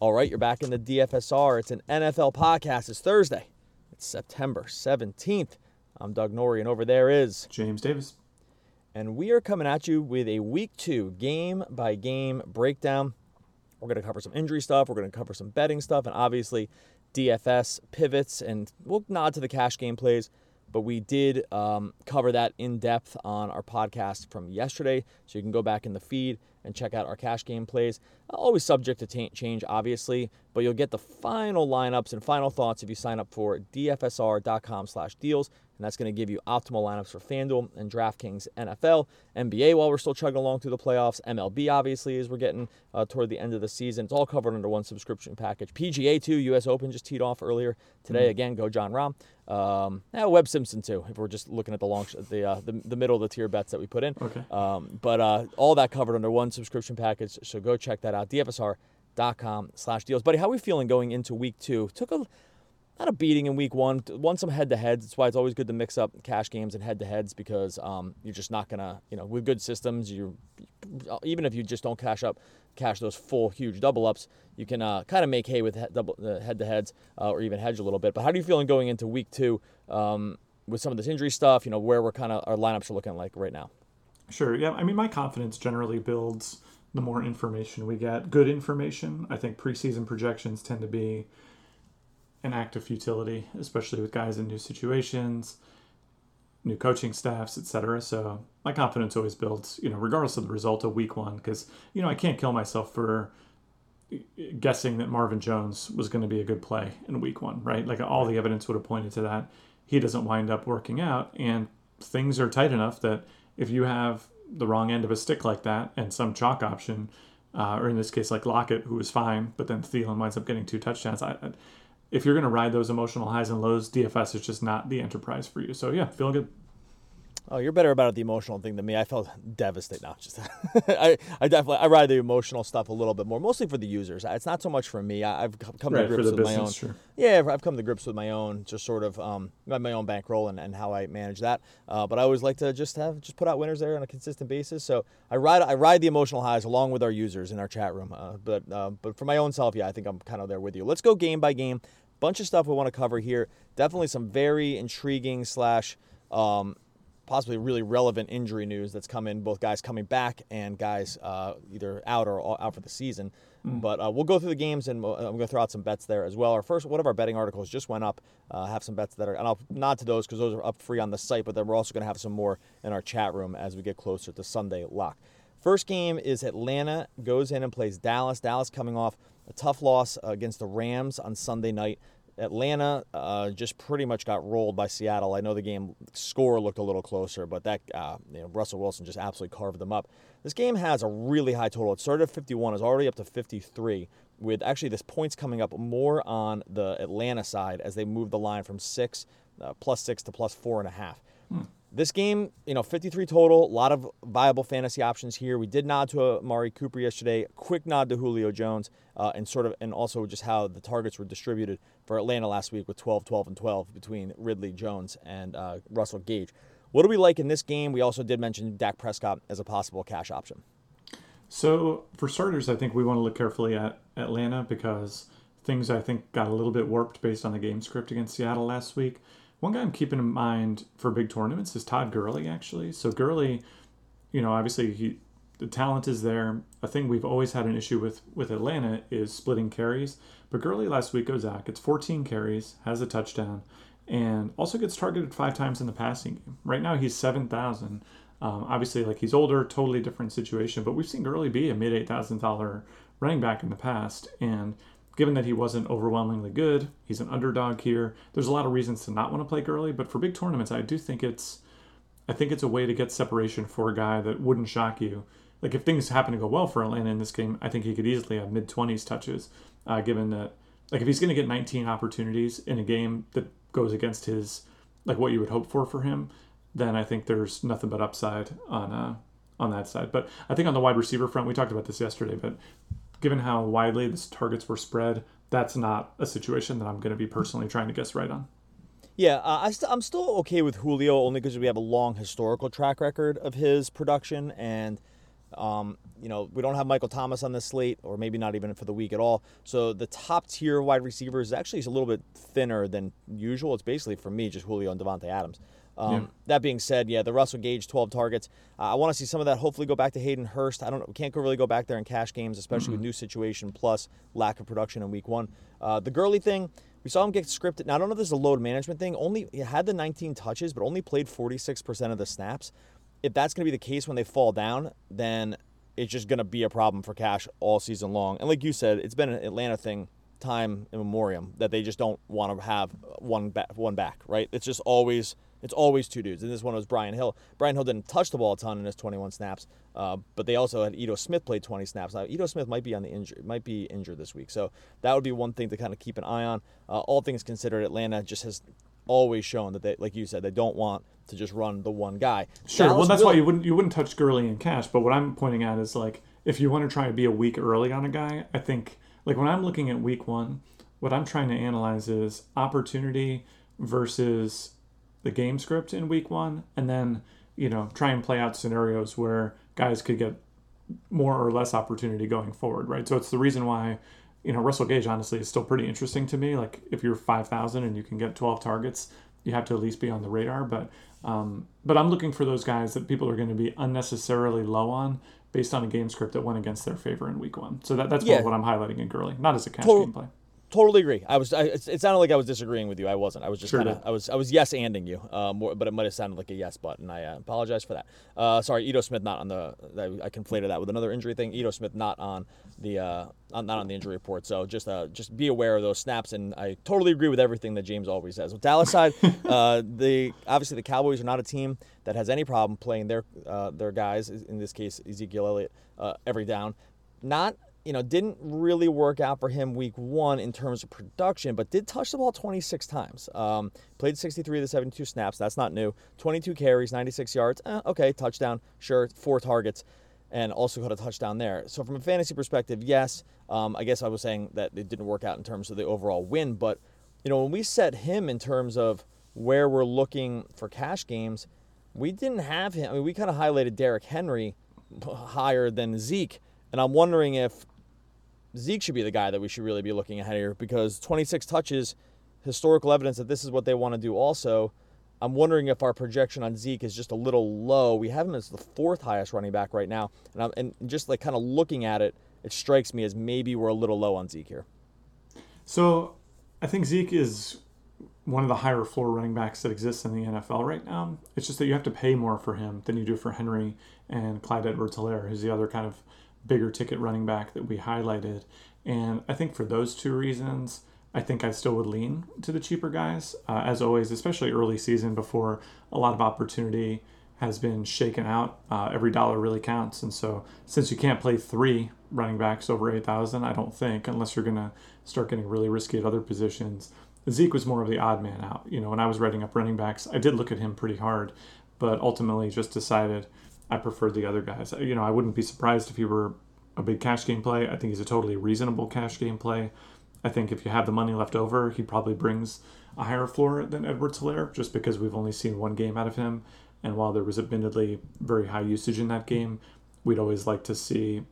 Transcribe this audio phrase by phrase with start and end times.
[0.00, 1.60] All right, you're back in the DFSR.
[1.60, 2.88] It's an NFL podcast.
[2.88, 3.48] It's Thursday.
[3.92, 5.58] It's September 17th.
[6.00, 8.16] I'm Doug Norrie, and over there is James Davis.
[8.94, 13.12] And we are coming at you with a week two game by game breakdown.
[13.78, 16.14] We're going to cover some injury stuff, we're going to cover some betting stuff, and
[16.14, 16.70] obviously
[17.12, 20.30] DFS pivots, and we'll nod to the cash game plays
[20.72, 25.04] but we did um, cover that in depth on our podcast from yesterday.
[25.26, 28.00] So you can go back in the feed and check out our cash game plays.
[28.28, 32.82] Always subject to t- change, obviously, but you'll get the final lineups and final thoughts
[32.82, 37.20] if you sign up for dfsr.com/deals and that's going to give you optimal lineups for
[37.20, 42.18] FanDuel and DraftKings NFL, NBA while we're still chugging along through the playoffs, MLB obviously
[42.18, 44.04] as we're getting uh, toward the end of the season.
[44.04, 45.72] It's all covered under one subscription package.
[45.72, 46.66] PGA too, U.S.
[46.66, 48.24] Open just teed off earlier today.
[48.24, 48.30] Mm-hmm.
[48.30, 49.14] Again, go Jon Rahm.
[49.48, 51.06] Um, yeah, Webb Simpson too.
[51.08, 53.48] If we're just looking at the long, the, uh, the the middle of the tier
[53.48, 54.14] bets that we put in.
[54.20, 54.44] Okay.
[54.50, 57.38] Um, but uh, all that covered under one subscription package.
[57.42, 58.28] So go check that out.
[58.28, 60.22] DFSR.com slash deals.
[60.22, 61.90] Buddy, how are we feeling going into week two?
[61.94, 62.26] Took a
[63.00, 64.02] not a beating in week one.
[64.10, 65.06] Won some head to heads.
[65.06, 67.78] That's why it's always good to mix up cash games and head to heads because
[67.82, 70.36] um, you're just not gonna, you know, with good systems, you
[71.24, 72.38] even if you just don't cash up,
[72.76, 76.40] cash those full huge double ups, you can uh, kind of make hay with uh,
[76.40, 78.12] head to heads uh, or even hedge a little bit.
[78.12, 81.30] But how do you feeling going into week two um, with some of this injury
[81.30, 81.64] stuff?
[81.64, 83.70] You know, where we're kind of our lineups are looking like right now.
[84.30, 84.54] Sure.
[84.54, 84.72] Yeah.
[84.72, 86.60] I mean, my confidence generally builds
[86.94, 88.30] the more information we get.
[88.30, 89.26] Good information.
[89.30, 91.26] I think preseason projections tend to be
[92.42, 95.56] an act of futility, especially with guys in new situations,
[96.64, 98.00] new coaching staffs, etc.
[98.00, 101.66] So my confidence always builds, you know, regardless of the result of week one, because
[101.92, 103.30] you know I can't kill myself for
[104.12, 104.16] uh,
[104.58, 107.86] guessing that Marvin Jones was going to be a good play in week one, right?
[107.86, 109.50] Like all the evidence would have pointed to that.
[109.86, 111.68] He doesn't wind up working out, and
[112.00, 113.24] things are tight enough that
[113.60, 117.10] if you have the wrong end of a stick like that and some chalk option,
[117.54, 120.46] uh, or in this case like Lockett, who was fine, but then Thielen winds up
[120.46, 121.22] getting two touchdowns.
[121.22, 121.36] I,
[122.10, 125.00] if you're going to ride those emotional highs and lows, DFS is just not the
[125.00, 125.74] enterprise for you.
[125.74, 126.48] So yeah, feel good.
[127.52, 128.96] Oh, you're better about the emotional thing than me.
[128.96, 130.02] I felt devastated.
[130.02, 130.38] No, just
[130.88, 133.86] I, I definitely I ride the emotional stuff a little bit more, mostly for the
[133.88, 134.24] users.
[134.28, 135.24] It's not so much for me.
[135.24, 136.70] I, have come right, to grips with business, my own.
[136.70, 136.96] Sure.
[137.16, 140.48] Yeah, I've come to grips with my own, just sort of um, my own bankroll
[140.48, 141.60] and, and how I manage that.
[141.88, 144.06] Uh, but I always like to just have just put out winners there on a
[144.06, 144.84] consistent basis.
[144.84, 147.94] So I ride I ride the emotional highs along with our users in our chat
[147.94, 148.12] room.
[148.12, 150.60] Uh, but uh, but for my own self, yeah, I think I'm kind of there
[150.60, 150.84] with you.
[150.84, 151.80] Let's go game by game
[152.20, 153.48] bunch of stuff we want to cover here.
[153.74, 155.96] Definitely some very intriguing slash
[156.30, 156.76] um,
[157.30, 159.40] possibly really relevant injury news that's come in.
[159.40, 163.30] Both guys coming back and guys uh, either out or out for the season.
[163.64, 163.80] Mm.
[163.80, 166.06] But uh, we'll go through the games and I'm going to throw out some bets
[166.06, 166.50] there as well.
[166.50, 168.20] Our first, one of our betting articles just went up.
[168.50, 170.82] Uh, have some bets that are, and I'll nod to those because those are up
[170.82, 171.44] free on the site.
[171.44, 173.82] But then we're also going to have some more in our chat room as we
[173.82, 175.16] get closer to Sunday lock.
[175.60, 178.40] First game is Atlanta goes in and plays Dallas.
[178.40, 179.16] Dallas coming off
[179.46, 182.00] a tough loss against the Rams on Sunday night.
[182.40, 185.34] Atlanta uh, just pretty much got rolled by Seattle.
[185.34, 188.80] I know the game score looked a little closer, but that uh, you know, Russell
[188.80, 190.08] Wilson just absolutely carved them up.
[190.42, 191.92] This game has a really high total.
[191.92, 194.08] It started at 51, is already up to 53.
[194.38, 198.38] With actually this points coming up more on the Atlanta side as they move the
[198.38, 199.26] line from six
[199.60, 201.22] uh, plus six to plus four and a half.
[201.52, 201.62] Hmm.
[201.92, 205.58] This game, you know, 53 total, a lot of viable fantasy options here.
[205.58, 209.66] We did nod to Amari Cooper yesterday, quick nod to Julio Jones, uh, and sort
[209.66, 213.24] of, and also just how the targets were distributed for Atlanta last week with 12,
[213.24, 216.50] 12, and 12 between Ridley, Jones, and uh, Russell Gage.
[216.92, 217.90] What do we like in this game?
[217.90, 220.62] We also did mention Dak Prescott as a possible cash option.
[221.48, 225.26] So for starters, I think we want to look carefully at Atlanta because
[225.64, 228.66] things I think got a little bit warped based on the game script against Seattle
[228.66, 229.16] last week.
[229.60, 232.92] One guy I'm keeping in mind for big tournaments is Todd Gurley, actually.
[232.92, 233.62] So Gurley,
[234.32, 235.18] you know, obviously he
[235.58, 236.62] the talent is there.
[236.82, 240.16] A thing we've always had an issue with with Atlanta is splitting carries.
[240.48, 243.62] But Gurley last week goes out, gets 14 carries, has a touchdown,
[244.08, 246.58] and also gets targeted five times in the passing game.
[246.64, 248.02] Right now he's 7,000.
[248.42, 250.82] Um, obviously, like he's older, totally different situation.
[250.82, 252.84] But we've seen Gurley be a mid eight thousand dollar
[253.20, 254.74] running back in the past, and
[255.20, 258.14] given that he wasn't overwhelmingly good, he's an underdog here.
[258.32, 260.72] There's a lot of reasons to not want to play Gurley, but for big tournaments,
[260.72, 261.58] I do think it's
[262.26, 265.24] I think it's a way to get separation for a guy that wouldn't shock you.
[265.60, 267.94] Like if things happen to go well for Atlanta in this game, I think he
[267.94, 269.50] could easily have mid 20s touches,
[269.86, 270.54] uh, given that
[270.90, 274.62] like if he's going to get 19 opportunities in a game that goes against his
[275.04, 276.30] like what you would hope for for him,
[276.74, 279.16] then I think there's nothing but upside on uh,
[279.58, 280.12] on that side.
[280.12, 282.56] But I think on the wide receiver front, we talked about this yesterday, but
[283.20, 287.16] given how widely these targets were spread, that's not a situation that I'm going to
[287.16, 288.48] be personally trying to guess right on.
[289.16, 292.14] Yeah, uh, I st- I'm still okay with Julio only because we have a long
[292.14, 295.00] historical track record of his production, and
[295.58, 298.72] Um, you know, we don't have Michael Thomas on this slate, or maybe not even
[298.72, 299.42] for the week at all.
[299.64, 303.74] So the top tier wide receivers actually is a little bit thinner than usual.
[303.74, 305.58] It's basically for me just Julio and Davante Adams.
[306.00, 306.26] Um, yeah.
[306.46, 308.48] That being said, yeah, the Russell Gage 12 targets.
[308.78, 310.82] Uh, I want to see some of that hopefully go back to Hayden Hurst.
[310.82, 311.04] I don't know.
[311.06, 312.92] We can't go really go back there in cash games, especially mm-hmm.
[312.92, 315.48] with new situation plus lack of production in week one.
[315.80, 316.70] Uh, the Gurley thing,
[317.04, 317.84] we saw him get scripted.
[317.84, 319.14] Now, I don't know if this is a load management thing.
[319.14, 322.72] Only He had the 19 touches, but only played 46% of the snaps.
[323.22, 325.56] If that's going to be the case when they fall down, then
[325.98, 328.38] it's just going to be a problem for Cash all season long.
[328.40, 330.08] And like you said, it's been an Atlanta thing
[330.38, 334.48] time in memoriam that they just don't want to have one back, one back, right?
[334.52, 336.42] It's just always it's always two dudes.
[336.42, 337.36] And this one was Brian Hill.
[337.58, 340.56] Brian Hill didn't touch the ball a ton in his 21 snaps, uh, but they
[340.56, 342.14] also had Ito Smith play 20 snaps.
[342.14, 344.70] Now Ito Smith might be on the injury, might be injured this week, so
[345.02, 346.62] that would be one thing to kind of keep an eye on.
[346.88, 348.62] Uh, all things considered, Atlanta just has
[349.06, 352.18] always shown that they, like you said, they don't want to just run the one
[352.18, 352.46] guy.
[352.66, 352.86] Sure.
[352.86, 354.88] Dallas well, that's will, why you wouldn't you wouldn't touch Gurley and Cash.
[354.88, 357.30] But what I'm pointing at is like if you want to try to be a
[357.30, 360.62] week early on a guy, I think like when I'm looking at week one,
[361.00, 363.44] what I'm trying to analyze is opportunity
[363.78, 364.72] versus
[365.22, 367.22] the game script in week one, and then
[367.56, 370.34] you know try and play out scenarios where guys could get
[371.10, 373.06] more or less opportunity going forward, right?
[373.06, 373.98] So it's the reason why
[374.42, 376.56] you know Russell Gage honestly is still pretty interesting to me.
[376.56, 379.08] Like if you're five thousand and you can get twelve targets,
[379.44, 380.64] you have to at least be on the radar.
[380.64, 380.90] But
[381.22, 384.90] um, but I'm looking for those guys that people are going to be unnecessarily low
[384.90, 385.20] on
[385.52, 387.80] based on a game script that went against their favor in week one.
[387.82, 388.40] So that, that's yeah.
[388.40, 390.28] what I'm highlighting in Gurley, not as a cash Total, gameplay
[390.70, 391.24] totally agree.
[391.28, 391.52] I was.
[391.52, 393.08] I, it sounded like I was disagreeing with you.
[393.08, 393.44] I wasn't.
[393.44, 394.02] I was just sure kind of.
[394.04, 394.30] I was.
[394.30, 395.20] I was yes anding you.
[395.32, 397.10] Um, but it might have sounded like a yes button.
[397.10, 398.06] I uh, apologize for that.
[398.36, 399.74] Uh, sorry, Ito Smith not on the.
[399.98, 401.52] I, I conflated that with another injury thing.
[401.52, 402.46] Ito Smith not on
[402.78, 402.98] the.
[402.98, 404.46] Uh, not on the injury report.
[404.46, 406.32] So just uh, just be aware of those snaps.
[406.32, 408.52] And I totally agree with everything that James always says.
[408.52, 409.12] With Dallas side,
[409.44, 413.24] uh, the obviously the Cowboys are not a team that has any problem playing their
[413.46, 414.30] uh, their guys.
[414.30, 416.74] In this case, Ezekiel Elliott uh, every down.
[417.22, 417.56] Not
[417.90, 421.70] you know, didn't really work out for him week one in terms of production, but
[421.70, 423.28] did touch the ball 26 times.
[423.34, 425.38] Um, played 63 of the 72 snaps.
[425.38, 425.92] That's not new.
[426.18, 427.60] 22 carries, 96 yards.
[427.66, 428.60] Eh, okay, touchdown.
[428.78, 429.82] Sure, four targets,
[430.30, 431.64] and also got a touchdown there.
[431.66, 433.24] So from a fantasy perspective, yes.
[433.48, 435.84] Um, I guess I was saying that it didn't work out in terms of the
[435.84, 436.78] overall win, but
[437.24, 439.04] you know, when we set him in terms of
[439.34, 441.48] where we're looking for cash games,
[441.92, 442.88] we didn't have him.
[442.88, 444.54] I mean, we kind of highlighted Derrick Henry
[445.02, 446.38] higher than Zeke.
[446.72, 447.66] And I'm wondering if
[448.56, 451.46] Zeke should be the guy that we should really be looking at here because 26
[451.46, 451.94] touches,
[452.44, 454.72] historical evidence that this is what they want to do also.
[455.22, 457.94] I'm wondering if our projection on Zeke is just a little low.
[457.94, 460.10] We have him as the fourth highest running back right now.
[460.32, 463.54] And, I'm, and just like kind of looking at it, it strikes me as maybe
[463.54, 464.64] we're a little low on Zeke here.
[465.66, 466.16] So
[466.62, 467.58] I think Zeke is
[468.24, 471.18] one of the higher floor running backs that exists in the NFL right now.
[471.36, 473.76] It's just that you have to pay more for him than you do for Henry
[474.08, 476.02] and Clyde Edwards Helaire, who's the other kind of
[476.46, 478.44] bigger ticket running back that we highlighted.
[478.84, 480.82] And I think for those two reasons,
[481.12, 483.34] I think I still would lean to the cheaper guys.
[483.48, 485.60] Uh, as always, especially early season before
[485.92, 487.02] a lot of opportunity
[487.38, 490.02] has been shaken out, uh, every dollar really counts.
[490.02, 494.36] And so, since you can't play three running backs over 8,000, I don't think, unless
[494.36, 494.72] you're going to
[495.04, 496.92] start getting really risky at other positions,
[497.30, 498.66] Zeke was more of the odd man out.
[498.68, 500.96] You know, when I was writing up running backs, I did look at him pretty
[500.96, 501.32] hard,
[501.78, 503.26] but ultimately just decided
[503.70, 504.74] I prefer the other guys.
[504.78, 506.34] You know, I wouldn't be surprised if he were
[506.76, 507.68] a big cash game play.
[507.68, 509.70] I think he's a totally reasonable cash game play.
[510.24, 512.60] I think if you have the money left over, he probably brings
[512.98, 516.16] a higher floor than Edwards Helaire just because we've only seen one game out of
[516.16, 516.42] him.
[516.82, 519.60] And while there was admittedly very high usage in that game,
[520.04, 521.22] we'd always like to see,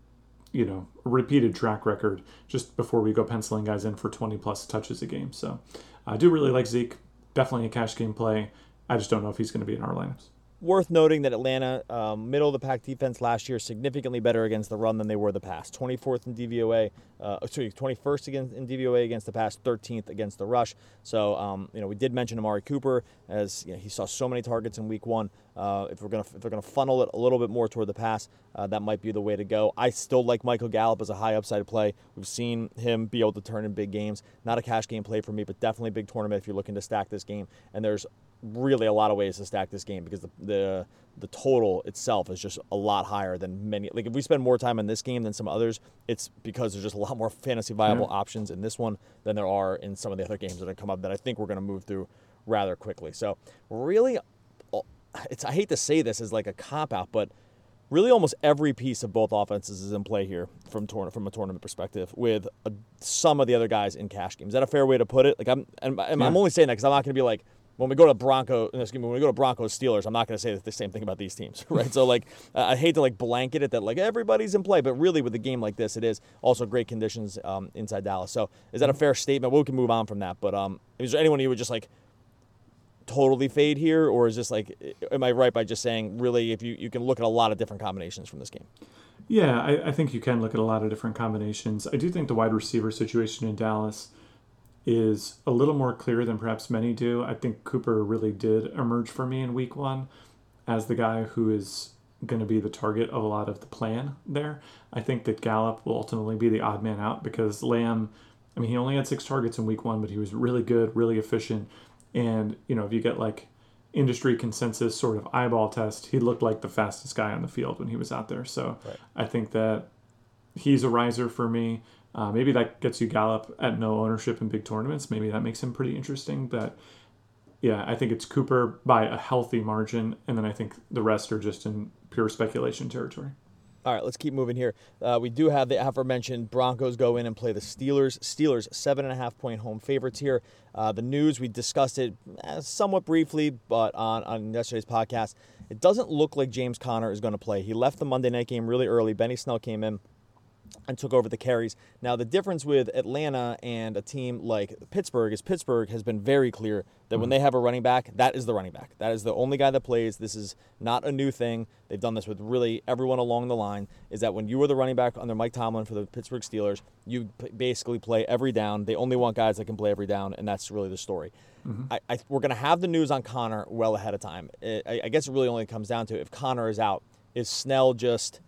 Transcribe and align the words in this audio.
you 0.53 0.65
know, 0.65 0.87
a 1.05 1.09
repeated 1.09 1.55
track 1.55 1.87
record 1.87 2.23
just 2.47 2.77
before 2.77 3.01
we 3.01 3.13
go 3.13 3.25
penciling 3.25 3.65
guys 3.65 3.85
in 3.85 3.97
for 3.97 4.11
20 4.11 4.37
plus 4.39 4.67
touches 4.67 5.03
a 5.03 5.07
game. 5.07 5.33
So 5.33 5.61
I 6.07 6.17
do 6.17 6.31
really 6.31 6.51
like 6.51 6.67
Zeke. 6.67 6.97
Definitely 7.35 7.67
a 7.67 7.71
cash 7.71 7.97
game 7.97 8.15
play. 8.15 8.51
I 8.89 8.97
just 8.97 9.11
don't 9.11 9.23
know 9.23 9.31
if 9.31 9.39
he's 9.39 9.51
going 9.51 9.61
to 9.61 9.67
be 9.67 9.75
in 9.75 9.83
our 9.83 9.95
lineups. 9.95 10.29
Worth 10.61 10.91
noting 10.91 11.23
that 11.23 11.33
Atlanta, 11.33 11.85
um, 11.89 12.31
middle 12.31 12.49
of 12.49 12.53
the 12.53 12.59
pack 12.59 12.83
defense 12.83 13.21
last 13.21 13.49
year, 13.49 13.61
significantly 13.61 14.19
better 14.19 14.43
against 14.43 14.71
the 14.71 14.77
run 14.77 14.99
than 14.99 15.07
they 15.07 15.15
were 15.15 15.31
the 15.31 15.39
past. 15.39 15.73
24th 15.79 16.27
in 16.27 16.35
DVOA, 16.35 16.91
uh, 17.21 17.47
sorry, 17.47 17.71
21st 17.71 18.27
against, 18.27 18.55
in 18.57 18.67
DVOA 18.67 19.05
against 19.05 19.27
the 19.27 19.31
pass, 19.31 19.57
13th 19.57 20.09
against 20.09 20.37
the 20.37 20.47
rush. 20.47 20.75
So, 21.05 21.37
um, 21.37 21.69
you 21.73 21.81
know, 21.81 21.87
we 21.87 21.95
did 21.95 22.13
mention 22.13 22.39
Amari 22.39 22.63
Cooper 22.63 23.05
as 23.29 23.65
you 23.67 23.75
know, 23.75 23.79
he 23.79 23.89
saw 23.89 24.05
so 24.05 24.29
many 24.29 24.43
targets 24.43 24.79
in 24.79 24.89
Week 24.89 25.07
One. 25.07 25.31
Uh, 25.59 25.89
if 25.91 26.01
we're 26.01 26.09
gonna 26.09 26.25
if 26.35 26.41
they're 26.41 26.51
gonna 26.51 26.63
funnel 26.63 27.03
it 27.03 27.11
a 27.13 27.19
little 27.19 27.39
bit 27.39 27.51
more 27.51 27.69
toward 27.69 27.89
the 27.89 27.95
pass, 27.95 28.29
uh, 28.55 28.67
that 28.69 28.81
might 28.81 29.03
be 29.03 29.11
the 29.11 29.21
way 29.21 29.35
to 29.35 29.45
go. 29.45 29.73
I 29.77 29.91
still 29.91 30.25
like 30.25 30.45
Michael 30.45 30.69
Gallup 30.69 31.03
as 31.03 31.11
a 31.11 31.17
high 31.17 31.35
upside 31.35 31.67
play. 31.67 31.95
We've 32.15 32.27
seen 32.29 32.71
him 32.79 33.07
be 33.07 33.21
able 33.21 33.33
to 33.33 33.41
turn 33.41 33.65
in 33.65 33.73
big 33.73 33.91
games. 33.91 34.23
Not 34.45 34.59
a 34.59 34.63
cash 34.63 34.87
game 34.87 35.03
play 35.03 35.21
for 35.21 35.33
me, 35.33 35.43
but 35.43 35.59
definitely 35.59 35.89
a 35.89 35.93
big 35.93 36.07
tournament 36.07 36.41
if 36.41 36.47
you're 36.47 36.55
looking 36.55 36.77
to 36.77 36.81
stack 36.81 37.09
this 37.09 37.25
game. 37.25 37.49
And 37.75 37.85
there's 37.85 38.07
really 38.41 38.87
a 38.87 38.93
lot 38.93 39.11
of 39.11 39.17
ways 39.17 39.37
to 39.39 39.45
stack 39.45 39.69
this 39.69 39.83
game 39.83 40.05
because 40.05 40.21
the, 40.21 40.31
the 40.39 40.87
the 41.19 41.27
total 41.29 41.83
itself 41.85 42.31
is 42.31 42.41
just 42.41 42.61
a 42.71 42.77
lot 42.77 43.07
higher 43.07 43.37
than 43.37 43.69
many. 43.69 43.91
Like 43.93 44.07
if 44.07 44.13
we 44.13 44.23
spend 44.23 44.43
more 44.43 44.59
time 44.59 44.79
in 44.79 44.87
this 44.87 45.03
game 45.03 45.25
than 45.25 45.33
some 45.33 45.49
others, 45.49 45.81
it's 46.07 46.31
because 46.45 46.73
there's 46.73 46.85
just 46.85 46.95
a 46.95 46.99
lot 46.99 47.17
more 47.17 47.31
fantasy 47.31 47.75
viable 47.75 48.07
yeah. 48.09 48.17
options 48.17 48.53
in 48.53 48.61
this 48.61 48.79
one 48.79 48.97
than 49.25 49.35
there 49.35 49.47
are 49.49 49.75
in 49.75 49.97
some 49.97 50.13
of 50.13 50.19
the 50.19 50.25
other 50.25 50.37
games 50.39 50.59
that 50.59 50.69
have 50.69 50.77
come 50.77 50.91
up 50.91 51.03
that 51.03 51.11
I 51.11 51.17
think 51.17 51.41
we're 51.41 51.47
going 51.47 51.57
to 51.57 51.63
move 51.63 51.83
through 51.83 52.07
rather 52.47 52.77
quickly. 52.77 53.13
So 53.13 53.37
really, 53.69 54.19
it's 55.31 55.45
I 55.45 55.53
hate 55.53 55.69
to 55.71 55.77
say 55.77 56.03
this 56.03 56.21
as 56.21 56.33
like 56.33 56.47
a 56.47 56.53
cop 56.53 56.93
out, 56.93 57.09
but 57.13 57.31
really 57.91 58.11
almost 58.11 58.35
every 58.43 58.73
piece 58.73 59.03
of 59.03 59.13
both 59.13 59.31
offenses 59.33 59.83
is 59.83 59.93
in 59.93 60.05
play 60.05 60.27
here 60.27 60.49
from 60.69 60.87
tour- 60.87 61.11
from 61.11 61.27
a 61.27 61.31
tournament 61.31 61.63
perspective 61.63 62.13
with 62.17 62.47
a, 62.67 62.73
some 63.01 63.41
of 63.41 63.47
the 63.47 63.55
other 63.55 63.69
guys 63.69 63.95
in 63.95 64.09
cash 64.09 64.37
games. 64.37 64.51
Is 64.51 64.53
that 64.55 64.63
a 64.63 64.67
fair 64.67 64.87
way 64.87 64.99
to 64.99 65.07
put 65.07 65.27
it? 65.27 65.37
Like 65.39 65.49
I'm 65.49 65.67
I'm, 65.83 65.99
I'm 66.01 66.37
only 66.37 66.51
saying 66.51 66.69
that 66.69 66.75
because 66.75 66.85
I'm 66.85 66.91
not 66.91 67.05
going 67.05 67.15
to 67.15 67.19
be 67.19 67.23
like 67.23 67.45
when 67.79 67.89
we 67.89 67.95
go 67.95 68.07
to 68.07 68.15
Bronco, 68.15 68.67
excuse 68.75 68.95
me, 68.95 69.07
when 69.07 69.13
we 69.13 69.21
go 69.21 69.29
to 69.29 69.33
Broncos 69.33 69.79
Steelers, 69.79 70.05
I'm 70.05 70.13
not 70.13 70.27
going 70.27 70.35
to 70.35 70.41
say 70.41 70.53
the 70.57 70.73
same 70.73 70.91
thing 70.91 71.05
about 71.05 71.17
these 71.17 71.37
teams, 71.37 71.65
right? 71.71 71.93
so 71.93 72.05
like, 72.05 72.27
I 72.53 72.75
hate 72.75 72.97
to 72.97 73.01
like 73.01 73.17
blanket 73.17 73.63
it 73.63 73.71
that 73.71 73.85
like 73.85 73.99
everybody's 73.99 74.57
in 74.57 74.65
play, 74.65 74.81
but 74.81 74.95
really 74.95 75.23
with 75.23 75.33
a 75.37 75.39
game 75.39 75.61
like 75.61 75.77
this, 75.77 75.97
it 75.97 76.03
is 76.03 76.21
also 76.43 76.67
great 76.67 76.89
conditions 76.89 77.39
um, 77.45 77.71
inside 77.75 78.03
Dallas. 78.03 78.33
So 78.33 78.51
is 78.73 78.81
that 78.81 78.91
a 78.91 78.95
fair 78.95 79.15
statement? 79.15 79.53
Well, 79.53 79.63
we 79.63 79.65
can 79.65 79.77
move 79.77 79.93
on 79.93 80.07
from 80.07 80.19
that, 80.19 80.39
but 80.41 80.57
um, 80.57 80.81
is 80.99 81.13
there 81.13 81.21
anyone 81.21 81.39
you 81.39 81.49
would 81.49 81.59
just 81.59 81.71
like 81.71 81.89
totally 83.09 83.49
fade 83.49 83.79
here, 83.79 84.09
or 84.09 84.29
is 84.29 84.37
this 84.37 84.51
like, 84.51 84.77
am 85.11 85.25
I 85.25 85.33
right 85.33 85.53
by 85.53 85.65
just 85.65 85.83
saying 85.83 86.19
really 86.19 86.53
if 86.53 86.63
you 86.63 86.77
you 86.79 86.91
can 86.91 87.03
look 87.03 87.19
at 87.19 87.25
a 87.25 87.29
lot 87.29 87.51
of 87.51 87.59
different 87.59 87.83
combinations 87.83 88.29
from 88.29 88.39
this 88.39 88.51
game? 88.51 88.67
Yeah, 89.27 89.61
I, 89.61 89.89
I 89.89 89.93
think 89.93 90.15
you 90.15 90.21
can 90.21 90.41
look 90.41 90.55
at 90.55 90.61
a 90.61 90.65
lot 90.65 90.83
of 90.83 90.91
different 90.91 91.17
combinations. 91.17 91.87
I 91.87 91.97
do 91.97 92.09
think 92.09 92.29
the 92.29 92.35
wide 92.35 92.53
receiver 92.53 92.91
situation 92.91 93.49
in 93.49 93.57
Dallas 93.57 94.09
is 94.87 95.37
a 95.47 95.51
little 95.51 95.75
more 95.75 95.93
clear 95.93 96.25
than 96.25 96.39
perhaps 96.39 96.71
many 96.71 96.95
do. 96.95 97.23
I 97.23 97.35
think 97.35 97.65
Cooper 97.65 98.03
really 98.03 98.33
did 98.33 98.73
emerge 98.73 99.11
for 99.11 99.27
me 99.27 99.43
in 99.43 99.53
week 99.53 99.77
one 99.77 100.09
as 100.67 100.87
the 100.87 100.95
guy 100.95 101.25
who 101.25 101.51
is 101.51 101.91
going 102.25 102.41
to 102.41 102.47
be 102.47 102.59
the 102.59 102.71
target 102.71 103.11
of 103.11 103.23
a 103.23 103.27
lot 103.27 103.49
of 103.49 103.61
the 103.61 103.67
plan 103.67 104.17
there. 104.27 104.61
I 104.93 105.01
think 105.01 105.25
that 105.25 105.41
Gallup 105.43 105.85
will 105.85 105.95
ultimately 105.95 106.37
be 106.37 106.49
the 106.49 106.61
odd 106.61 106.83
man 106.83 107.01
out 107.01 107.23
because 107.23 107.63
Lamb, 107.63 108.09
I 108.57 108.61
mean, 108.61 108.71
he 108.71 108.77
only 108.77 108.97
had 108.97 109.07
six 109.07 109.25
targets 109.25 109.59
in 109.59 109.67
week 109.67 109.85
one, 109.85 110.01
but 110.01 110.11
he 110.11 110.19
was 110.19 110.33
really 110.33 110.63
good, 110.63 110.97
really 110.97 111.19
efficient. 111.19 111.69
And, 112.15 112.57
you 112.67 112.75
know, 112.75 112.87
if 112.87 112.93
you 112.93 113.01
get 113.01 113.19
like 113.19 113.49
industry 113.93 114.37
consensus 114.37 114.97
sort 114.97 115.17
of 115.17 115.29
eyeball 115.33 115.69
test, 115.69 116.07
he 116.07 116.19
looked 116.19 116.43
like 116.43 116.61
the 116.61 116.69
fastest 116.69 117.15
guy 117.15 117.33
on 117.33 117.43
the 117.43 117.49
field 117.49 117.79
when 117.79 117.89
he 117.89 117.97
was 117.97 118.13
out 118.13 118.29
there. 118.29 118.45
So 118.45 118.79
right. 118.85 118.97
I 119.17 119.25
think 119.27 119.53
that 119.53 119.89
he's 120.55 120.85
a 120.85 120.89
riser 120.89 121.29
for 121.29 121.49
me. 121.49 121.83
Uh, 122.15 122.33
maybe 122.33 122.53
that 122.53 122.81
gets 122.81 123.01
you 123.01 123.07
Gallup 123.07 123.55
at 123.61 123.79
no 123.79 124.01
ownership 124.01 124.41
in 124.41 124.49
big 124.49 124.65
tournaments. 124.65 125.11
Maybe 125.11 125.31
that 125.31 125.43
makes 125.43 125.63
him 125.63 125.73
pretty 125.73 125.97
interesting. 125.97 126.49
But 126.49 126.77
yeah, 127.61 127.85
I 127.87 127.95
think 127.95 128.13
it's 128.13 128.25
Cooper 128.25 128.81
by 128.87 129.05
a 129.05 129.17
healthy 129.17 129.61
margin, 129.61 130.17
and 130.27 130.39
then 130.39 130.45
I 130.45 130.53
think 130.53 130.75
the 130.91 131.03
rest 131.03 131.33
are 131.33 131.39
just 131.39 131.67
in 131.67 131.91
pure 132.11 132.29
speculation 132.29 132.89
territory. 132.89 133.31
All 133.89 133.95
right, 133.95 134.05
let's 134.05 134.19
keep 134.19 134.35
moving 134.35 134.55
here. 134.55 134.75
Uh, 135.01 135.19
we 135.19 135.31
do 135.31 135.49
have 135.49 135.71
the 135.71 135.77
aforementioned 135.77 136.51
Broncos 136.51 136.95
go 136.95 137.17
in 137.17 137.25
and 137.25 137.35
play 137.35 137.53
the 137.53 137.61
Steelers. 137.61 138.19
Steelers 138.19 138.69
seven 138.71 139.07
and 139.07 139.13
a 139.13 139.17
half 139.17 139.39
point 139.39 139.63
home 139.63 139.81
favorites 139.81 140.19
here. 140.19 140.43
Uh, 140.75 140.93
the 140.93 141.01
news 141.01 141.41
we 141.41 141.49
discussed 141.49 141.99
it 141.99 142.13
eh, 142.45 142.61
somewhat 142.61 143.07
briefly, 143.07 143.49
but 143.49 143.95
on 143.95 144.25
on 144.25 144.53
yesterday's 144.53 144.85
podcast, 144.85 145.37
it 145.71 145.81
doesn't 145.81 146.11
look 146.11 146.37
like 146.37 146.51
James 146.51 146.77
Conner 146.77 147.11
is 147.11 147.21
going 147.21 147.33
to 147.33 147.39
play. 147.39 147.63
He 147.63 147.73
left 147.73 147.99
the 147.99 148.05
Monday 148.05 148.29
night 148.29 148.47
game 148.47 148.67
really 148.67 148.87
early. 148.87 149.15
Benny 149.15 149.37
Snell 149.37 149.59
came 149.59 149.83
in 149.83 150.01
and 150.87 150.99
took 150.99 151.13
over 151.13 151.29
the 151.29 151.37
carries. 151.37 151.77
Now, 152.03 152.17
the 152.17 152.25
difference 152.25 152.65
with 152.65 152.91
Atlanta 152.95 153.57
and 153.63 153.97
a 153.97 154.03
team 154.03 154.41
like 154.41 154.75
Pittsburgh 154.91 155.33
is 155.33 155.43
Pittsburgh 155.43 155.91
has 155.91 156.03
been 156.03 156.21
very 156.21 156.51
clear 156.51 156.85
that 157.09 157.15
mm-hmm. 157.15 157.21
when 157.21 157.31
they 157.31 157.39
have 157.39 157.55
a 157.55 157.59
running 157.59 157.83
back, 157.83 158.11
that 158.17 158.35
is 158.35 158.47
the 158.47 158.55
running 158.55 158.73
back. 158.73 158.91
That 158.99 159.13
is 159.13 159.23
the 159.23 159.35
only 159.35 159.57
guy 159.57 159.71
that 159.71 159.81
plays. 159.81 160.17
This 160.17 160.35
is 160.35 160.57
not 160.81 161.05
a 161.05 161.13
new 161.13 161.31
thing. 161.31 161.67
They've 161.89 162.01
done 162.01 162.15
this 162.15 162.27
with 162.27 162.41
really 162.41 162.83
everyone 162.87 163.19
along 163.19 163.49
the 163.49 163.57
line. 163.57 163.89
Is 164.11 164.21
that 164.21 164.35
when 164.35 164.49
you 164.49 164.59
were 164.59 164.67
the 164.67 164.77
running 164.77 164.97
back 164.97 165.15
under 165.19 165.35
Mike 165.35 165.53
Tomlin 165.53 165.85
for 165.85 165.95
the 165.95 166.07
Pittsburgh 166.07 166.43
Steelers, 166.43 166.83
you 167.07 167.31
basically 167.57 167.99
play 167.99 168.25
every 168.27 168.53
down. 168.53 168.85
They 168.85 168.95
only 168.95 169.17
want 169.17 169.37
guys 169.37 169.57
that 169.57 169.65
can 169.65 169.77
play 169.77 169.91
every 169.91 170.07
down, 170.07 170.35
and 170.35 170.47
that's 170.47 170.71
really 170.71 170.89
the 170.89 170.97
story. 170.97 171.33
Mm-hmm. 171.67 171.93
I, 171.93 172.01
I, 172.09 172.19
we're 172.29 172.41
going 172.41 172.51
to 172.51 172.57
have 172.57 172.81
the 172.81 172.89
news 172.89 173.11
on 173.11 173.23
Conner 173.23 173.67
well 173.69 173.97
ahead 173.97 174.15
of 174.15 174.21
time. 174.21 174.49
It, 174.63 174.83
I, 174.87 175.01
I 175.05 175.09
guess 175.09 175.29
it 175.29 175.33
really 175.33 175.49
only 175.49 175.67
comes 175.67 175.89
down 175.89 176.07
to 176.07 176.19
if 176.19 176.31
Conner 176.31 176.69
is 176.69 176.79
out, 176.79 177.03
is 177.35 177.49
Snell 177.49 177.95
just– 177.95 178.41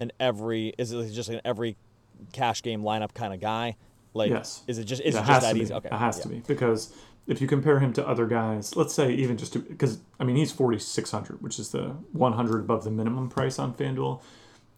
an 0.00 0.12
every 0.20 0.74
is 0.78 0.92
it 0.92 1.12
just 1.12 1.28
an 1.28 1.40
every 1.44 1.76
cash 2.32 2.62
game 2.62 2.82
lineup 2.82 3.14
kind 3.14 3.34
of 3.34 3.40
guy? 3.40 3.76
Like, 4.14 4.30
yes. 4.30 4.62
is 4.66 4.78
it 4.78 4.84
just 4.84 5.02
is 5.02 5.14
it, 5.14 5.18
it 5.18 5.26
just 5.26 5.40
that 5.42 5.56
easy? 5.56 5.74
Okay, 5.74 5.88
it 5.90 5.94
has 5.94 6.18
yeah. 6.18 6.22
to 6.22 6.28
be 6.28 6.42
because 6.46 6.94
if 7.26 7.40
you 7.40 7.46
compare 7.46 7.80
him 7.80 7.92
to 7.94 8.06
other 8.06 8.26
guys, 8.26 8.76
let's 8.76 8.94
say 8.94 9.12
even 9.12 9.36
just 9.36 9.52
because 9.68 9.98
I 10.18 10.24
mean 10.24 10.36
he's 10.36 10.52
forty 10.52 10.78
six 10.78 11.10
hundred, 11.10 11.42
which 11.42 11.58
is 11.58 11.70
the 11.70 11.96
one 12.12 12.32
hundred 12.32 12.60
above 12.60 12.84
the 12.84 12.90
minimum 12.90 13.28
price 13.28 13.58
on 13.58 13.74
FanDuel. 13.74 14.22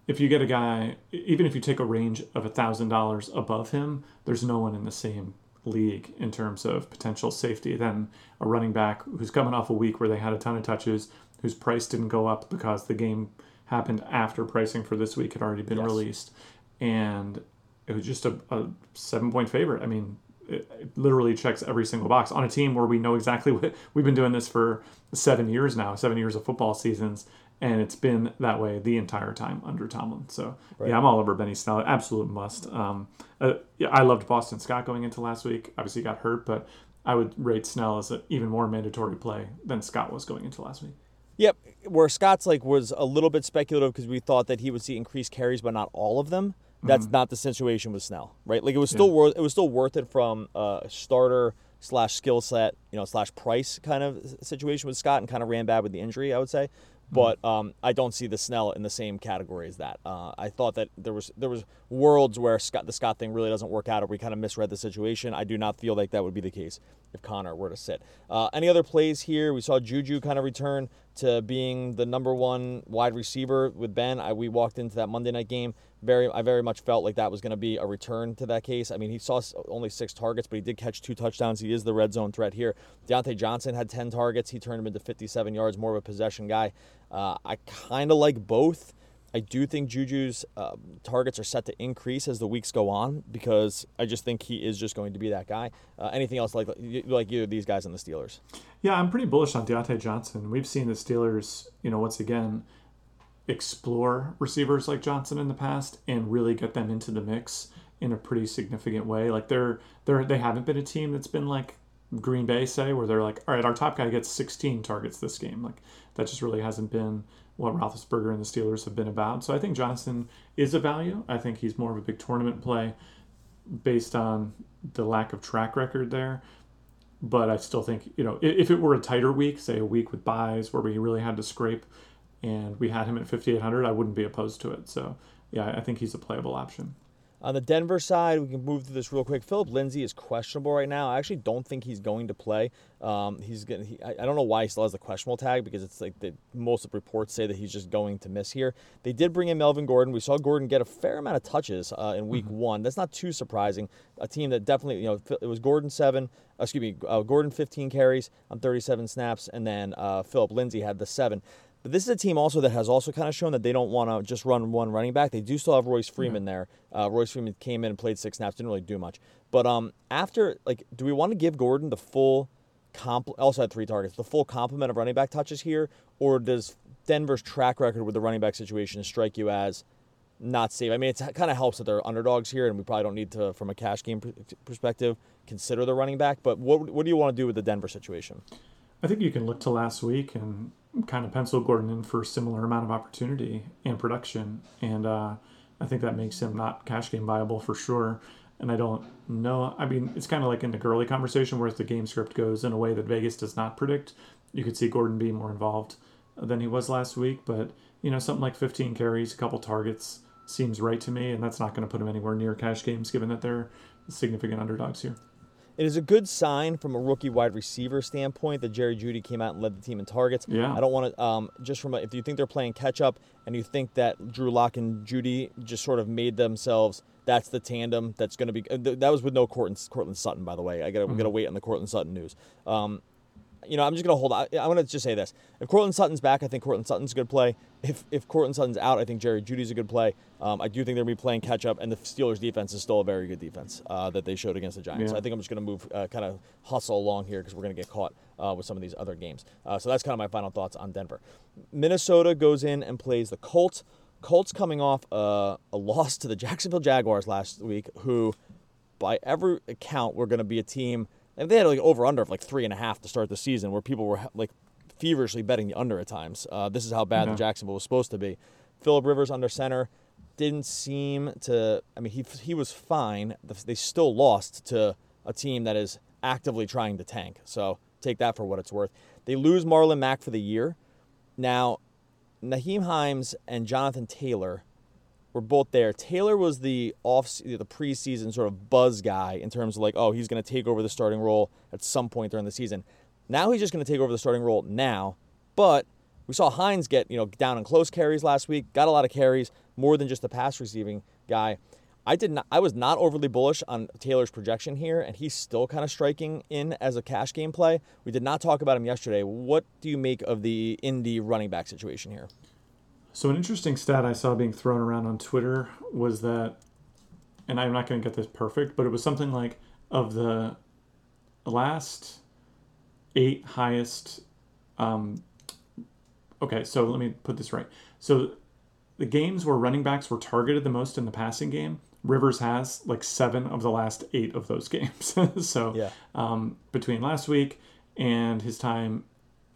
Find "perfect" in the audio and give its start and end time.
318.29-318.77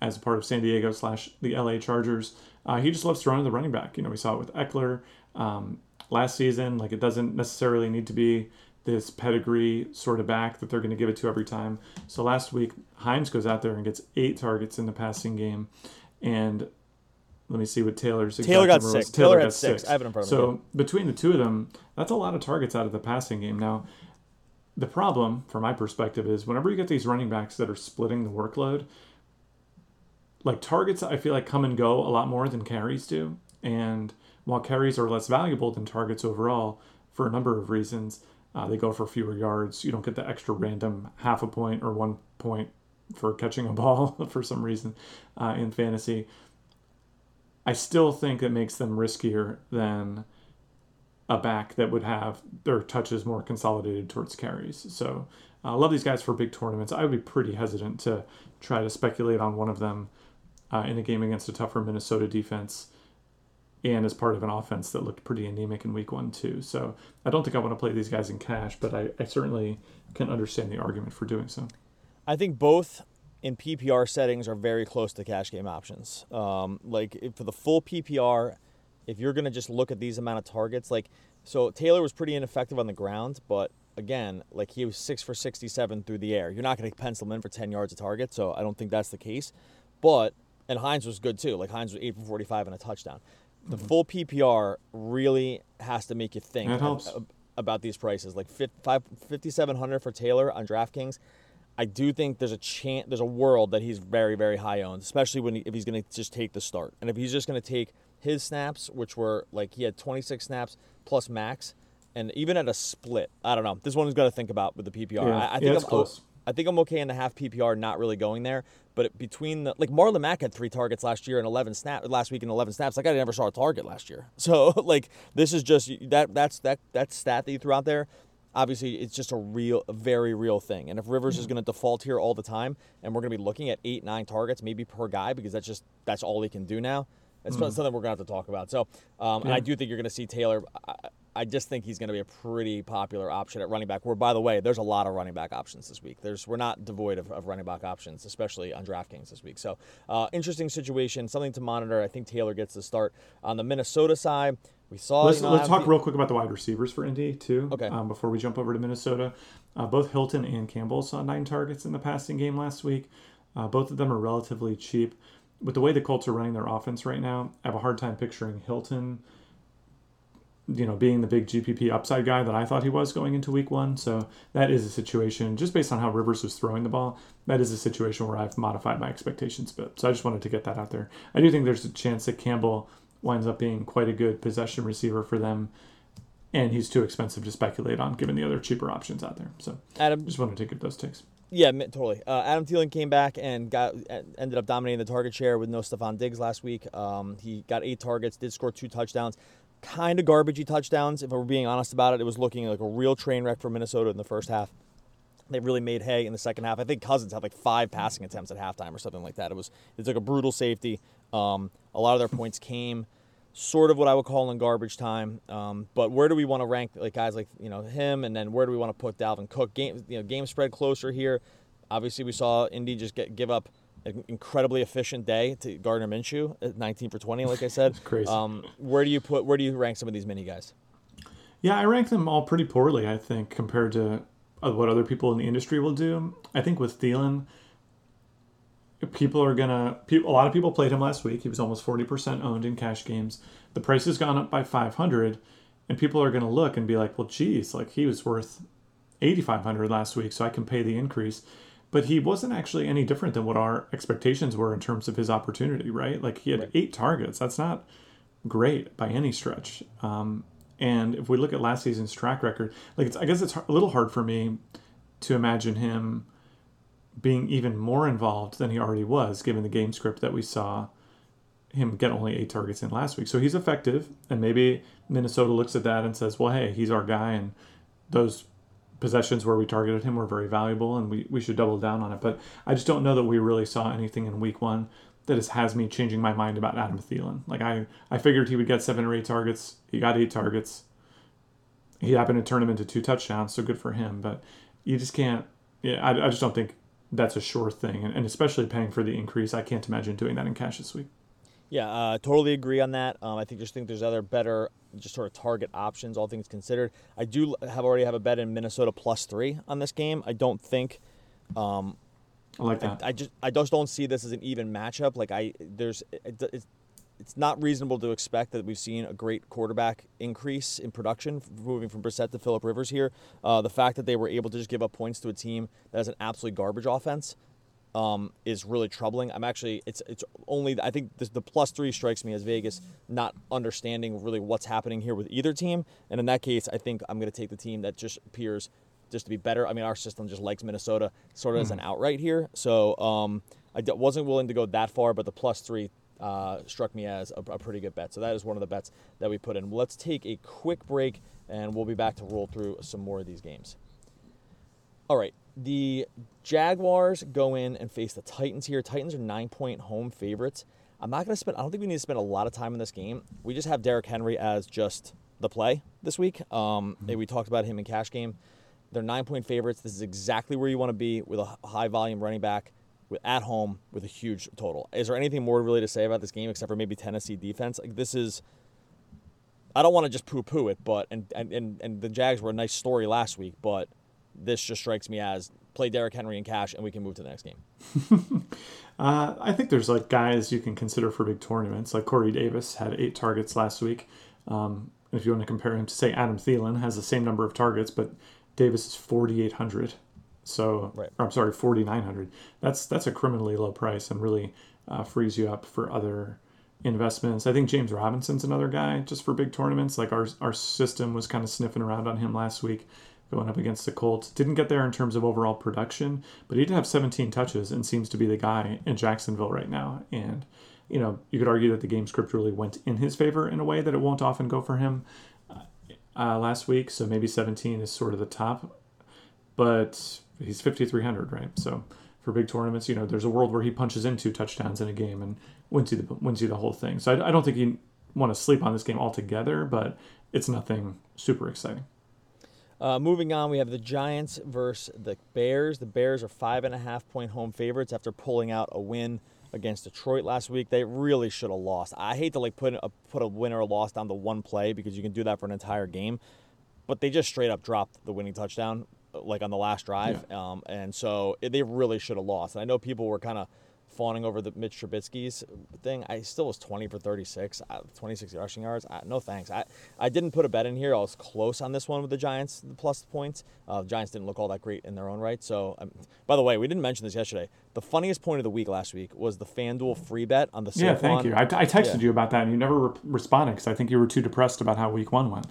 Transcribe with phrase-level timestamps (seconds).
[0.01, 2.35] as a part of San Diego slash the LA Chargers,
[2.67, 3.97] uh, he just loves throwing the running back.
[3.97, 5.01] You know, we saw it with Ekeler
[5.35, 6.79] um, last season.
[6.79, 8.51] Like it doesn't necessarily need to be
[8.85, 11.79] this pedigree sort of back that they're going to give it to every time.
[12.07, 15.69] So last week, Hines goes out there and gets eight targets in the passing game,
[16.21, 16.69] and
[17.49, 18.39] let me see what Taylor's.
[18.39, 19.11] Taylor got six.
[19.11, 19.83] Taylor, Taylor had six.
[19.83, 19.89] six.
[19.89, 20.37] I have it in front of me.
[20.37, 23.41] So between the two of them, that's a lot of targets out of the passing
[23.41, 23.59] game.
[23.59, 23.87] Now,
[24.77, 28.25] the problem, from my perspective, is whenever you get these running backs that are splitting
[28.25, 28.87] the workload,
[30.45, 33.39] like targets, I feel like come and go a lot more than carries do.
[33.63, 34.13] And
[34.45, 36.81] while carries are less valuable than targets overall,
[37.13, 38.21] for a number of reasons,
[38.55, 39.85] uh, they go for fewer yards.
[39.85, 42.71] You don't get the extra random half a point or one point
[43.15, 44.95] for catching a ball for some reason
[45.37, 46.27] uh, in fantasy.
[47.65, 50.25] I still think it makes them riskier than
[51.29, 54.87] a back that would have their touches more consolidated towards carries.
[54.93, 55.29] So
[55.65, 56.93] uh, I uh, love these guys for big tournaments.
[56.93, 58.25] I would be pretty hesitant to
[58.61, 60.09] try to speculate on one of them
[60.73, 62.89] uh, in a game against a tougher Minnesota defense
[63.85, 66.63] and as part of an offense that looked pretty anemic in week one, too.
[66.63, 69.25] So I don't think I want to play these guys in cash, but I, I
[69.25, 69.79] certainly
[70.15, 71.67] can understand the argument for doing so.
[72.27, 73.05] I think both
[73.43, 76.27] in PPR settings are very close to cash game options.
[76.31, 78.57] Um, like for the full PPR,
[79.09, 81.09] if you're going to just look at these amount of targets, like
[81.45, 85.35] so Taylor was pretty ineffective on the ground, but again, like he was six for
[85.35, 86.51] 67 through the air.
[86.51, 88.79] You're not going to pencil him in for 10 yards of target, so I don't
[88.79, 89.53] think that's the case.
[90.01, 90.35] But
[90.69, 91.57] and Hines was good too.
[91.57, 93.21] Like Hines was eight for 45 and a touchdown.
[93.69, 93.87] The mm-hmm.
[93.87, 96.71] full PPR really has to make you think
[97.57, 98.35] about these prices.
[98.35, 101.19] Like 5,700 for Taylor on DraftKings
[101.79, 105.03] I do think there's a chance, there's a world that he's very, very high owned,
[105.03, 107.49] especially when he, if he's going to just take the start, and if he's just
[107.49, 111.75] going to take his snaps, which were like he had 26 snaps plus max,
[112.15, 113.79] and even at a split, I don't know.
[113.83, 115.27] This one's got to think about with the PPR.
[115.27, 116.21] Yeah, I, I think yeah, I'm, close.
[116.47, 118.65] I think I'm okay in the half PPR, not really going there.
[118.95, 122.31] But between the like Marlon Mack had three targets last year and 11 snap last
[122.31, 122.97] week and 11 snaps.
[122.97, 124.27] Like I never saw a target last year.
[124.37, 128.09] So like this is just that that's that that stat that you threw out there
[128.55, 130.91] obviously it's just a real, a very real thing.
[130.91, 133.39] And if Rivers is going to default here all the time, and we're going to
[133.39, 136.49] be looking at eight, nine targets maybe per guy because that's just that's all he
[136.49, 137.07] can do now.
[137.45, 137.73] It's mm.
[137.73, 138.71] something we're going to have to talk about.
[138.71, 138.83] So,
[139.19, 139.47] um, yeah.
[139.47, 140.63] and I do think you're going to see Taylor.
[140.87, 140.95] I,
[141.35, 144.05] I just think he's going to be a pretty popular option at running back.
[144.05, 146.21] Where, by the way, there's a lot of running back options this week.
[146.21, 149.59] There's we're not devoid of, of running back options, especially on DraftKings this week.
[149.59, 152.03] So, uh, interesting situation, something to monitor.
[152.03, 154.59] I think Taylor gets the start on the Minnesota side.
[154.91, 155.25] We saw.
[155.25, 157.71] Let's, you know, let's talk the, real quick about the wide receivers for Indy too.
[157.73, 157.87] Okay.
[157.87, 159.33] Um, before we jump over to Minnesota,
[159.75, 163.09] uh, both Hilton and Campbell saw nine targets in the passing game last week.
[163.57, 165.15] Uh, both of them are relatively cheap.
[165.63, 167.97] With the way the Colts are running their offense right now, I have a hard
[167.97, 169.21] time picturing Hilton
[170.69, 173.51] you know, being the big GPP upside guy that I thought he was going into
[173.51, 173.97] week one.
[173.97, 177.61] So that is a situation, just based on how Rivers was throwing the ball, that
[177.61, 180.01] is a situation where I've modified my expectations a bit.
[180.01, 181.11] So I just wanted to get that out there.
[181.35, 182.89] I do think there's a chance that Campbell
[183.23, 185.71] winds up being quite a good possession receiver for them.
[186.55, 189.51] And he's too expensive to speculate on given the other cheaper options out there.
[189.59, 191.23] So Adam, just wanted to get those takes.
[191.55, 192.23] Yeah, totally.
[192.27, 193.95] Uh, Adam Thielen came back and got
[194.39, 196.87] ended up dominating the target share with no Stefon Diggs last week.
[196.95, 199.37] Um, he got eight targets, did score two touchdowns
[199.83, 201.23] kind of garbagey touchdowns.
[201.23, 203.69] If we're being honest about it, it was looking like a real train wreck for
[203.69, 204.71] Minnesota in the first half.
[205.51, 206.79] They really made hay in the second half.
[206.79, 209.51] I think Cousins had like five passing attempts at halftime or something like that.
[209.51, 211.01] It was it's like a brutal safety.
[211.33, 213.07] Um, a lot of their points came
[213.53, 215.41] sort of what I would call in garbage time.
[215.49, 218.35] Um, but where do we want to rank like guys like you know him, and
[218.35, 219.75] then where do we want to put Dalvin Cook?
[219.75, 221.41] Game you know game spread closer here.
[221.91, 223.69] Obviously, we saw Indy just get give up
[224.29, 227.99] incredibly efficient day to Gardner Minshew at 19 for 20, like I said.
[228.05, 228.29] crazy.
[228.29, 229.45] Um, where do you put?
[229.45, 230.73] Where do you rank some of these mini guys?
[231.61, 233.07] Yeah, I rank them all pretty poorly.
[233.07, 234.23] I think compared to
[234.63, 236.37] uh, what other people in the industry will do.
[236.55, 237.47] I think with Thielen,
[239.13, 239.99] people are gonna.
[240.11, 241.43] A lot of people played him last week.
[241.43, 243.39] He was almost 40% owned in cash games.
[243.75, 245.39] The price has gone up by 500,
[245.89, 248.63] and people are gonna look and be like, "Well, geez, like he was worth
[249.21, 251.43] 8,500 last week, so I can pay the increase."
[251.93, 255.31] But he wasn't actually any different than what our expectations were in terms of his
[255.31, 256.21] opportunity, right?
[256.21, 256.71] Like he had right.
[256.75, 257.39] eight targets.
[257.39, 257.85] That's not
[258.49, 259.85] great by any stretch.
[260.01, 260.45] Um,
[260.81, 263.65] and if we look at last season's track record, like it's, I guess it's a
[263.69, 264.59] little hard for me
[265.21, 266.27] to imagine him
[267.21, 270.89] being even more involved than he already was, given the game script that we saw
[271.75, 273.29] him get only eight targets in last week.
[273.29, 277.05] So he's effective, and maybe Minnesota looks at that and says, "Well, hey, he's our
[277.05, 277.53] guy," and
[278.11, 278.45] those
[279.03, 282.13] possessions where we targeted him were very valuable and we, we should double down on
[282.13, 282.21] it.
[282.23, 284.89] But I just don't know that we really saw anything in week one
[285.27, 287.41] that has me changing my mind about Adam Thielen.
[287.47, 289.77] Like I, I figured he would get seven or eight targets.
[289.91, 290.85] He got eight targets.
[292.01, 294.21] He happened to turn them into two touchdowns, so good for him.
[294.21, 294.43] But
[294.85, 295.45] you just can't.
[295.83, 296.77] Yeah, I, I just don't think
[297.11, 299.53] that's a sure thing, and, and especially paying for the increase.
[299.53, 301.09] I can't imagine doing that in cash this week.
[301.73, 303.17] Yeah, uh, totally agree on that.
[303.23, 306.47] Um, I think just think there's other better, just sort of target options, all things
[306.47, 306.93] considered.
[307.17, 310.23] I do have already have a bet in Minnesota plus three on this game.
[310.27, 311.01] I don't think.
[311.57, 311.97] Um,
[312.61, 313.03] I like that.
[313.03, 315.17] I, I, just I just don't see this as an even matchup.
[315.17, 316.67] Like I there's it, it's
[317.19, 321.89] it's not reasonable to expect that we've seen a great quarterback increase in production moving
[321.89, 323.13] from Brissett to Philip Rivers here.
[323.43, 325.71] Uh, the fact that they were able to just give up points to a team
[325.91, 327.35] that has an absolutely garbage offense
[327.95, 329.31] um, is really troubling.
[329.33, 332.81] I'm actually it's it's only I think this, the plus three strikes me as Vegas
[333.09, 337.03] not understanding really what's happening here with either team, and in that case, I think
[337.09, 338.71] I'm going to take the team that just appears
[339.11, 339.69] just to be better.
[339.69, 341.67] I mean, our system just likes Minnesota sort of mm-hmm.
[341.67, 341.87] as an hmm.
[341.87, 343.43] outright here, so um,
[343.75, 347.05] I d- wasn't willing to go that far, but the plus three uh, struck me
[347.05, 348.15] as a, a, pretty good bet.
[348.15, 349.71] So that is one of the bets that we put in.
[349.71, 353.27] Let's take a quick break, and we'll be back to roll through some more of
[353.27, 353.77] these games.
[355.09, 356.07] All right, the
[356.43, 358.83] Jaguars go in and face the Titans here.
[358.83, 360.65] Titans are nine point home favorites.
[361.01, 362.53] I'm not going to spend, I don't think we need to spend a lot of
[362.53, 363.23] time in this game.
[363.43, 366.41] We just have Derrick Henry as just the play this week.
[366.53, 367.19] Um, mm-hmm.
[367.19, 368.37] we talked about him in cash game.
[368.93, 369.81] They're nine point favorites.
[369.81, 372.73] This is exactly where you want to be with a high volume running back
[373.09, 374.89] with, at home with a huge total.
[374.93, 377.81] Is there anything more really to say about this game except for maybe Tennessee defense?
[377.81, 378.43] Like this is,
[379.75, 382.43] I don't want to just poo poo it, but and, and and and the Jags
[382.43, 383.89] were a nice story last week, but
[384.35, 387.23] this just strikes me as play Derrick Henry in cash and we can move to
[387.23, 387.57] the next game.
[388.99, 391.95] uh, I think there's like guys you can consider for big tournaments.
[391.95, 394.09] Like Corey Davis had eight targets last week.
[394.49, 397.45] Um, if you want to compare him to say Adam Thielen has the same number
[397.45, 398.13] of targets, but
[398.57, 399.95] Davis is 4,800.
[400.45, 401.11] So, right.
[401.19, 402.31] I'm sorry, 4,900.
[402.61, 404.55] That's that's a criminally low price and really
[404.89, 406.41] uh, frees you up for other
[406.83, 407.47] investments.
[407.47, 409.99] I think James Robinson's another guy just for big tournaments.
[409.99, 412.89] Like our our system was kind of sniffing around on him last week
[413.33, 414.31] going up against the Colts.
[414.31, 417.85] Didn't get there in terms of overall production, but he did have 17 touches and
[417.85, 420.05] seems to be the guy in Jacksonville right now.
[420.13, 420.45] And,
[420.89, 423.59] you know, you could argue that the game script really went in his favor in
[423.59, 425.05] a way that it won't often go for him.
[425.51, 425.61] Uh,
[426.15, 428.79] uh, last week, so maybe 17 is sort of the top.
[429.57, 431.59] But he's 5,300, right?
[431.59, 431.85] So
[432.23, 434.89] for big tournaments, you know, there's a world where he punches in two touchdowns in
[434.89, 435.37] a game and
[435.71, 436.99] wins you the wins you the whole thing.
[436.99, 437.79] So I, I don't think you
[438.15, 439.99] want to sleep on this game altogether, but
[440.33, 441.85] it's nothing super exciting.
[442.83, 445.79] Uh, moving on, we have the Giants versus the Bears.
[445.79, 449.21] The Bears are five and a half point home favorites after pulling out a win
[449.53, 450.69] against Detroit last week.
[450.69, 451.95] They really should have lost.
[451.97, 454.43] I hate to like put a put a win or a loss down to one
[454.43, 456.19] play because you can do that for an entire game,
[456.89, 460.51] but they just straight up dropped the winning touchdown like on the last drive, yeah.
[460.51, 462.57] um, and so they really should have lost.
[462.57, 463.47] And I know people were kind of
[463.93, 465.45] fawning over the Mitch Trubisky's
[465.83, 466.05] thing.
[466.09, 468.87] I still was 20 for 36, uh, 26 rushing yards.
[468.89, 469.51] I, no thanks.
[469.51, 469.65] I,
[469.99, 470.95] I didn't put a bet in here.
[470.95, 473.45] I was close on this one with the Giants, the plus points.
[473.69, 475.43] Uh, the Giants didn't look all that great in their own right.
[475.43, 475.91] So, um,
[476.27, 477.49] by the way, we didn't mention this yesterday.
[477.75, 480.71] The funniest point of the week last week was the FanDuel free bet on the
[480.71, 480.83] Saquon.
[480.83, 481.35] Yeah, thank you.
[481.35, 482.01] I, I texted yeah.
[482.01, 484.61] you about that, and you never re- responded because I think you were too depressed
[484.61, 485.47] about how week one went.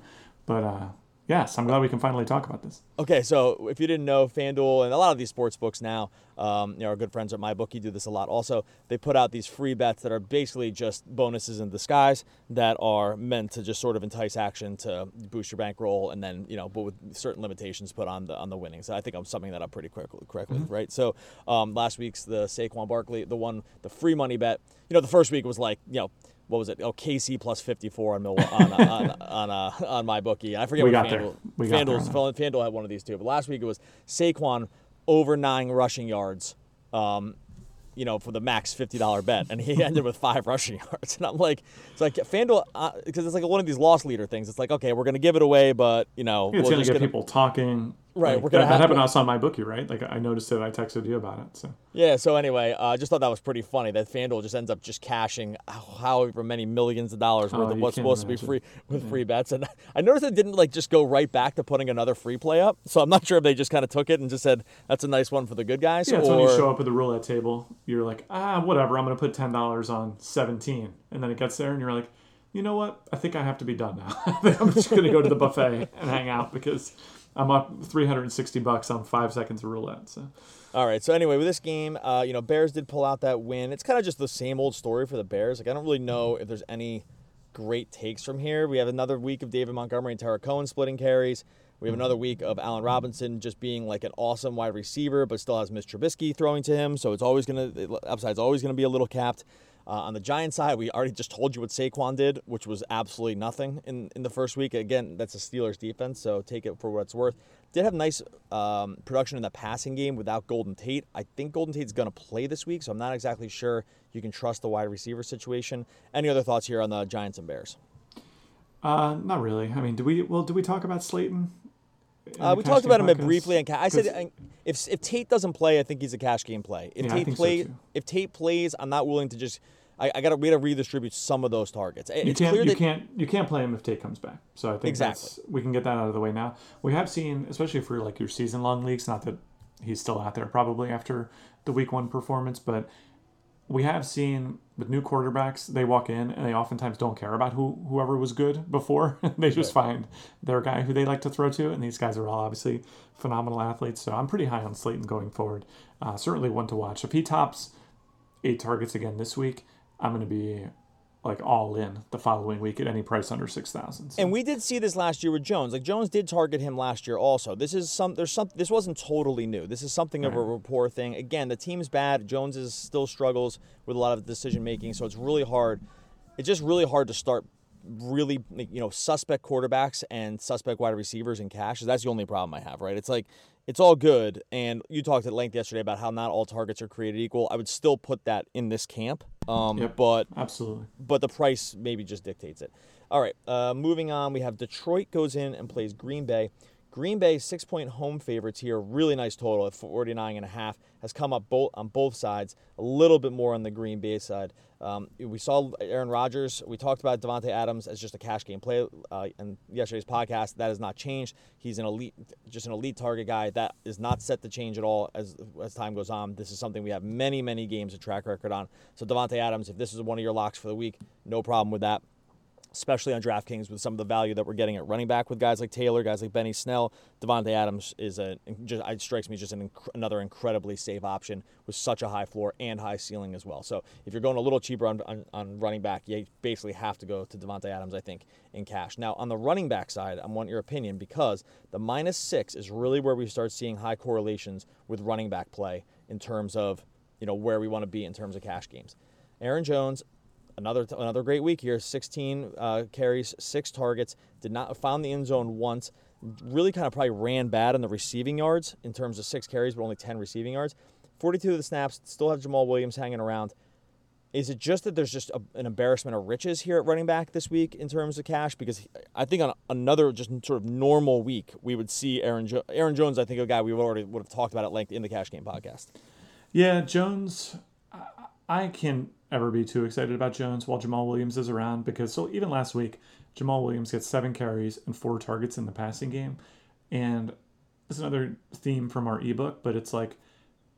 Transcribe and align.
But 0.46 0.64
uh, 0.64 0.88
Yes, 1.32 1.58
I'm 1.58 1.66
glad 1.66 1.80
we 1.80 1.88
can 1.88 1.98
finally 1.98 2.26
talk 2.26 2.46
about 2.46 2.62
this. 2.62 2.84
Okay, 3.00 3.22
so 3.22 3.70
if 3.70 3.80
you 3.80 3.88
didn't 3.88 4.04
know, 4.04 4.28
FanDuel 4.28 4.84
and 4.84 4.94
a 4.94 4.98
lot 4.98 5.14
of 5.14 5.18
these 5.18 5.30
sports 5.30 5.56
books 5.56 5.82
now, 5.82 6.12
um, 6.38 6.74
you 6.74 6.80
know, 6.80 6.88
our 6.88 6.98
good 6.98 7.14
friends 7.14 7.32
at 7.32 7.40
MyBookie 7.40 7.82
do 7.82 7.90
this 7.90 8.06
a 8.06 8.10
lot. 8.10 8.28
Also, 8.28 8.66
they 8.90 8.98
put 8.98 9.16
out 9.16 9.32
these 9.32 9.48
free 9.48 9.74
bets 9.74 10.04
that 10.04 10.12
are 10.12 10.20
basically 10.20 10.72
just 10.72 11.06
bonuses 11.06 11.62
in 11.62 11.70
disguise 11.70 12.26
that 12.50 12.76
are 12.82 13.16
meant 13.16 13.52
to 13.52 13.64
just 13.64 13.80
sort 13.80 13.96
of 13.96 14.04
entice 14.04 14.36
action 14.36 14.76
to 14.76 15.08
boost 15.16 15.54
your 15.54 15.58
bankroll, 15.58 16.12
and 16.12 16.22
then 16.22 16.46
you 16.50 16.58
know, 16.58 16.68
but 16.68 16.82
with 16.82 17.16
certain 17.16 17.42
limitations 17.42 17.94
put 17.94 18.10
on 18.10 18.28
the 18.28 18.36
on 18.36 18.50
the 18.50 18.58
winnings. 18.58 18.88
So 18.88 18.94
I 18.94 19.00
think 19.00 19.16
I'm 19.16 19.24
summing 19.24 19.54
that 19.54 19.62
up 19.62 19.72
pretty 19.72 19.88
quickly, 19.88 20.20
correctly, 20.28 20.58
mm-hmm. 20.58 20.74
right? 20.74 20.92
So 20.92 21.16
um, 21.48 21.74
last 21.74 21.98
week's 21.98 22.26
the 22.26 22.48
Saquon 22.48 22.90
Barkley, 22.90 23.24
the 23.24 23.38
one, 23.38 23.64
the 23.84 23.90
free 23.90 24.16
money 24.16 24.36
bet. 24.36 24.60
You 24.90 24.96
know, 24.96 25.00
the 25.00 25.08
first 25.08 25.32
week 25.32 25.46
was 25.46 25.58
like, 25.58 25.80
you 25.88 26.02
know 26.02 26.12
what 26.52 26.58
was 26.58 26.68
it? 26.68 26.82
Oh, 26.82 26.92
KC 26.92 27.40
plus 27.40 27.62
54 27.62 28.16
on 28.16 28.28
on 28.28 28.40
on 28.74 29.12
on, 29.22 29.50
uh, 29.50 29.72
on 29.88 30.06
MyBookie. 30.06 30.56
I 30.56 30.66
forget 30.66 30.84
we 30.84 30.92
what 30.92 31.06
FanDuel. 31.06 31.36
We 31.56 31.70
FanDuel's, 31.70 32.10
got 32.10 32.36
there 32.36 32.52
FanDuel 32.52 32.66
had 32.66 32.74
one 32.74 32.84
of 32.84 32.90
these 32.90 33.04
two, 33.04 33.18
but 33.18 33.24
last 33.24 33.48
week 33.48 33.62
it 33.62 33.66
was 33.66 33.80
Saquon 34.06 34.68
over 35.08 35.38
nine 35.38 35.70
rushing 35.70 36.10
yards. 36.10 36.56
Um, 36.92 37.36
you 37.96 38.04
know, 38.04 38.20
for 38.20 38.34
the 38.34 38.42
max 38.42 38.74
fifty 38.74 38.98
dollar 38.98 39.22
bet, 39.22 39.48
and 39.50 39.62
he 39.62 39.82
ended 39.84 40.04
with 40.04 40.18
five 40.18 40.46
rushing 40.46 40.80
yards. 40.80 41.16
And 41.18 41.26
I'm 41.26 41.38
like, 41.38 41.64
it's 41.94 42.02
like 42.02 42.16
FanDuel 42.16 42.66
because 43.06 43.24
uh, 43.24 43.28
it's 43.28 43.34
like 43.34 43.48
one 43.48 43.62
of 43.62 43.66
these 43.66 43.78
loss 43.78 44.04
leader 44.04 44.28
things. 44.28 44.50
It's 44.50 44.60
like, 44.60 44.72
okay, 44.72 44.92
we're 44.92 45.06
gonna 45.06 45.20
give 45.20 45.38
it 45.38 45.42
away, 45.42 45.72
but 45.72 46.10
you 46.18 46.26
know, 46.26 46.52
it's 46.54 46.70
gonna 46.70 46.84
get 46.84 46.94
gonna... 46.94 47.00
people 47.00 47.24
talking. 47.24 47.96
Right, 48.14 48.36
like, 48.36 48.44
we're 48.44 48.50
gonna 48.50 48.66
that, 48.66 48.72
that 48.72 48.82
happened 48.82 49.00
also 49.00 49.22
on 49.22 49.28
MyBookie, 49.28 49.66
right? 49.66 49.90
Like 49.90 50.04
I 50.04 50.20
noticed 50.20 50.52
it. 50.52 50.62
I 50.62 50.70
texted 50.70 51.06
you 51.06 51.16
about 51.16 51.40
it. 51.40 51.56
So 51.56 51.74
yeah. 51.94 52.18
So 52.18 52.36
anyway, 52.36 52.74
I 52.78 52.94
uh, 52.94 52.98
just 52.98 53.10
thought 53.10 53.22
that 53.22 53.30
was 53.30 53.40
pretty 53.40 53.62
funny 53.62 53.92
that 53.92 54.12
FanDuel 54.12 54.42
just 54.42 54.54
ends 54.54 54.70
up 54.70 54.82
just 54.82 55.00
cashing 55.02 55.56
however 55.68 56.44
many 56.44 56.66
millions 56.66 57.14
of 57.14 57.20
dollars 57.20 57.54
worth 57.54 57.70
oh, 57.70 57.72
of 57.72 57.78
what's 57.78 57.96
supposed 57.96 58.26
imagine. 58.26 58.38
to 58.38 58.42
be 58.42 58.46
free 58.46 58.62
with 58.90 59.04
yeah. 59.04 59.10
free 59.10 59.24
bets. 59.24 59.54
And 59.54 59.66
I 59.96 60.02
noticed 60.02 60.26
it 60.26 60.36
didn't 60.36 60.54
like 60.54 60.72
just 60.72 60.90
go 60.90 61.04
right 61.04 61.32
back 61.32 61.56
to 61.56 61.64
putting 61.64 61.90
another 61.90 62.14
free 62.14 62.38
play 62.38 62.60
up. 62.60 62.78
So 62.86 63.00
I'm 63.00 63.10
not 63.10 63.26
sure 63.26 63.38
if 63.38 63.44
they 63.44 63.54
just 63.54 63.72
kind 63.72 63.84
of 63.84 63.90
took 63.90 64.10
it 64.10 64.20
and 64.20 64.30
just 64.30 64.44
said 64.44 64.66
that's 64.90 65.06
a 65.06 65.08
nice 65.08 65.32
one 65.32 65.48
for 65.48 65.56
the 65.56 65.64
good 65.64 65.80
guys. 65.80 66.12
Yeah, 66.12 66.20
it's 66.20 66.28
or... 66.28 66.38
when 66.38 66.50
you 66.50 66.56
show 66.56 66.70
up 66.70 66.80
at 66.80 66.86
the 66.86 66.92
roulette 66.92 67.24
table, 67.24 67.74
you're 67.86 68.04
like, 68.04 68.26
ah, 68.30 68.60
whatever. 68.60 68.98
I'm 68.98 69.06
gonna 69.06 69.16
put 69.16 69.34
ten 69.34 69.54
dollars 69.54 69.90
on 69.90 70.20
17, 70.20 70.94
and 71.12 71.24
then 71.24 71.32
it 71.32 71.38
gets 71.38 71.56
there, 71.56 71.72
and 71.72 71.80
you're 71.80 71.94
like 71.94 72.10
you 72.54 72.62
know 72.62 72.76
what? 72.76 73.02
I 73.14 73.16
think 73.16 73.36
I 73.36 73.44
have 73.44 73.58
to 73.60 73.66
be 73.66 73.76
done 73.76 73.98
now. 73.98 74.22
I'm 74.60 74.74
just 74.74 74.90
going 74.90 75.04
to 75.04 75.10
go 75.10 75.22
to 75.22 75.30
the 75.30 75.36
buffet 75.36 75.88
and 75.96 76.10
hang 76.10 76.28
out 76.28 76.52
because 76.54 76.92
I'm 77.36 77.50
up 77.50 77.84
360 77.84 78.60
bucks 78.60 78.92
on 78.92 79.04
five 79.04 79.34
seconds 79.34 79.64
of 79.64 79.70
roulette. 79.70 80.10
So. 80.10 80.28
All 80.74 80.86
right. 80.86 81.04
So 81.04 81.14
anyway, 81.14 81.38
with 81.38 81.48
this 81.48 81.60
game, 81.60 81.98
uh, 82.04 82.24
you 82.26 82.34
know, 82.34 82.42
Bears 82.42 82.72
did 82.72 82.88
pull 82.88 83.06
out 83.06 83.22
that 83.22 83.42
win. 83.42 83.72
It's 83.72 83.84
kind 83.84 84.00
of 84.00 84.06
just 84.06 84.18
the 84.18 84.28
same 84.28 84.60
old 84.60 84.76
story 84.76 85.06
for 85.06 85.18
the 85.18 85.24
Bears. 85.24 85.60
Like 85.60 85.68
I 85.68 85.74
don't 85.74 85.84
really 85.84 86.00
know 86.00 86.36
if 86.36 86.48
there's 86.48 86.64
any 86.68 87.06
great 87.54 87.92
takes 87.92 88.24
from 88.24 88.40
here. 88.40 88.68
We 88.68 88.78
have 88.78 88.88
another 88.88 89.20
week 89.20 89.44
of 89.44 89.50
David 89.50 89.74
Montgomery 89.74 90.14
and 90.14 90.20
Tarik 90.20 90.42
Cohen 90.42 90.68
splitting 90.68 90.98
carries. 90.98 91.44
We 91.82 91.90
have 91.90 91.96
another 91.96 92.16
week 92.16 92.44
of 92.44 92.60
Allen 92.60 92.84
Robinson 92.84 93.40
just 93.40 93.60
being 93.60 93.88
like 93.88 94.04
an 94.04 94.12
awesome 94.16 94.56
wide 94.56 94.76
receiver, 94.76 95.26
but 95.26 95.40
still 95.40 95.60
has 95.60 95.72
Mitch 95.72 95.88
Trubisky 95.88 96.36
throwing 96.36 96.62
to 96.64 96.78
him. 96.78 96.96
So 96.96 97.12
it's 97.12 97.24
always 97.24 97.48
going 97.48 97.74
to, 97.74 97.88
the 97.88 97.94
upside's 98.06 98.38
always 98.38 98.62
going 98.62 98.74
to 98.74 98.78
be 98.78 98.84
a 98.84 98.90
little 98.90 99.08
capped. 99.08 99.44
Uh, 99.88 99.92
on 99.92 100.14
the 100.14 100.20
Giants 100.20 100.56
side, 100.56 100.78
we 100.78 100.90
already 100.92 101.12
just 101.12 101.32
told 101.32 101.56
you 101.56 101.62
what 101.62 101.70
Saquon 101.70 102.16
did, 102.16 102.40
which 102.46 102.68
was 102.68 102.84
absolutely 102.90 103.36
nothing 103.36 103.82
in, 103.86 104.10
in 104.16 104.24
the 104.24 104.30
first 104.30 104.56
week. 104.58 104.74
Again, 104.74 105.18
that's 105.18 105.36
a 105.36 105.38
Steelers 105.38 105.78
defense, 105.78 106.20
so 106.20 106.42
take 106.42 106.66
it 106.66 106.78
for 106.80 106.92
what 106.92 107.02
it's 107.02 107.16
worth. 107.16 107.36
Did 107.74 107.86
have 107.86 107.94
nice 107.94 108.22
um, 108.52 108.98
production 109.06 109.38
in 109.38 109.44
the 109.44 109.50
passing 109.50 109.96
game 109.96 110.16
without 110.16 110.46
Golden 110.46 110.76
Tate. 110.76 111.06
I 111.16 111.24
think 111.24 111.54
Golden 111.54 111.74
Tate's 111.74 111.94
going 111.94 112.08
to 112.08 112.12
play 112.12 112.46
this 112.48 112.68
week, 112.68 112.84
so 112.84 112.92
I'm 112.92 112.98
not 112.98 113.14
exactly 113.14 113.48
sure 113.48 113.86
you 114.12 114.22
can 114.22 114.32
trust 114.32 114.62
the 114.62 114.70
wide 114.70 114.84
receiver 114.84 115.24
situation. 115.24 115.86
Any 116.14 116.30
other 116.30 116.44
thoughts 116.44 116.68
here 116.68 116.82
on 116.82 116.90
the 116.90 117.06
Giants 117.06 117.38
and 117.38 117.48
Bears? 117.48 117.78
Uh, 118.84 119.16
not 119.24 119.42
really. 119.42 119.72
I 119.74 119.80
mean, 119.80 119.96
do 119.96 120.04
we? 120.04 120.22
Well, 120.22 120.44
do 120.44 120.54
we 120.54 120.62
talk 120.62 120.84
about 120.84 121.04
Slayton? 121.04 121.52
Uh, 122.40 122.56
we 122.58 122.64
talked 122.64 122.86
about 122.86 123.02
him 123.02 123.18
briefly. 123.18 123.58
And 123.58 123.70
I 123.70 123.90
said 123.90 124.32
if 124.66 124.88
if 124.88 125.02
Tate 125.02 125.30
doesn't 125.30 125.54
play, 125.54 125.80
I 125.80 125.84
think 125.84 126.02
he's 126.02 126.14
a 126.14 126.18
cash 126.18 126.44
game 126.44 126.64
play. 126.64 126.92
If 126.96 127.06
yeah, 127.06 127.14
Tate 127.14 127.36
plays, 127.36 127.66
so 127.66 127.72
if 127.94 128.06
Tate 128.06 128.34
plays, 128.34 128.76
I'm 128.80 128.90
not 128.90 129.08
willing 129.08 129.30
to 129.30 129.38
just. 129.38 129.60
I, 130.00 130.12
I 130.16 130.22
got 130.22 130.30
to 130.30 130.36
we 130.36 130.50
got 130.50 130.56
to 130.56 130.58
redistribute 130.58 131.14
some 131.14 131.44
of 131.44 131.52
those 131.52 131.70
targets. 131.70 132.10
It's 132.10 132.26
you 132.26 132.34
can't 132.34 132.66
you 132.66 132.76
can't 132.76 133.04
you 133.16 133.28
can't 133.28 133.48
play 133.48 133.64
him 133.64 133.76
if 133.76 133.84
Tate 133.84 134.02
comes 134.02 134.18
back. 134.18 134.38
So 134.56 134.70
I 134.70 134.74
think 134.74 134.86
exactly 134.86 135.44
we 135.48 135.62
can 135.62 135.72
get 135.72 135.84
that 135.84 135.98
out 135.98 136.08
of 136.08 136.14
the 136.14 136.20
way 136.20 136.32
now. 136.32 136.56
We 136.82 136.94
have 136.94 137.08
seen, 137.08 137.46
especially 137.50 137.82
for 137.82 138.00
like 138.00 138.20
your 138.20 138.30
season 138.30 138.64
long 138.64 138.84
leagues, 138.84 139.08
not 139.08 139.24
that 139.26 139.38
he's 139.84 140.00
still 140.00 140.20
out 140.20 140.34
there 140.34 140.48
probably 140.48 140.90
after 140.90 141.30
the 141.66 141.72
week 141.72 141.92
one 141.92 142.08
performance, 142.08 142.58
but 142.58 142.90
we 143.68 143.84
have 143.84 144.06
seen 144.06 144.58
with 144.82 144.90
new 144.90 145.02
quarterbacks, 145.02 145.68
they 145.68 145.86
walk 145.86 146.10
in 146.10 146.32
and 146.32 146.46
they 146.46 146.54
oftentimes 146.54 146.98
don't 146.98 147.18
care 147.18 147.34
about 147.34 147.54
who 147.54 147.86
whoever 147.88 148.18
was 148.18 148.34
good 148.34 148.70
before. 148.70 149.20
they 149.38 149.52
just 149.52 149.74
right. 149.76 149.84
find 149.84 150.08
their 150.42 150.60
guy 150.60 150.82
who 150.82 150.92
they 150.92 151.06
like 151.06 151.22
to 151.22 151.30
throw 151.30 151.50
to, 151.52 151.72
and 151.72 151.84
these 151.84 152.00
guys 152.00 152.18
are 152.18 152.28
all 152.28 152.40
obviously 152.40 152.84
phenomenal 153.16 153.62
athletes. 153.62 154.02
So 154.02 154.12
I'm 154.12 154.28
pretty 154.28 154.46
high 154.46 154.62
on 154.62 154.74
Slayton 154.74 155.04
going 155.04 155.30
forward. 155.30 155.66
Uh, 156.02 156.18
certainly 156.18 156.50
one 156.50 156.68
to 156.68 156.76
watch. 156.76 157.04
If 157.04 157.12
he 157.12 157.22
tops 157.22 157.70
eight 158.44 158.60
targets 158.60 158.96
again 158.96 159.18
this 159.18 159.38
week, 159.38 159.66
I'm 160.00 160.12
going 160.12 160.28
to 160.28 160.36
be 160.36 160.66
like 161.24 161.42
all 161.44 161.76
in 161.76 162.00
the 162.10 162.18
following 162.18 162.60
week 162.60 162.80
at 162.80 162.88
any 162.88 163.04
price 163.04 163.32
under 163.32 163.48
six 163.48 163.72
thousand. 163.72 164.12
So. 164.12 164.22
And 164.22 164.32
we 164.32 164.42
did 164.42 164.62
see 164.62 164.80
this 164.80 164.96
last 164.96 165.24
year 165.24 165.32
with 165.32 165.44
Jones. 165.44 165.72
Like 165.72 165.84
Jones 165.84 166.10
did 166.10 166.28
target 166.28 166.62
him 166.62 166.76
last 166.76 167.06
year 167.06 167.18
also. 167.18 167.54
This 167.54 167.74
is 167.74 167.92
some 167.92 168.16
there's 168.16 168.32
some 168.32 168.50
this 168.56 168.72
wasn't 168.72 168.98
totally 168.98 169.46
new. 169.46 169.68
This 169.68 169.84
is 169.84 169.94
something 169.94 170.24
right. 170.24 170.32
of 170.32 170.36
a 170.36 170.42
rapport 170.42 170.90
thing. 170.90 171.16
Again, 171.16 171.48
the 171.48 171.56
team's 171.56 171.90
bad. 171.90 172.28
Jones 172.28 172.58
is 172.58 172.74
still 172.74 173.06
struggles 173.06 173.60
with 173.86 173.96
a 173.96 174.00
lot 174.00 174.18
of 174.18 174.26
decision 174.26 174.64
making, 174.64 174.94
so 174.94 175.06
it's 175.06 175.16
really 175.16 175.44
hard. 175.44 175.82
It's 176.38 176.48
just 176.48 176.62
really 176.64 176.86
hard 176.86 177.08
to 177.08 177.14
start 177.14 177.46
really 177.84 178.44
you 178.58 178.80
know 178.80 178.90
suspect 178.90 179.44
quarterbacks 179.44 180.04
and 180.12 180.40
suspect 180.40 180.80
wide 180.80 180.96
receivers 180.96 181.40
in 181.40 181.50
cash. 181.50 181.82
That's 181.82 182.04
the 182.04 182.10
only 182.10 182.26
problem 182.26 182.54
I 182.56 182.62
have, 182.68 182.82
right? 182.82 182.98
It's 182.98 183.10
like 183.10 183.28
it's 183.68 183.80
all 183.80 183.96
good. 183.96 184.42
And 184.52 184.82
you 184.90 185.02
talked 185.02 185.26
at 185.26 185.34
length 185.34 185.56
yesterday 185.56 185.82
about 185.82 186.00
how 186.00 186.12
not 186.12 186.32
all 186.32 186.46
targets 186.46 186.82
are 186.82 186.88
created 186.88 187.20
equal. 187.20 187.48
I 187.52 187.56
would 187.56 187.68
still 187.68 187.98
put 187.98 188.26
that 188.26 188.48
in 188.54 188.70
this 188.70 188.86
camp. 188.86 189.24
Um, 189.48 189.78
yep, 189.78 189.96
but 189.96 190.28
absolutely. 190.36 190.86
But 191.00 191.22
the 191.22 191.28
price 191.28 191.76
maybe 191.78 192.04
just 192.04 192.24
dictates 192.24 192.62
it. 192.62 192.72
All 193.10 193.22
right. 193.22 193.36
Uh, 193.48 193.74
moving 193.74 194.12
on, 194.12 194.34
we 194.34 194.40
have 194.42 194.58
Detroit 194.58 195.12
goes 195.12 195.36
in 195.36 195.54
and 195.54 195.70
plays 195.70 195.94
Green 195.94 196.26
Bay. 196.26 196.50
Green 196.92 197.20
Bay 197.20 197.40
six 197.40 197.64
point 197.64 197.90
home 197.90 198.20
favorites 198.20 198.60
here. 198.60 198.80
Really 198.80 199.16
nice 199.16 199.36
total 199.36 199.66
at 199.66 199.74
49 199.74 200.36
and 200.36 200.46
a 200.46 200.50
half. 200.50 200.78
Has 201.02 201.14
come 201.14 201.32
up 201.32 201.46
both 201.50 201.72
on 201.74 201.88
both 201.88 202.16
sides. 202.16 202.56
A 202.78 202.82
little 202.82 203.18
bit 203.20 203.32
more 203.32 203.54
on 203.54 203.64
the 203.64 203.72
Green 203.72 204.00
Bay 204.00 204.20
side. 204.20 204.54
Um, 204.82 205.10
we 205.20 205.38
saw 205.38 205.72
Aaron 205.80 206.10
Rodgers. 206.10 206.64
We 206.66 206.76
talked 206.76 207.02
about 207.02 207.22
Davante 207.22 207.50
Adams 207.50 207.88
as 207.88 208.00
just 208.00 208.16
a 208.16 208.18
cash 208.18 208.44
game 208.44 208.60
play 208.60 208.88
uh, 209.12 209.28
in 209.40 209.58
yesterday's 209.72 210.06
podcast. 210.06 210.56
That 210.56 210.70
has 210.70 210.80
not 210.80 210.96
changed. 210.96 211.36
He's 211.58 211.78
an 211.78 211.86
elite, 211.86 212.16
just 212.50 212.66
an 212.66 212.72
elite 212.72 212.98
target 212.98 213.28
guy. 213.28 213.52
That 213.52 213.76
is 213.86 214.00
not 214.00 214.22
set 214.22 214.42
to 214.42 214.50
change 214.50 214.78
at 214.78 214.84
all 214.84 215.10
as 215.14 215.36
as 215.64 215.74
time 215.74 215.94
goes 215.94 216.10
on. 216.10 216.36
This 216.36 216.52
is 216.52 216.60
something 216.60 216.84
we 216.84 216.90
have 216.90 217.04
many 217.04 217.42
many 217.42 217.68
games 217.68 217.94
of 217.94 218.00
track 218.00 218.26
record 218.26 218.52
on. 218.52 218.68
So 218.96 219.06
Davante 219.06 219.38
Adams, 219.38 219.70
if 219.70 219.78
this 219.78 219.94
is 219.94 220.02
one 220.02 220.18
of 220.18 220.24
your 220.24 220.34
locks 220.34 220.58
for 220.58 220.68
the 220.68 220.76
week, 220.76 220.98
no 221.26 221.44
problem 221.44 221.72
with 221.72 221.82
that. 221.82 222.02
Especially 222.72 223.14
on 223.14 223.22
DraftKings 223.22 223.70
with 223.70 223.82
some 223.82 223.94
of 223.94 223.98
the 223.98 224.06
value 224.06 224.34
that 224.34 224.46
we're 224.46 224.54
getting 224.54 224.78
at 224.78 224.88
running 224.88 225.08
back 225.08 225.30
with 225.30 225.40
guys 225.40 225.60
like 225.60 225.72
Taylor, 225.72 226.04
guys 226.04 226.22
like 226.22 226.32
Benny 226.32 226.54
Snell. 226.54 226.94
Davante 227.22 227.52
Adams 227.52 227.94
is 227.98 228.18
a 228.18 228.38
just 228.64 228.82
it 228.88 229.02
strikes 229.02 229.30
me 229.30 229.38
just 229.38 229.52
an 229.52 229.70
another 229.94 230.22
incredibly 230.22 230.76
safe 230.76 231.04
option 231.04 231.44
with 231.68 231.76
such 231.76 232.02
a 232.02 232.10
high 232.10 232.26
floor 232.26 232.54
and 232.60 232.80
high 232.80 232.98
ceiling 232.98 233.36
as 233.36 233.46
well. 233.46 233.62
So 233.64 233.84
if 234.06 234.14
you're 234.14 234.22
going 234.22 234.38
a 234.38 234.42
little 234.42 234.60
cheaper 234.60 234.88
on, 234.88 235.02
on, 235.02 235.26
on 235.34 235.60
running 235.60 235.82
back, 235.82 236.04
you 236.06 236.26
basically 236.42 236.74
have 236.74 236.98
to 237.00 237.06
go 237.06 237.26
to 237.26 237.38
Davante 237.38 237.66
Adams, 237.66 237.94
I 237.94 238.02
think, 238.02 238.26
in 238.54 238.66
cash. 238.66 238.98
Now 238.98 239.14
on 239.14 239.28
the 239.28 239.38
running 239.38 239.68
back 239.68 239.92
side, 239.92 240.20
I 240.20 240.28
want 240.28 240.50
your 240.50 240.60
opinion 240.60 240.98
because 240.98 241.44
the 241.72 241.80
minus 241.80 242.18
six 242.18 242.56
is 242.56 242.72
really 242.72 243.00
where 243.00 243.16
we 243.16 243.28
start 243.28 243.52
seeing 243.52 243.78
high 243.78 243.96
correlations 243.96 244.66
with 244.88 245.02
running 245.02 245.30
back 245.30 245.52
play 245.52 245.84
in 246.08 246.20
terms 246.20 246.56
of 246.56 246.86
you 247.20 247.28
know 247.28 247.36
where 247.36 247.60
we 247.60 247.68
want 247.68 247.84
to 247.84 247.88
be 247.88 248.06
in 248.06 248.14
terms 248.14 248.36
of 248.36 248.42
cash 248.42 248.70
games. 248.70 248.96
Aaron 249.42 249.64
Jones, 249.64 250.04
another 250.62 250.86
another 250.98 251.24
great 251.24 251.44
week 251.44 251.62
here. 251.62 251.80
16 251.80 252.54
uh, 252.58 252.84
carries, 252.92 253.36
six 253.40 253.72
targets. 253.72 254.16
Did 254.40 254.52
not 254.52 254.76
found 254.78 255.04
the 255.04 255.12
end 255.12 255.28
zone 255.28 255.58
once. 255.58 255.92
Really 256.44 256.72
kind 256.72 256.86
of 256.86 256.94
probably 256.94 257.10
ran 257.10 257.48
bad 257.48 257.76
in 257.76 257.82
the 257.82 257.88
receiving 257.88 258.38
yards 258.38 258.76
in 258.84 258.94
terms 258.94 259.20
of 259.20 259.26
six 259.26 259.48
carries, 259.48 259.76
but 259.76 259.84
only 259.84 259.96
10 259.96 260.18
receiving 260.18 260.54
yards. 260.54 260.76
42 261.20 261.52
of 261.52 261.58
the 261.58 261.64
snaps. 261.64 262.00
Still 262.04 262.30
have 262.30 262.40
Jamaal 262.40 262.68
Williams 262.68 262.96
hanging 262.96 263.20
around. 263.20 263.54
Is 264.34 264.50
it 264.50 264.60
just 264.60 264.86
that 264.86 264.96
there's 264.96 265.12
just 265.12 265.30
a, 265.32 265.42
an 265.56 265.66
embarrassment 265.66 266.16
of 266.16 266.26
riches 266.28 266.62
here 266.62 266.78
at 266.78 266.86
running 266.86 267.06
back 267.06 267.32
this 267.32 267.50
week 267.50 267.76
in 267.76 267.90
terms 267.90 268.18
of 268.18 268.24
cash? 268.24 268.56
Because 268.56 268.88
I 269.14 269.26
think 269.26 269.42
on 269.42 269.54
another 269.70 270.12
just 270.14 270.30
sort 270.46 270.62
of 270.62 270.66
normal 270.66 271.22
week, 271.22 271.54
we 271.62 271.76
would 271.76 271.90
see 271.90 272.24
Aaron 272.24 272.48
jo- 272.48 272.64
Aaron 272.70 272.96
Jones. 272.96 273.20
I 273.20 273.26
think 273.26 273.42
a 273.42 273.46
guy 273.46 273.62
we 273.62 273.74
already 273.74 274.04
would 274.04 274.22
have 274.22 274.30
talked 274.30 274.54
about 274.54 274.64
at 274.64 274.72
length 274.72 274.92
in 274.92 275.02
the 275.02 275.10
Cash 275.10 275.32
Game 275.32 275.44
podcast. 275.44 275.88
Yeah, 276.54 276.82
Jones. 276.82 277.58
Can't 278.74 279.10
ever 279.32 279.50
be 279.50 279.64
too 279.64 279.86
excited 279.86 280.14
about 280.14 280.34
Jones 280.34 280.68
while 280.68 280.80
Jamaal 280.80 281.08
Williams 281.08 281.38
is 281.38 281.50
around 281.50 281.86
because 281.86 282.14
so 282.14 282.30
even 282.32 282.50
last 282.50 282.76
week, 282.76 283.00
Jamaal 283.36 283.64
Williams 283.64 283.92
gets 283.92 284.08
seven 284.08 284.34
carries 284.34 284.80
and 284.86 284.96
four 284.96 285.20
targets 285.20 285.58
in 285.58 285.66
the 285.66 285.72
passing 285.72 286.10
game. 286.10 286.38
And 286.92 287.32
it's 287.90 288.00
another 288.00 288.36
theme 288.54 288.90
from 288.90 289.08
our 289.08 289.22
ebook, 289.22 289.64
but 289.64 289.76
it's 289.76 289.94
like 289.94 290.18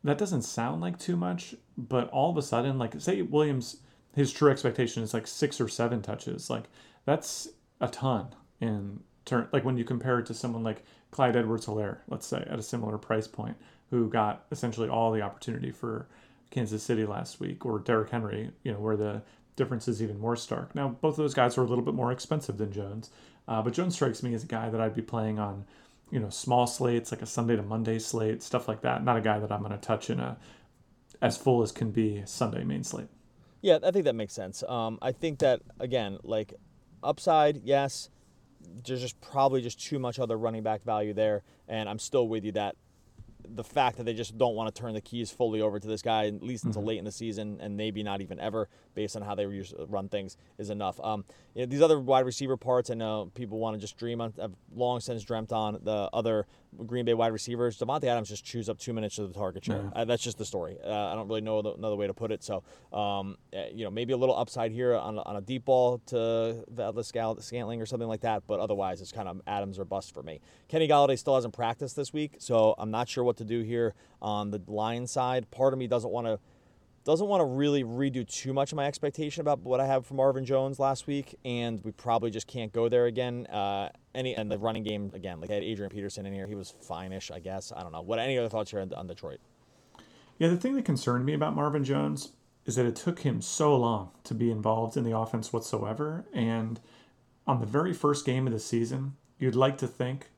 that 0.03 0.17
doesn't 0.17 0.43
sound 0.43 0.81
like 0.81 0.99
too 0.99 1.15
much, 1.15 1.55
but 1.77 2.09
all 2.09 2.29
of 2.29 2.38
a 2.38 2.41
sudden, 2.41 2.77
like 2.77 2.99
say 2.99 3.21
Williams, 3.21 3.77
his 4.15 4.31
true 4.31 4.51
expectation 4.51 5.01
is 5.01 5.13
like 5.13 5.25
six 5.25 5.59
or 5.59 5.67
seven 5.67 6.01
touches. 6.01 6.49
Like 6.49 6.65
that's 7.05 7.47
a 7.81 7.88
ton 7.88 8.27
in 8.59 8.99
turn. 9.25 9.47
Like 9.51 9.65
when 9.65 9.77
you 9.77 9.83
compare 9.83 10.19
it 10.19 10.25
to 10.27 10.33
someone 10.33 10.63
like 10.63 10.83
Clyde 11.12 11.36
Edwards-Helaire, 11.36 11.99
let's 12.07 12.27
say 12.27 12.45
at 12.49 12.59
a 12.59 12.63
similar 12.63 12.97
price 12.97 13.27
point, 13.27 13.57
who 13.89 14.09
got 14.09 14.45
essentially 14.51 14.89
all 14.89 15.12
the 15.12 15.21
opportunity 15.21 15.71
for 15.71 16.07
Kansas 16.54 16.84
City 16.84 17.06
last 17.06 17.39
week, 17.39 17.66
or 17.66 17.80
Derrick 17.80 18.12
Henry, 18.12 18.52
you 18.63 18.72
know, 18.72 18.80
where 18.80 18.96
the 18.96 19.24
difference 19.56 19.88
is 19.88 20.02
even 20.02 20.20
more 20.20 20.36
stark. 20.36 20.74
Now, 20.76 20.89
both 20.89 21.13
of 21.13 21.18
those 21.18 21.34
guys 21.34 21.58
are 21.58 21.63
a 21.63 21.68
little 21.68 21.84
bit 21.84 21.96
more 21.96 22.12
expensive 22.12 22.58
than 22.58 22.72
Jones, 22.72 23.10
uh, 23.48 23.62
but 23.62 23.74
Jones 23.74 23.96
strikes 23.96 24.22
me 24.22 24.34
as 24.36 24.44
a 24.44 24.48
guy 24.48 24.70
that 24.70 24.80
I'd 24.80 24.96
be 24.96 25.02
playing 25.02 25.39
on, 25.39 25.66
you 26.12 26.20
know, 26.20 26.30
small 26.30 26.68
slates, 26.68 27.12
like 27.12 27.22
a 27.24 27.26
Sunday 27.26 27.56
to 27.56 27.63
Monday 27.63 27.98
slate, 28.00 28.44
stuff 28.44 28.68
like 28.68 28.82
that. 28.82 29.04
Not 29.04 29.18
a 29.18 29.22
guy 29.22 29.39
that 29.39 29.52
I'm 29.52 29.62
going 29.62 29.72
to 29.72 29.78
touch 29.78 30.10
in 30.10 30.20
a 30.20 30.38
as 31.22 31.38
full 31.38 31.63
as 31.63 31.72
can 31.72 31.92
be 31.92 32.22
Sunday 32.26 32.63
main 32.63 32.84
slate. 32.84 33.08
Yeah, 33.62 33.80
I 33.82 33.92
think 33.92 34.06
that 34.06 34.16
makes 34.16 34.34
sense. 34.34 34.62
Um, 34.68 35.00
I 35.02 35.12
think 35.12 35.39
that 35.39 35.62
again, 35.80 36.20
like 36.24 36.54
upside, 37.02 37.62
yes. 37.63 38.10
There's 38.86 39.02
just 39.02 39.20
probably 39.20 39.62
just 39.62 39.84
too 39.84 40.00
much 40.00 40.20
other 40.20 40.38
running 40.38 40.63
back 40.63 40.84
value 40.84 41.13
there, 41.13 41.44
and 41.68 41.89
I'm 41.89 42.00
still 42.00 42.28
with 42.30 42.46
you 42.46 42.54
that 42.54 42.76
the 43.47 43.63
fact 43.63 43.97
that 43.97 44.03
they 44.03 44.13
just 44.13 44.38
don't 44.38 44.56
want 44.56 44.73
to 44.73 44.82
turn 44.82 44.93
the 44.93 45.01
keys 45.01 45.32
fully 45.32 45.62
over 45.62 45.79
to 45.79 45.88
this 45.88 46.01
guy 46.01 46.27
at 46.27 46.41
least 46.41 46.63
until 46.63 46.82
mm-hmm. 46.82 46.89
late 46.89 46.99
in 46.99 47.06
the 47.06 47.12
season 47.12 47.58
and 47.62 47.75
maybe 47.75 48.03
not 48.03 48.21
even 48.21 48.39
ever 48.39 48.69
based 48.95 49.15
on 49.15 49.21
how 49.21 49.36
they 49.36 49.45
run 49.88 50.10
things 50.10 50.38
is 50.58 50.69
enough. 50.69 50.99
Um, 51.01 51.25
you 51.53 51.62
know, 51.62 51.65
these 51.65 51.82
other 51.82 51.99
wide 51.99 52.25
receiver 52.25 52.58
parts, 52.58 52.89
I 52.89 52.93
know 52.95 53.32
people 53.34 53.60
want 53.60 53.75
to 53.75 53.79
just 53.79 53.97
dream 53.97 54.21
on. 54.21 54.34
I've 54.41 54.56
long 54.75 54.99
since 54.99 55.23
dreamt 55.23 55.51
on 55.51 55.79
the 55.84 56.10
other 56.13 56.47
Green 56.86 57.05
Bay 57.05 57.13
wide 57.13 57.33
receivers. 57.33 57.77
Davante 57.77 58.05
Adams 58.05 58.29
just 58.29 58.43
chews 58.43 58.69
up 58.69 58.77
two 58.77 58.93
minutes 58.93 59.17
of 59.19 59.31
the 59.31 59.38
target 59.38 59.65
share. 59.65 59.91
Uh, 59.95 60.05
that's 60.05 60.23
just 60.23 60.38
the 60.38 60.45
story. 60.45 60.77
Uh, 60.83 60.91
I 60.91 61.15
don't 61.15 61.27
really 61.27 61.41
know 61.41 61.62
the, 61.62 61.73
another 61.73 61.95
way 61.95 62.07
to 62.07 62.13
put 62.13 62.31
it. 62.31 62.43
So, 62.43 62.63
um, 62.91 63.38
eh, 63.51 63.69
you 63.73 63.83
know, 63.83 63.91
maybe 63.91 64.13
a 64.13 64.17
little 64.17 64.38
upside 64.38 64.71
here 64.71 64.95
on, 64.95 65.19
on 65.19 65.36
a 65.36 65.41
deep 65.41 65.65
ball 65.65 65.99
to 66.07 66.63
Atlas 66.77 67.13
Scantling 67.39 67.81
or 67.81 67.86
something 67.86 68.07
like 68.07 68.21
that. 68.21 68.43
But 68.47 68.59
otherwise, 68.59 69.01
it's 69.01 69.12
kind 69.12 69.27
of 69.27 69.41
Adams 69.47 69.79
or 69.79 69.86
bust 69.86 70.13
for 70.13 70.23
me. 70.23 70.39
Kenny 70.67 70.88
Golladay 70.88 71.17
still 71.17 71.36
hasn't 71.36 71.53
practiced 71.53 71.95
this 71.95 72.13
week, 72.13 72.36
so 72.39 72.75
I'm 72.77 72.91
not 72.91 73.07
sure 73.07 73.23
what 73.23 73.38
to 73.38 73.45
do 73.45 73.62
here 73.62 73.93
on 74.21 74.51
the 74.51 74.62
line 74.67 75.07
side. 75.07 75.49
Part 75.51 75.73
of 75.73 75.79
me 75.79 75.88
doesn't 75.88 76.12
want 76.12 76.27
to 76.27 76.39
doesn't 77.04 77.28
want 77.28 77.42
to 77.42 77.46
really 77.46 77.84
redo 77.84 78.28
too 78.28 78.54
much 78.54 78.72
of 78.72 78.76
my 78.76 78.86
expectation 78.86 79.42
about 79.42 79.60
what 79.60 79.80
I 79.80 79.86
have 79.86 80.06
from 80.06 80.18
Marvin 80.18 80.46
Jones 80.46 80.80
last 80.80 81.06
week, 81.08 81.36
and 81.44 81.84
we 81.84 81.92
probably 81.92 82.32
just 82.32 82.48
can't 82.48 82.72
go 82.72 82.88
there 82.88 83.06
again. 83.08 83.46
Uh, 83.48 83.89
any 84.16 84.36
and 84.36 84.50
the 84.50 84.58
running 84.58 84.84
game 84.84 85.12
again, 85.13 85.42
like 85.42 85.50
I 85.50 85.56
had 85.56 85.63
Adrian 85.63 85.89
Peterson 85.89 86.26
in 86.26 86.34
here, 86.34 86.48
he 86.48 86.56
was 86.56 86.70
fine-ish, 86.70 87.32
I 87.32 87.39
guess. 87.39 87.74
I 87.76 87.84
don't 87.84 87.92
know. 87.92 88.02
What 88.02 88.20
any 88.20 88.38
other 88.38 88.50
thoughts 88.50 88.72
here 88.72 88.80
on, 88.80 88.94
on 88.94 89.08
Detroit? 89.08 89.39
Yeah, 90.38 90.48
the 90.48 90.58
thing 90.58 90.76
that 90.76 90.86
concerned 90.86 91.26
me 91.26 91.34
about 91.34 91.56
Marvin 91.56 91.84
Jones 91.84 92.34
is 92.66 92.76
that 92.76 92.86
it 92.86 92.96
took 92.96 93.20
him 93.20 93.42
so 93.42 93.76
long 93.76 94.12
to 94.24 94.34
be 94.34 94.50
involved 94.50 94.96
in 94.96 95.04
the 95.04 95.16
offense 95.16 95.52
whatsoever, 95.52 96.26
and 96.34 96.80
on 97.46 97.60
the 97.60 97.66
very 97.66 97.94
first 97.94 98.26
game 98.26 98.48
of 98.48 98.54
the 98.54 98.60
season, 98.60 99.16
you'd 99.38 99.56
like 99.56 99.78
to 99.80 99.88
think 99.88 100.30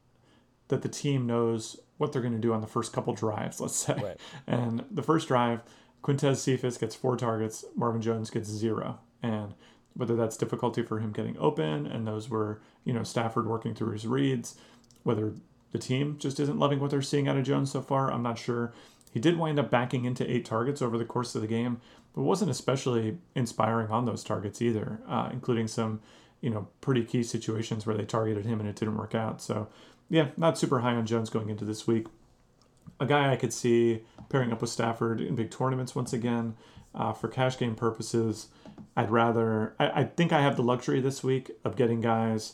that 0.70 0.82
the 0.82 0.90
team 0.90 1.28
knows 1.28 1.80
what 1.98 2.12
they're 2.12 2.22
going 2.22 2.34
to 2.34 2.40
do 2.40 2.52
on 2.52 2.62
the 2.62 2.68
first 2.68 2.92
couple 2.92 3.14
drives, 3.14 3.62
let's 3.62 3.76
say. 3.76 3.94
Right. 3.94 4.20
And 4.48 4.84
the 4.90 5.04
first 5.04 5.28
drive 5.28 5.62
Quintez 6.06 6.38
Cephus 6.38 6.78
gets 6.78 6.94
four 6.94 7.18
targets, 7.18 7.66
Marvin 7.76 8.02
Jones 8.02 8.30
gets 8.30 8.48
zero. 8.48 9.00
And 9.24 9.56
whether 9.96 10.16
that's 10.16 10.38
difficulty 10.38 10.84
for 10.84 11.00
him 11.00 11.12
getting 11.12 11.36
open, 11.40 11.88
and 11.88 12.06
those 12.06 12.30
were, 12.30 12.62
you 12.84 12.94
know, 12.94 13.02
Stafford 13.02 13.48
working 13.48 13.74
through 13.74 13.94
his 13.94 14.06
reads, 14.06 14.56
whether 15.02 15.34
the 15.72 15.80
team 15.80 16.18
just 16.20 16.40
isn't 16.40 16.60
loving 16.60 16.80
what 16.80 16.92
they're 16.92 17.02
seeing 17.02 17.28
out 17.28 17.38
of 17.38 17.44
Jones 17.44 17.72
so 17.72 17.82
far, 17.82 18.12
I'm 18.12 18.22
not 18.22 18.38
sure. 18.38 18.72
He 19.12 19.20
did 19.20 19.40
wind 19.40 19.58
up 19.58 19.72
backing 19.72 20.06
into 20.06 20.30
eight 20.30 20.46
targets 20.46 20.82
over 20.82 20.96
the 20.96 21.06
course 21.06 21.34
of 21.34 21.42
the 21.42 21.48
game, 21.48 21.82
but 22.14 22.22
wasn't 22.22 22.52
especially 22.52 23.18
inspiring 23.34 23.90
on 23.90 24.06
those 24.06 24.24
targets 24.24 24.62
either, 24.62 25.00
uh, 25.08 25.30
including 25.32 25.68
some, 25.68 26.02
you 26.40 26.52
know, 26.52 26.68
pretty 26.82 27.04
key 27.04 27.24
situations 27.24 27.88
where 27.88 27.98
they 27.98 28.06
targeted 28.06 28.46
him 28.46 28.60
and 28.60 28.70
it 28.70 28.76
didn't 28.76 28.98
work 28.98 29.16
out. 29.16 29.42
So, 29.42 29.70
yeah, 30.10 30.28
not 30.38 30.58
super 30.58 30.82
high 30.82 30.94
on 30.94 31.08
Jones 31.08 31.32
going 31.32 31.50
into 31.50 31.66
this 31.66 31.88
week 31.88 32.06
a 33.00 33.06
guy 33.06 33.32
I 33.32 33.36
could 33.36 33.54
see 33.54 34.02
pairing 34.30 34.52
up 34.52 34.62
with 34.62 34.70
Stafford 34.70 35.22
in 35.22 35.36
big 35.36 35.52
tournaments 35.52 35.96
once 35.96 36.14
again. 36.14 36.56
Uh, 36.94 37.12
for 37.12 37.28
cash 37.28 37.58
game 37.58 37.76
purposes, 37.76 38.48
I'd 38.96 39.12
rather. 39.12 39.76
I, 39.80 40.02
I, 40.02 40.04
think 40.06 40.32
I 40.32 40.42
have 40.42 40.56
the 40.56 40.64
luxury 40.64 41.02
this 41.02 41.22
week 41.22 41.52
of 41.66 41.76
getting 41.76 42.00
guys 42.00 42.54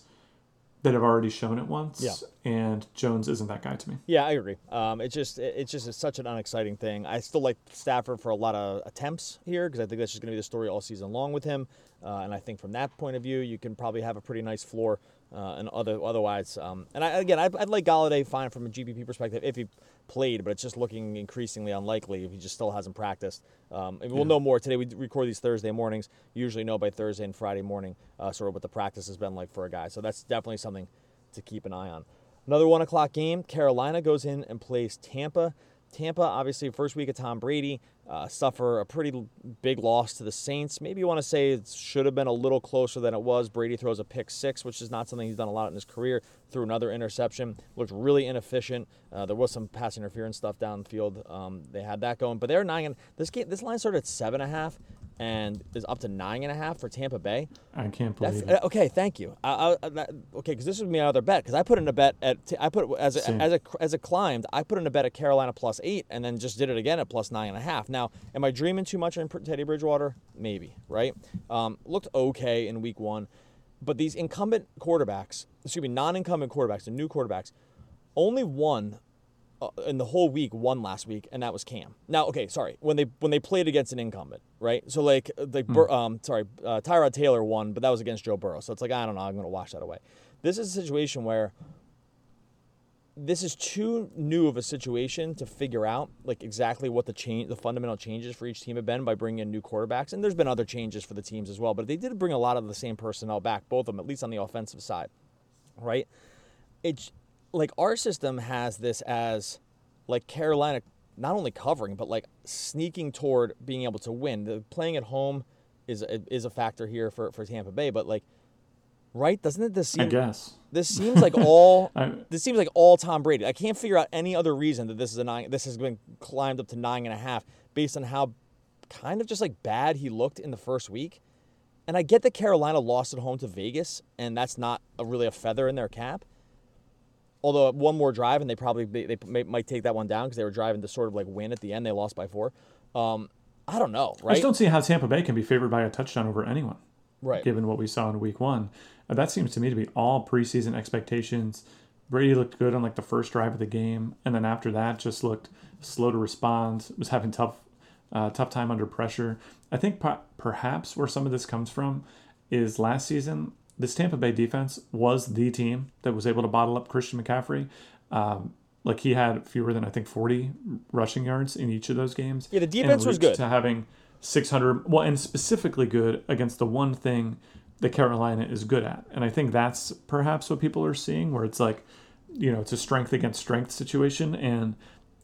that 0.81 0.93
have 0.93 1.03
already 1.03 1.29
shown 1.29 1.59
it 1.59 1.67
once. 1.67 2.01
Yeah. 2.01 2.13
And 2.43 2.87
Jones 2.95 3.27
isn't 3.27 3.47
that 3.47 3.61
guy 3.61 3.75
to 3.75 3.89
me. 3.89 3.97
Yeah, 4.07 4.25
I 4.25 4.31
agree. 4.31 4.57
Um, 4.71 4.99
it's 4.99 5.13
just 5.13 5.37
it's 5.37 5.71
just 5.71 5.93
such 5.93 6.17
an 6.17 6.25
unexciting 6.25 6.77
thing. 6.77 7.05
I 7.05 7.19
still 7.19 7.41
like 7.41 7.57
Stafford 7.71 8.19
for 8.19 8.29
a 8.29 8.35
lot 8.35 8.55
of 8.55 8.81
attempts 8.87 9.37
here 9.45 9.69
because 9.69 9.79
I 9.79 9.85
think 9.85 9.99
that's 9.99 10.11
just 10.11 10.23
going 10.23 10.31
to 10.31 10.35
be 10.35 10.37
the 10.37 10.43
story 10.43 10.67
all 10.67 10.81
season 10.81 11.11
long 11.11 11.33
with 11.33 11.43
him. 11.43 11.67
Uh, 12.03 12.19
and 12.19 12.33
I 12.33 12.39
think 12.39 12.59
from 12.59 12.71
that 12.71 12.97
point 12.97 13.15
of 13.15 13.21
view, 13.21 13.39
you 13.39 13.59
can 13.59 13.75
probably 13.75 14.01
have 14.01 14.17
a 14.17 14.21
pretty 14.21 14.41
nice 14.41 14.63
floor 14.63 14.99
uh, 15.33 15.55
and 15.57 15.69
other 15.69 16.01
otherwise. 16.03 16.57
Um, 16.57 16.87
and 16.93 17.03
I, 17.03 17.11
again, 17.11 17.39
I'd, 17.39 17.55
I'd, 17.55 17.69
like 17.69 17.85
Golladay 17.85 18.27
fine 18.27 18.49
from 18.49 18.65
a 18.65 18.69
GPP 18.69 19.05
perspective 19.05 19.43
if 19.43 19.55
he 19.55 19.67
played, 20.07 20.43
but 20.43 20.51
it's 20.51 20.61
just 20.61 20.77
looking 20.77 21.15
increasingly 21.15 21.71
unlikely 21.71 22.25
if 22.25 22.31
he 22.31 22.37
just 22.37 22.55
still 22.55 22.71
hasn't 22.71 22.95
practiced. 22.95 23.43
Um, 23.71 23.99
we'll 24.01 24.19
yeah. 24.19 24.23
know 24.25 24.39
more 24.39 24.59
today. 24.59 24.77
We 24.77 24.87
record 24.95 25.27
these 25.27 25.39
Thursday 25.39 25.71
mornings. 25.71 26.09
You 26.33 26.43
usually 26.43 26.63
know 26.63 26.77
by 26.77 26.89
Thursday 26.89 27.23
and 27.23 27.35
Friday 27.35 27.61
morning 27.61 27.95
uh, 28.19 28.31
sort 28.31 28.49
of 28.49 28.55
what 28.55 28.61
the 28.61 28.69
practice 28.69 29.07
has 29.07 29.17
been 29.17 29.35
like 29.35 29.53
for 29.53 29.65
a 29.65 29.69
guy. 29.69 29.87
So 29.87 30.01
that's 30.01 30.23
definitely 30.23 30.57
something 30.57 30.87
to 31.33 31.41
keep 31.41 31.65
an 31.65 31.73
eye 31.73 31.89
on. 31.89 32.05
Another 32.47 32.67
one 32.67 32.81
o'clock 32.81 33.13
game. 33.13 33.43
Carolina 33.43 34.01
goes 34.01 34.25
in 34.25 34.43
and 34.45 34.59
plays 34.59 34.97
Tampa. 34.97 35.53
Tampa, 35.91 36.21
obviously, 36.21 36.69
first 36.69 36.95
week 36.95 37.09
of 37.09 37.15
Tom 37.15 37.39
Brady, 37.39 37.81
uh, 38.09 38.27
suffer 38.27 38.79
a 38.79 38.85
pretty 38.85 39.11
big 39.61 39.79
loss 39.79 40.13
to 40.15 40.23
the 40.23 40.31
Saints. 40.31 40.81
Maybe 40.81 40.99
you 40.99 41.07
want 41.07 41.17
to 41.19 41.23
say 41.23 41.51
it 41.51 41.67
should 41.67 42.05
have 42.05 42.15
been 42.15 42.27
a 42.27 42.33
little 42.33 42.59
closer 42.59 42.99
than 42.99 43.13
it 43.13 43.21
was. 43.21 43.49
Brady 43.49 43.77
throws 43.77 43.99
a 43.99 44.03
pick 44.03 44.29
six, 44.29 44.65
which 44.65 44.81
is 44.81 44.89
not 44.89 45.07
something 45.07 45.27
he's 45.27 45.35
done 45.35 45.47
a 45.47 45.51
lot 45.51 45.67
in 45.67 45.73
his 45.73 45.85
career. 45.85 46.21
Threw 46.49 46.63
another 46.63 46.91
interception, 46.91 47.57
looked 47.75 47.91
really 47.93 48.25
inefficient. 48.25 48.87
Uh, 49.11 49.25
there 49.25 49.35
was 49.35 49.51
some 49.51 49.67
pass 49.67 49.97
interference 49.97 50.37
stuff 50.37 50.57
down 50.59 50.83
the 50.83 50.89
field. 50.89 51.23
Um, 51.29 51.63
they 51.71 51.83
had 51.83 52.01
that 52.01 52.17
going, 52.17 52.37
but 52.37 52.47
they're 52.47 52.63
nine. 52.63 52.95
This 53.17 53.29
game, 53.29 53.49
this 53.49 53.61
line 53.61 53.79
started 53.79 53.99
at 53.99 54.07
seven 54.07 54.41
and 54.41 54.51
a 54.51 54.55
half 54.55 54.79
and 55.21 55.63
is 55.75 55.85
up 55.87 55.99
to 55.99 56.07
nine 56.07 56.41
and 56.41 56.51
a 56.51 56.55
half 56.55 56.79
for 56.79 56.89
Tampa 56.89 57.19
Bay. 57.19 57.47
I 57.75 57.89
can't 57.89 58.17
believe 58.17 58.43
That's, 58.43 58.59
it. 58.59 58.65
Okay, 58.65 58.87
thank 58.87 59.19
you. 59.19 59.37
I, 59.43 59.77
I, 59.83 59.89
that, 59.89 60.09
okay, 60.37 60.53
because 60.53 60.65
this 60.65 60.79
would 60.79 60.91
be 60.91 60.99
other 60.99 61.21
bet. 61.21 61.43
Because 61.43 61.53
I 61.53 61.61
put 61.61 61.77
in 61.77 61.87
a 61.87 61.93
bet 61.93 62.15
at 62.23 62.39
I 62.59 62.69
put 62.69 62.89
as 62.97 63.15
a, 63.15 63.31
as 63.33 63.53
a 63.53 63.59
as 63.79 63.93
it 63.93 64.01
climbed, 64.01 64.47
I 64.51 64.63
put 64.63 64.79
in 64.79 64.87
a 64.87 64.89
bet 64.89 65.05
at 65.05 65.13
Carolina 65.13 65.53
plus 65.53 65.79
eight, 65.83 66.07
and 66.09 66.25
then 66.25 66.39
just 66.39 66.57
did 66.57 66.71
it 66.71 66.77
again 66.77 66.99
at 66.99 67.07
plus 67.07 67.29
nine 67.29 67.49
and 67.49 67.57
a 67.57 67.61
half. 67.61 67.87
Now, 67.87 68.09
am 68.33 68.43
I 68.43 68.49
dreaming 68.49 68.83
too 68.83 68.97
much 68.97 69.15
on 69.19 69.29
Teddy 69.29 69.63
Bridgewater? 69.63 70.15
Maybe, 70.35 70.75
right? 70.89 71.13
Um, 71.51 71.77
looked 71.85 72.07
okay 72.15 72.67
in 72.67 72.81
week 72.81 72.99
one, 72.99 73.27
but 73.79 73.99
these 73.99 74.15
incumbent 74.15 74.67
quarterbacks, 74.79 75.45
excuse 75.63 75.83
me, 75.83 75.87
non-incumbent 75.87 76.51
quarterbacks, 76.51 76.85
the 76.85 76.91
new 76.91 77.07
quarterbacks, 77.07 77.51
only 78.15 78.43
one 78.43 78.95
uh, 78.95 78.97
in 79.85 79.97
the 79.97 80.05
whole 80.05 80.29
week 80.29 80.53
won 80.53 80.81
last 80.81 81.07
week, 81.07 81.27
and 81.31 81.43
that 81.43 81.53
was 81.53 81.63
Cam. 81.63 81.95
Now, 82.07 82.25
okay, 82.27 82.47
sorry, 82.47 82.77
when 82.79 82.97
they 82.97 83.05
when 83.19 83.31
they 83.31 83.39
played 83.39 83.67
against 83.67 83.93
an 83.93 83.99
incumbent, 83.99 84.41
right? 84.59 84.83
So 84.91 85.01
like 85.01 85.31
like 85.37 85.67
Bur- 85.67 85.91
um 85.91 86.19
sorry, 86.23 86.45
uh, 86.65 86.81
Tyrod 86.81 87.13
Taylor 87.13 87.43
won, 87.43 87.73
but 87.73 87.83
that 87.83 87.89
was 87.89 88.01
against 88.01 88.23
Joe 88.23 88.37
Burrow. 88.37 88.59
So 88.59 88.73
it's 88.73 88.81
like 88.81 88.91
I 88.91 89.05
don't 89.05 89.15
know, 89.15 89.21
I'm 89.21 89.35
gonna 89.35 89.49
wash 89.49 89.71
that 89.71 89.81
away. 89.81 89.97
This 90.41 90.57
is 90.57 90.75
a 90.75 90.81
situation 90.81 91.23
where 91.23 91.53
this 93.17 93.43
is 93.43 93.55
too 93.55 94.09
new 94.15 94.47
of 94.47 94.57
a 94.57 94.61
situation 94.61 95.35
to 95.35 95.45
figure 95.45 95.85
out 95.85 96.09
like 96.23 96.43
exactly 96.43 96.89
what 96.89 97.05
the 97.05 97.13
change 97.13 97.49
the 97.49 97.55
fundamental 97.55 97.97
changes 97.97 98.35
for 98.35 98.47
each 98.47 98.61
team 98.61 98.77
have 98.77 98.85
been 98.85 99.03
by 99.03 99.13
bringing 99.13 99.39
in 99.39 99.51
new 99.51 99.61
quarterbacks 99.61 100.13
and 100.13 100.23
there's 100.23 100.33
been 100.33 100.47
other 100.47 100.63
changes 100.63 101.03
for 101.03 101.13
the 101.13 101.21
teams 101.21 101.49
as 101.49 101.59
well 101.59 101.73
but 101.73 101.87
they 101.87 101.97
did 101.97 102.17
bring 102.17 102.31
a 102.31 102.37
lot 102.37 102.55
of 102.55 102.67
the 102.67 102.73
same 102.73 102.95
personnel 102.95 103.41
back 103.41 103.67
both 103.67 103.81
of 103.81 103.85
them 103.87 103.99
at 103.99 104.07
least 104.07 104.23
on 104.23 104.29
the 104.29 104.37
offensive 104.37 104.81
side 104.81 105.09
right 105.75 106.07
it's 106.83 107.11
like 107.53 107.71
our 107.77 107.95
system 107.95 108.37
has 108.37 108.77
this 108.77 109.01
as 109.01 109.59
like 110.07 110.27
Carolina 110.27 110.81
not 111.17 111.35
only 111.35 111.51
covering 111.51 111.95
but 111.95 112.07
like 112.07 112.25
sneaking 112.45 113.11
toward 113.11 113.53
being 113.63 113.83
able 113.83 113.99
to 113.99 114.11
win 114.11 114.43
the 114.43 114.63
playing 114.69 114.95
at 114.95 115.03
home 115.03 115.43
is 115.87 116.03
is 116.29 116.45
a 116.45 116.49
factor 116.49 116.87
here 116.87 117.11
for 117.11 117.31
for 117.31 117.45
Tampa 117.45 117.71
Bay 117.71 117.89
but 117.89 118.07
like 118.07 118.23
right 119.13 119.41
doesn't 119.41 119.61
it 119.61 119.73
this 119.73 119.97
I 119.97 120.05
guess. 120.05 120.53
this 120.71 120.87
seems 120.87 121.21
like 121.21 121.37
all 121.37 121.91
this 122.29 122.43
seems 122.43 122.57
like 122.57 122.69
all 122.73 122.97
Tom 122.97 123.23
Brady. 123.23 123.45
I 123.45 123.53
can't 123.53 123.77
figure 123.77 123.97
out 123.97 124.07
any 124.13 124.35
other 124.35 124.55
reason 124.55 124.87
that 124.87 124.97
this 124.97 125.11
is 125.11 125.17
a 125.17 125.23
nine. 125.23 125.49
This 125.49 125.65
has 125.65 125.77
been 125.77 125.99
climbed 126.19 126.59
up 126.59 126.67
to 126.69 126.75
nine 126.75 127.05
and 127.05 127.13
a 127.13 127.17
half 127.17 127.43
based 127.73 127.97
on 127.97 128.03
how 128.03 128.33
kind 128.89 129.21
of 129.21 129.27
just 129.27 129.41
like 129.41 129.61
bad 129.63 129.97
he 129.97 130.09
looked 130.09 130.39
in 130.39 130.51
the 130.51 130.57
first 130.57 130.89
week. 130.89 131.21
And 131.87 131.97
I 131.97 132.03
get 132.03 132.21
that 132.21 132.33
Carolina 132.33 132.79
lost 132.79 133.13
at 133.13 133.19
home 133.19 133.37
to 133.39 133.47
Vegas, 133.47 134.01
and 134.17 134.37
that's 134.37 134.57
not 134.57 134.81
a, 134.99 135.05
really 135.05 135.25
a 135.25 135.31
feather 135.31 135.67
in 135.67 135.75
their 135.75 135.89
cap. 135.89 136.23
Although 137.43 137.71
one 137.71 137.97
more 137.97 138.11
drive, 138.11 138.41
and 138.41 138.49
they 138.49 138.55
probably 138.55 138.85
they, 138.85 139.05
they 139.05 139.17
may, 139.25 139.43
might 139.43 139.67
take 139.67 139.83
that 139.83 139.95
one 139.95 140.07
down 140.07 140.25
because 140.25 140.37
they 140.37 140.43
were 140.43 140.51
driving 140.51 140.81
to 140.81 140.87
sort 140.87 141.07
of 141.07 141.15
like 141.15 141.25
win 141.27 141.51
at 141.51 141.59
the 141.59 141.73
end. 141.73 141.85
They 141.85 141.91
lost 141.91 142.15
by 142.15 142.27
four. 142.27 142.53
Um, 142.93 143.29
I 143.67 143.79
don't 143.79 143.91
know, 143.91 144.15
I 144.25 144.31
just 144.31 144.41
don't 144.41 144.55
see 144.55 144.65
how 144.65 144.79
Tampa 144.81 145.07
Bay 145.07 145.21
can 145.21 145.33
be 145.33 145.43
favored 145.43 145.69
by 145.69 145.83
a 145.83 145.89
touchdown 145.89 146.27
over 146.27 146.43
anyone. 146.43 146.77
right. 147.21 147.43
given 147.43 147.67
what 147.67 147.77
we 147.77 147.87
saw 147.87 148.09
in 148.09 148.19
week 148.19 148.39
one. 148.39 148.69
Uh, 149.09 149.13
that 149.13 149.31
seems 149.31 149.51
to 149.53 149.59
me 149.59 149.69
to 149.69 149.75
be 149.75 149.87
all 149.95 150.25
preseason 150.25 150.75
expectations. 150.75 151.63
Brady 152.09 152.35
looked 152.35 152.59
good 152.59 152.75
on 152.75 152.81
like 152.81 152.95
the 152.95 153.01
first 153.01 153.31
drive 153.31 153.53
of 153.53 153.59
the 153.59 153.65
game, 153.65 154.15
and 154.25 154.35
then 154.35 154.43
after 154.45 154.71
that, 154.71 154.99
just 154.99 155.23
looked 155.23 155.49
slow 155.79 156.11
to 156.11 156.17
respond. 156.17 156.91
Was 156.97 157.09
having 157.09 157.31
tough, 157.31 157.57
uh, 158.11 158.29
tough 158.31 158.49
time 158.49 158.69
under 158.69 158.85
pressure. 158.85 159.39
I 159.71 159.77
think 159.77 159.99
per- 159.99 160.19
perhaps 160.37 160.97
where 160.97 161.07
some 161.07 161.25
of 161.25 161.31
this 161.31 161.45
comes 161.45 161.69
from 161.69 162.03
is 162.49 162.77
last 162.79 163.07
season. 163.07 163.53
This 163.81 163.95
Tampa 163.95 164.17
Bay 164.17 164.31
defense 164.31 164.79
was 164.91 165.33
the 165.33 165.51
team 165.51 165.91
that 166.03 166.13
was 166.13 166.27
able 166.27 166.41
to 166.41 166.47
bottle 166.47 166.77
up 166.77 166.87
Christian 166.87 167.21
McCaffrey. 167.21 167.67
Um, 168.11 168.53
like 168.83 169.01
he 169.01 169.13
had 169.13 169.47
fewer 169.47 169.73
than 169.73 169.85
I 169.85 169.89
think 169.89 170.07
40 170.07 170.51
rushing 170.91 171.25
yards 171.25 171.55
in 171.55 171.69
each 171.69 171.89
of 171.89 171.95
those 171.95 172.13
games. 172.13 172.47
Yeah, 172.51 172.59
the 172.59 172.67
defense 172.67 173.05
was 173.05 173.17
good. 173.17 173.35
To 173.35 173.47
having 173.47 173.85
600, 174.21 174.89
well, 174.89 175.03
and 175.03 175.19
specifically 175.19 175.85
good 175.85 176.23
against 176.27 176.59
the 176.59 176.65
one 176.65 176.93
thing 176.93 177.37
that 177.79 177.89
Carolina 177.89 178.43
is 178.43 178.63
good 178.63 178.83
at. 178.83 179.05
And 179.11 179.23
I 179.23 179.29
think 179.29 179.51
that's 179.51 179.91
perhaps 179.91 180.49
what 180.49 180.59
people 180.59 180.85
are 180.85 180.93
seeing, 180.93 181.31
where 181.31 181.43
it's 181.43 181.59
like, 181.59 181.85
you 182.31 182.51
know, 182.51 182.61
it's 182.61 182.71
a 182.71 182.77
strength 182.77 183.13
against 183.13 183.39
strength 183.39 183.71
situation. 183.71 184.35
And, 184.35 184.75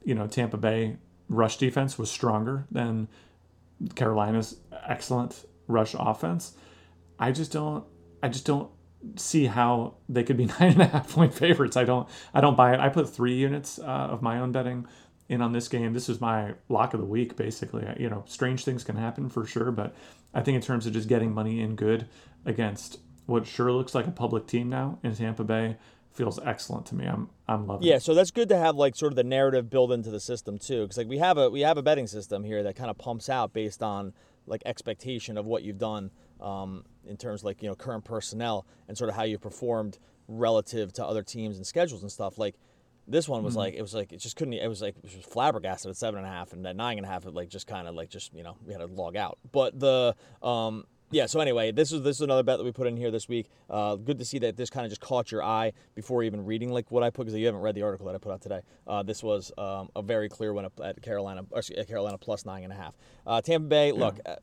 you 0.04 0.16
know, 0.16 0.28
Tampa 0.28 0.58
Bay 0.58 0.98
rush 1.30 1.58
defense 1.58 1.98
was 1.98 2.12
stronger 2.12 2.66
than 2.72 3.08
Carolina's 3.96 4.58
excellent 4.88 5.46
rush 5.68 5.96
offense. 5.98 6.54
I 7.20 7.32
just 7.32 7.52
don't, 7.52 7.84
I 8.24 8.30
just 8.30 8.46
don't 8.46 8.70
see 9.16 9.46
how 9.46 9.96
they 10.10 10.24
could 10.24 10.38
be 10.38 10.46
nine 10.60 10.74
and 10.74 10.82
a 10.82 10.86
half 10.88 11.14
point 11.14 11.34
favorites. 11.34 11.78
I 11.78 11.84
don't, 11.84 12.08
I 12.34 12.42
don't 12.42 12.58
buy 12.58 12.74
it. 12.74 12.80
I 12.80 12.90
put 12.90 13.10
three 13.10 13.36
units 13.36 13.80
uh, 13.80 13.84
of 13.84 14.22
my 14.22 14.40
own 14.40 14.52
betting 14.52 14.88
in 15.30 15.42
on 15.42 15.52
this 15.52 15.68
game. 15.68 15.94
This 15.94 16.10
is 16.10 16.20
my 16.22 16.54
lock 16.70 16.94
of 16.94 17.00
the 17.00 17.06
week, 17.06 17.36
basically. 17.36 17.86
I- 17.86 17.98
You 18.00 18.10
know, 18.10 18.24
strange 18.28 18.64
things 18.66 18.84
can 18.84 18.96
happen 18.96 19.30
for 19.30 19.46
sure, 19.46 19.72
but 19.72 19.94
I 20.34 20.42
think 20.42 20.56
in 20.56 20.62
terms 20.62 20.86
of 20.88 20.94
just 20.94 21.08
getting 21.08 21.34
money 21.34 21.62
in 21.62 21.76
good 21.76 22.08
against 22.46 23.00
what 23.26 23.46
sure 23.46 23.72
looks 23.72 23.94
like 23.94 24.08
a 24.08 24.12
public 24.12 24.48
team 24.48 24.70
now 24.70 25.00
in 25.04 25.14
Tampa 25.16 25.44
Bay 25.44 25.76
feels 26.14 26.40
excellent 26.44 26.86
to 26.88 26.96
me. 26.96 27.06
I'm, 27.06 27.30
I'm 27.48 27.68
loving 27.68 27.86
Yeah, 27.88 27.96
it. 27.98 28.02
so 28.04 28.14
that's 28.16 28.32
good 28.32 28.50
to 28.50 28.58
have 28.58 28.76
like 28.76 28.96
sort 28.96 29.12
of 29.12 29.16
the 29.18 29.24
narrative 29.24 29.70
built 29.70 29.92
into 29.92 30.10
the 30.10 30.20
system 30.20 30.58
too, 30.58 30.84
because 30.84 30.98
like 30.98 31.08
we 31.08 31.18
have 31.20 31.38
a 31.38 31.50
we 31.50 31.62
have 31.62 31.78
a 31.78 31.84
betting 31.84 32.08
system 32.08 32.44
here 32.44 32.64
that 32.64 32.76
kind 32.76 32.90
of 32.90 32.98
pumps 32.98 33.30
out 33.30 33.54
based 33.54 33.84
on 33.84 34.14
like 34.48 34.64
expectation 34.66 35.38
of 35.38 35.46
what 35.46 35.62
you've 35.64 35.78
done 35.78 36.10
um, 36.42 36.84
in 37.08 37.18
terms 37.18 37.42
of 37.42 37.46
like 37.46 37.62
you 37.62 37.70
know 37.70 37.76
current 37.76 38.04
personnel 38.04 38.66
and 38.88 38.98
sort 38.98 39.10
of 39.10 39.16
how 39.16 39.24
you 39.24 39.38
performed 39.38 40.00
relative 40.28 40.92
to 40.94 41.06
other 41.06 41.24
teams 41.24 41.58
and 41.58 41.66
schedules 41.66 42.02
and 42.02 42.12
stuff. 42.12 42.38
Like 42.38 42.56
this 43.08 43.30
one 43.30 43.44
was 43.44 43.56
like 43.56 43.74
it 43.74 43.82
was 43.82 43.94
like 43.94 44.12
it 44.12 44.18
just 44.18 44.36
couldn't. 44.36 44.54
It 44.54 44.68
was 44.68 44.82
like 44.82 44.96
it 44.98 45.16
was 45.16 45.26
flabbergasted 45.26 45.90
at 45.90 45.96
seven 45.96 46.20
and 46.20 46.28
a 46.28 46.30
half, 46.30 46.54
and 46.54 46.66
at 46.68 46.76
nine 46.76 46.98
and 46.98 47.06
a 47.06 47.10
half, 47.10 47.26
it 47.26 47.34
like 47.34 47.50
just 47.50 47.66
kind 47.66 47.88
of 47.88 47.96
like 47.96 48.10
just 48.10 48.34
you 48.34 48.44
know 48.44 48.58
we 48.66 48.74
had 48.74 48.80
to 48.80 48.88
log 48.88 49.16
out. 49.16 49.40
But 49.52 49.80
the 49.80 50.16
um, 50.44 50.86
yeah. 51.12 51.26
So 51.26 51.40
anyway, 51.40 51.72
this 51.72 51.92
is 51.92 52.02
this 52.04 52.18
is 52.18 52.22
another 52.22 52.44
bet 52.44 52.58
that 52.58 52.64
we 52.64 52.72
put 52.72 52.88
in 52.88 52.98
here 52.98 53.12
this 53.12 53.28
week. 53.30 53.50
Uh, 53.70 53.96
good 53.96 54.20
to 54.20 54.26
see 54.26 54.40
that 54.40 54.58
this 54.58 54.70
kind 54.70 54.86
of 54.86 54.92
just 54.92 55.02
caught 55.02 55.32
your 55.32 55.44
eye 55.44 55.74
before 55.96 56.24
even 56.24 56.46
reading 56.46 56.72
like 56.72 56.92
what 56.92 57.04
I 57.04 57.10
put 57.10 57.26
because 57.26 57.38
you 57.40 57.46
haven't 57.46 57.62
read 57.62 57.76
the 57.76 57.84
article 57.84 58.06
that 58.08 58.16
I 58.16 58.18
put 58.18 58.32
out 58.32 58.42
today. 58.42 58.62
Uh, 58.86 59.04
this 59.04 59.24
was 59.24 59.52
um, 59.58 59.90
a 59.96 60.02
very 60.02 60.30
clear 60.30 60.54
one 60.54 60.68
at- 60.84 61.02
Carolina. 61.02 61.46
Excuse- 61.56 61.80
at 61.80 61.88
Carolina 61.88 62.18
plus 62.18 62.46
nine 62.46 62.64
and 62.64 62.74
a 62.74 62.76
half. 62.76 62.96
Uh, 63.26 63.42
Tampa 63.42 63.68
Bay. 63.68 63.92
Look, 63.92 64.20
uh, 64.26 64.36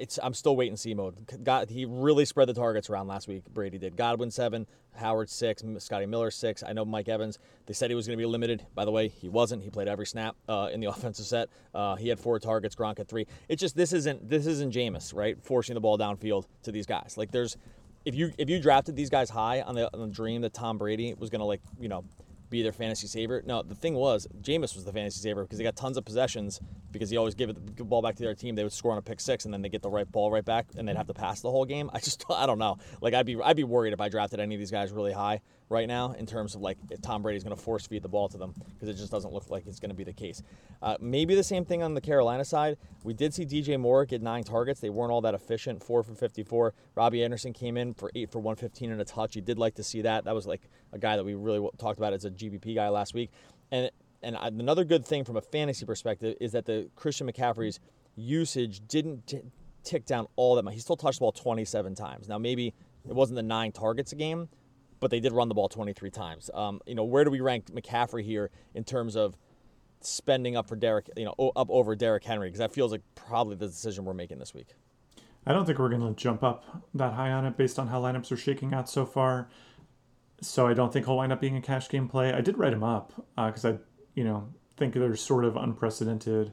it's 0.00 0.18
I'm 0.22 0.34
still 0.34 0.56
wait 0.56 0.68
and 0.68 0.78
see 0.78 0.94
mode. 0.94 1.16
God, 1.44 1.70
he 1.70 1.84
really 1.84 2.24
spread 2.24 2.48
the 2.48 2.54
targets 2.54 2.90
around 2.90 3.06
last 3.08 3.28
week. 3.28 3.44
Brady 3.52 3.78
did. 3.78 3.96
Godwin 3.96 4.30
seven, 4.30 4.66
Howard 4.96 5.30
six, 5.30 5.62
Scotty 5.78 6.06
Miller 6.06 6.30
six. 6.30 6.62
I 6.62 6.72
know 6.72 6.84
Mike 6.84 7.08
Evans. 7.08 7.38
They 7.66 7.74
said 7.74 7.90
he 7.90 7.94
was 7.94 8.06
going 8.06 8.18
to 8.18 8.22
be 8.22 8.26
limited. 8.26 8.66
By 8.74 8.84
the 8.84 8.90
way, 8.90 9.08
he 9.08 9.28
wasn't. 9.28 9.62
He 9.62 9.70
played 9.70 9.88
every 9.88 10.06
snap 10.06 10.36
uh, 10.48 10.70
in 10.72 10.80
the 10.80 10.86
offensive 10.90 11.26
set. 11.26 11.48
Uh, 11.74 11.96
he 11.96 12.08
had 12.08 12.18
four 12.18 12.38
targets. 12.38 12.74
Gronk 12.74 12.98
had 12.98 13.08
three. 13.08 13.26
It's 13.48 13.60
just 13.60 13.76
this 13.76 13.92
isn't 13.92 14.28
this 14.28 14.46
isn't 14.46 14.72
Jameis 14.72 15.14
right 15.14 15.36
forcing 15.42 15.74
the 15.74 15.80
ball 15.80 15.98
downfield 15.98 16.46
to 16.62 16.72
these 16.72 16.86
guys. 16.86 17.14
Like 17.16 17.30
there's 17.30 17.56
if 18.04 18.14
you 18.14 18.32
if 18.38 18.48
you 18.48 18.60
drafted 18.60 18.96
these 18.96 19.10
guys 19.10 19.28
high 19.30 19.60
on 19.62 19.74
the, 19.74 19.92
on 19.92 20.00
the 20.00 20.14
dream 20.14 20.42
that 20.42 20.54
Tom 20.54 20.78
Brady 20.78 21.14
was 21.14 21.30
going 21.30 21.40
to 21.40 21.44
like 21.46 21.60
you 21.78 21.88
know 21.88 22.04
be 22.48 22.62
their 22.62 22.72
fantasy 22.72 23.06
saver. 23.06 23.42
No, 23.44 23.62
the 23.62 23.74
thing 23.74 23.94
was, 23.94 24.26
Jameis 24.40 24.74
was 24.74 24.84
the 24.84 24.92
fantasy 24.92 25.20
saver 25.20 25.42
because 25.42 25.58
he 25.58 25.64
got 25.64 25.76
tons 25.76 25.96
of 25.96 26.04
possessions 26.04 26.60
because 26.92 27.10
he 27.10 27.16
always 27.16 27.34
gave 27.34 27.48
the 27.48 27.84
ball 27.84 28.02
back 28.02 28.16
to 28.16 28.22
their 28.22 28.34
team. 28.34 28.54
They 28.54 28.62
would 28.62 28.72
score 28.72 28.92
on 28.92 28.98
a 28.98 29.02
pick 29.02 29.20
six 29.20 29.44
and 29.44 29.52
then 29.52 29.62
they 29.62 29.68
get 29.68 29.82
the 29.82 29.90
right 29.90 30.10
ball 30.10 30.30
right 30.30 30.44
back 30.44 30.66
and 30.76 30.88
they'd 30.88 30.96
have 30.96 31.08
to 31.08 31.14
pass 31.14 31.40
the 31.40 31.50
whole 31.50 31.64
game. 31.64 31.90
I 31.94 32.00
just 32.00 32.24
I 32.30 32.46
don't 32.46 32.58
know. 32.58 32.78
Like 33.00 33.14
I'd 33.14 33.26
be 33.26 33.40
I'd 33.42 33.56
be 33.56 33.64
worried 33.64 33.92
if 33.92 34.00
I 34.00 34.08
drafted 34.08 34.40
any 34.40 34.54
of 34.54 34.58
these 34.58 34.70
guys 34.70 34.92
really 34.92 35.12
high 35.12 35.40
right 35.68 35.88
now 35.88 36.12
in 36.12 36.26
terms 36.26 36.54
of 36.54 36.60
like 36.60 36.78
Tom 37.02 37.22
Brady's 37.22 37.42
going 37.42 37.56
to 37.56 37.60
force 37.60 37.86
feed 37.86 38.02
the 38.02 38.08
ball 38.08 38.28
to 38.28 38.36
them 38.36 38.54
because 38.74 38.88
it 38.88 38.94
just 38.94 39.10
doesn't 39.10 39.32
look 39.32 39.50
like 39.50 39.66
it's 39.66 39.80
going 39.80 39.90
to 39.90 39.96
be 39.96 40.04
the 40.04 40.12
case. 40.12 40.42
Uh, 40.80 40.96
maybe 41.00 41.34
the 41.34 41.42
same 41.42 41.64
thing 41.64 41.82
on 41.82 41.94
the 41.94 42.00
Carolina 42.00 42.44
side. 42.44 42.76
We 43.02 43.14
did 43.14 43.34
see 43.34 43.44
DJ 43.44 43.78
Moore 43.78 44.04
get 44.04 44.22
nine 44.22 44.44
targets. 44.44 44.80
They 44.80 44.90
weren't 44.90 45.10
all 45.10 45.20
that 45.22 45.34
efficient. 45.34 45.82
Four 45.82 46.02
for 46.02 46.14
54. 46.14 46.74
Robby 46.94 47.24
Anderson 47.24 47.52
came 47.52 47.76
in 47.76 47.94
for 47.94 48.10
eight 48.14 48.30
for 48.30 48.38
115 48.38 48.92
and 48.92 49.00
a 49.00 49.04
touch. 49.04 49.34
You 49.34 49.42
did 49.42 49.58
like 49.58 49.74
to 49.74 49.82
see 49.82 50.02
that. 50.02 50.24
That 50.24 50.34
was 50.34 50.46
like 50.46 50.62
a 50.92 50.98
guy 50.98 51.16
that 51.16 51.24
we 51.24 51.34
really 51.34 51.68
talked 51.78 51.98
about 51.98 52.12
as 52.12 52.24
a 52.24 52.30
GPP 52.30 52.74
guy 52.74 52.88
last 52.88 53.14
week. 53.14 53.30
And 53.70 53.90
and 54.22 54.36
another 54.36 54.84
good 54.84 55.04
thing 55.04 55.24
from 55.24 55.36
a 55.36 55.40
fantasy 55.40 55.84
perspective 55.84 56.36
is 56.40 56.52
that 56.52 56.64
the 56.64 56.88
Christian 56.96 57.30
McCaffrey's 57.30 57.80
usage 58.16 58.80
didn't 58.88 59.26
t- 59.26 59.42
tick 59.84 60.04
down 60.04 60.26
all 60.36 60.56
that 60.56 60.64
much. 60.64 60.74
He 60.74 60.80
still 60.80 60.96
touched 60.96 61.18
the 61.18 61.20
ball 61.20 61.32
27 61.32 61.94
times. 61.94 62.28
Now 62.28 62.38
maybe 62.38 62.74
it 63.08 63.14
wasn't 63.14 63.36
the 63.36 63.42
nine 63.42 63.72
targets 63.72 64.12
a 64.12 64.16
game, 64.16 64.48
but 65.00 65.10
they 65.10 65.20
did 65.20 65.32
run 65.32 65.48
the 65.48 65.54
ball 65.54 65.68
23 65.68 66.10
times. 66.10 66.50
Um, 66.52 66.80
you 66.86 66.94
know, 66.94 67.04
where 67.04 67.24
do 67.24 67.30
we 67.30 67.40
rank 67.40 67.66
McCaffrey 67.66 68.24
here 68.24 68.50
in 68.74 68.84
terms 68.84 69.16
of 69.16 69.36
spending 70.00 70.56
up 70.56 70.68
for 70.68 70.76
Derrick, 70.76 71.10
you 71.16 71.24
know, 71.24 71.52
up 71.56 71.68
over 71.70 71.94
Derrick 71.94 72.24
Henry? 72.24 72.48
Because 72.48 72.58
that 72.58 72.72
feels 72.72 72.92
like 72.92 73.02
probably 73.14 73.56
the 73.56 73.66
decision 73.66 74.04
we're 74.04 74.14
making 74.14 74.38
this 74.38 74.54
week. 74.54 74.68
I 75.46 75.52
don't 75.52 75.64
think 75.64 75.78
we're 75.78 75.88
going 75.88 76.02
to 76.02 76.20
jump 76.20 76.42
up 76.42 76.64
that 76.94 77.12
high 77.12 77.30
on 77.30 77.46
it 77.46 77.56
based 77.56 77.78
on 77.78 77.86
how 77.86 78.02
lineups 78.02 78.32
are 78.32 78.36
shaking 78.36 78.74
out 78.74 78.88
so 78.88 79.06
far. 79.06 79.48
So 80.40 80.66
I 80.66 80.74
don't 80.74 80.92
think 80.92 81.06
he'll 81.06 81.16
wind 81.16 81.32
up 81.32 81.40
being 81.40 81.56
a 81.56 81.62
cash 81.62 81.88
game 81.88 82.08
play. 82.08 82.32
I 82.32 82.40
did 82.40 82.58
write 82.58 82.72
him 82.72 82.82
up 82.82 83.12
because 83.36 83.64
I, 83.64 83.78
you 84.14 84.24
know, 84.24 84.48
think 84.76 84.94
there's 84.94 85.20
sort 85.20 85.44
of 85.44 85.56
unprecedented 85.56 86.52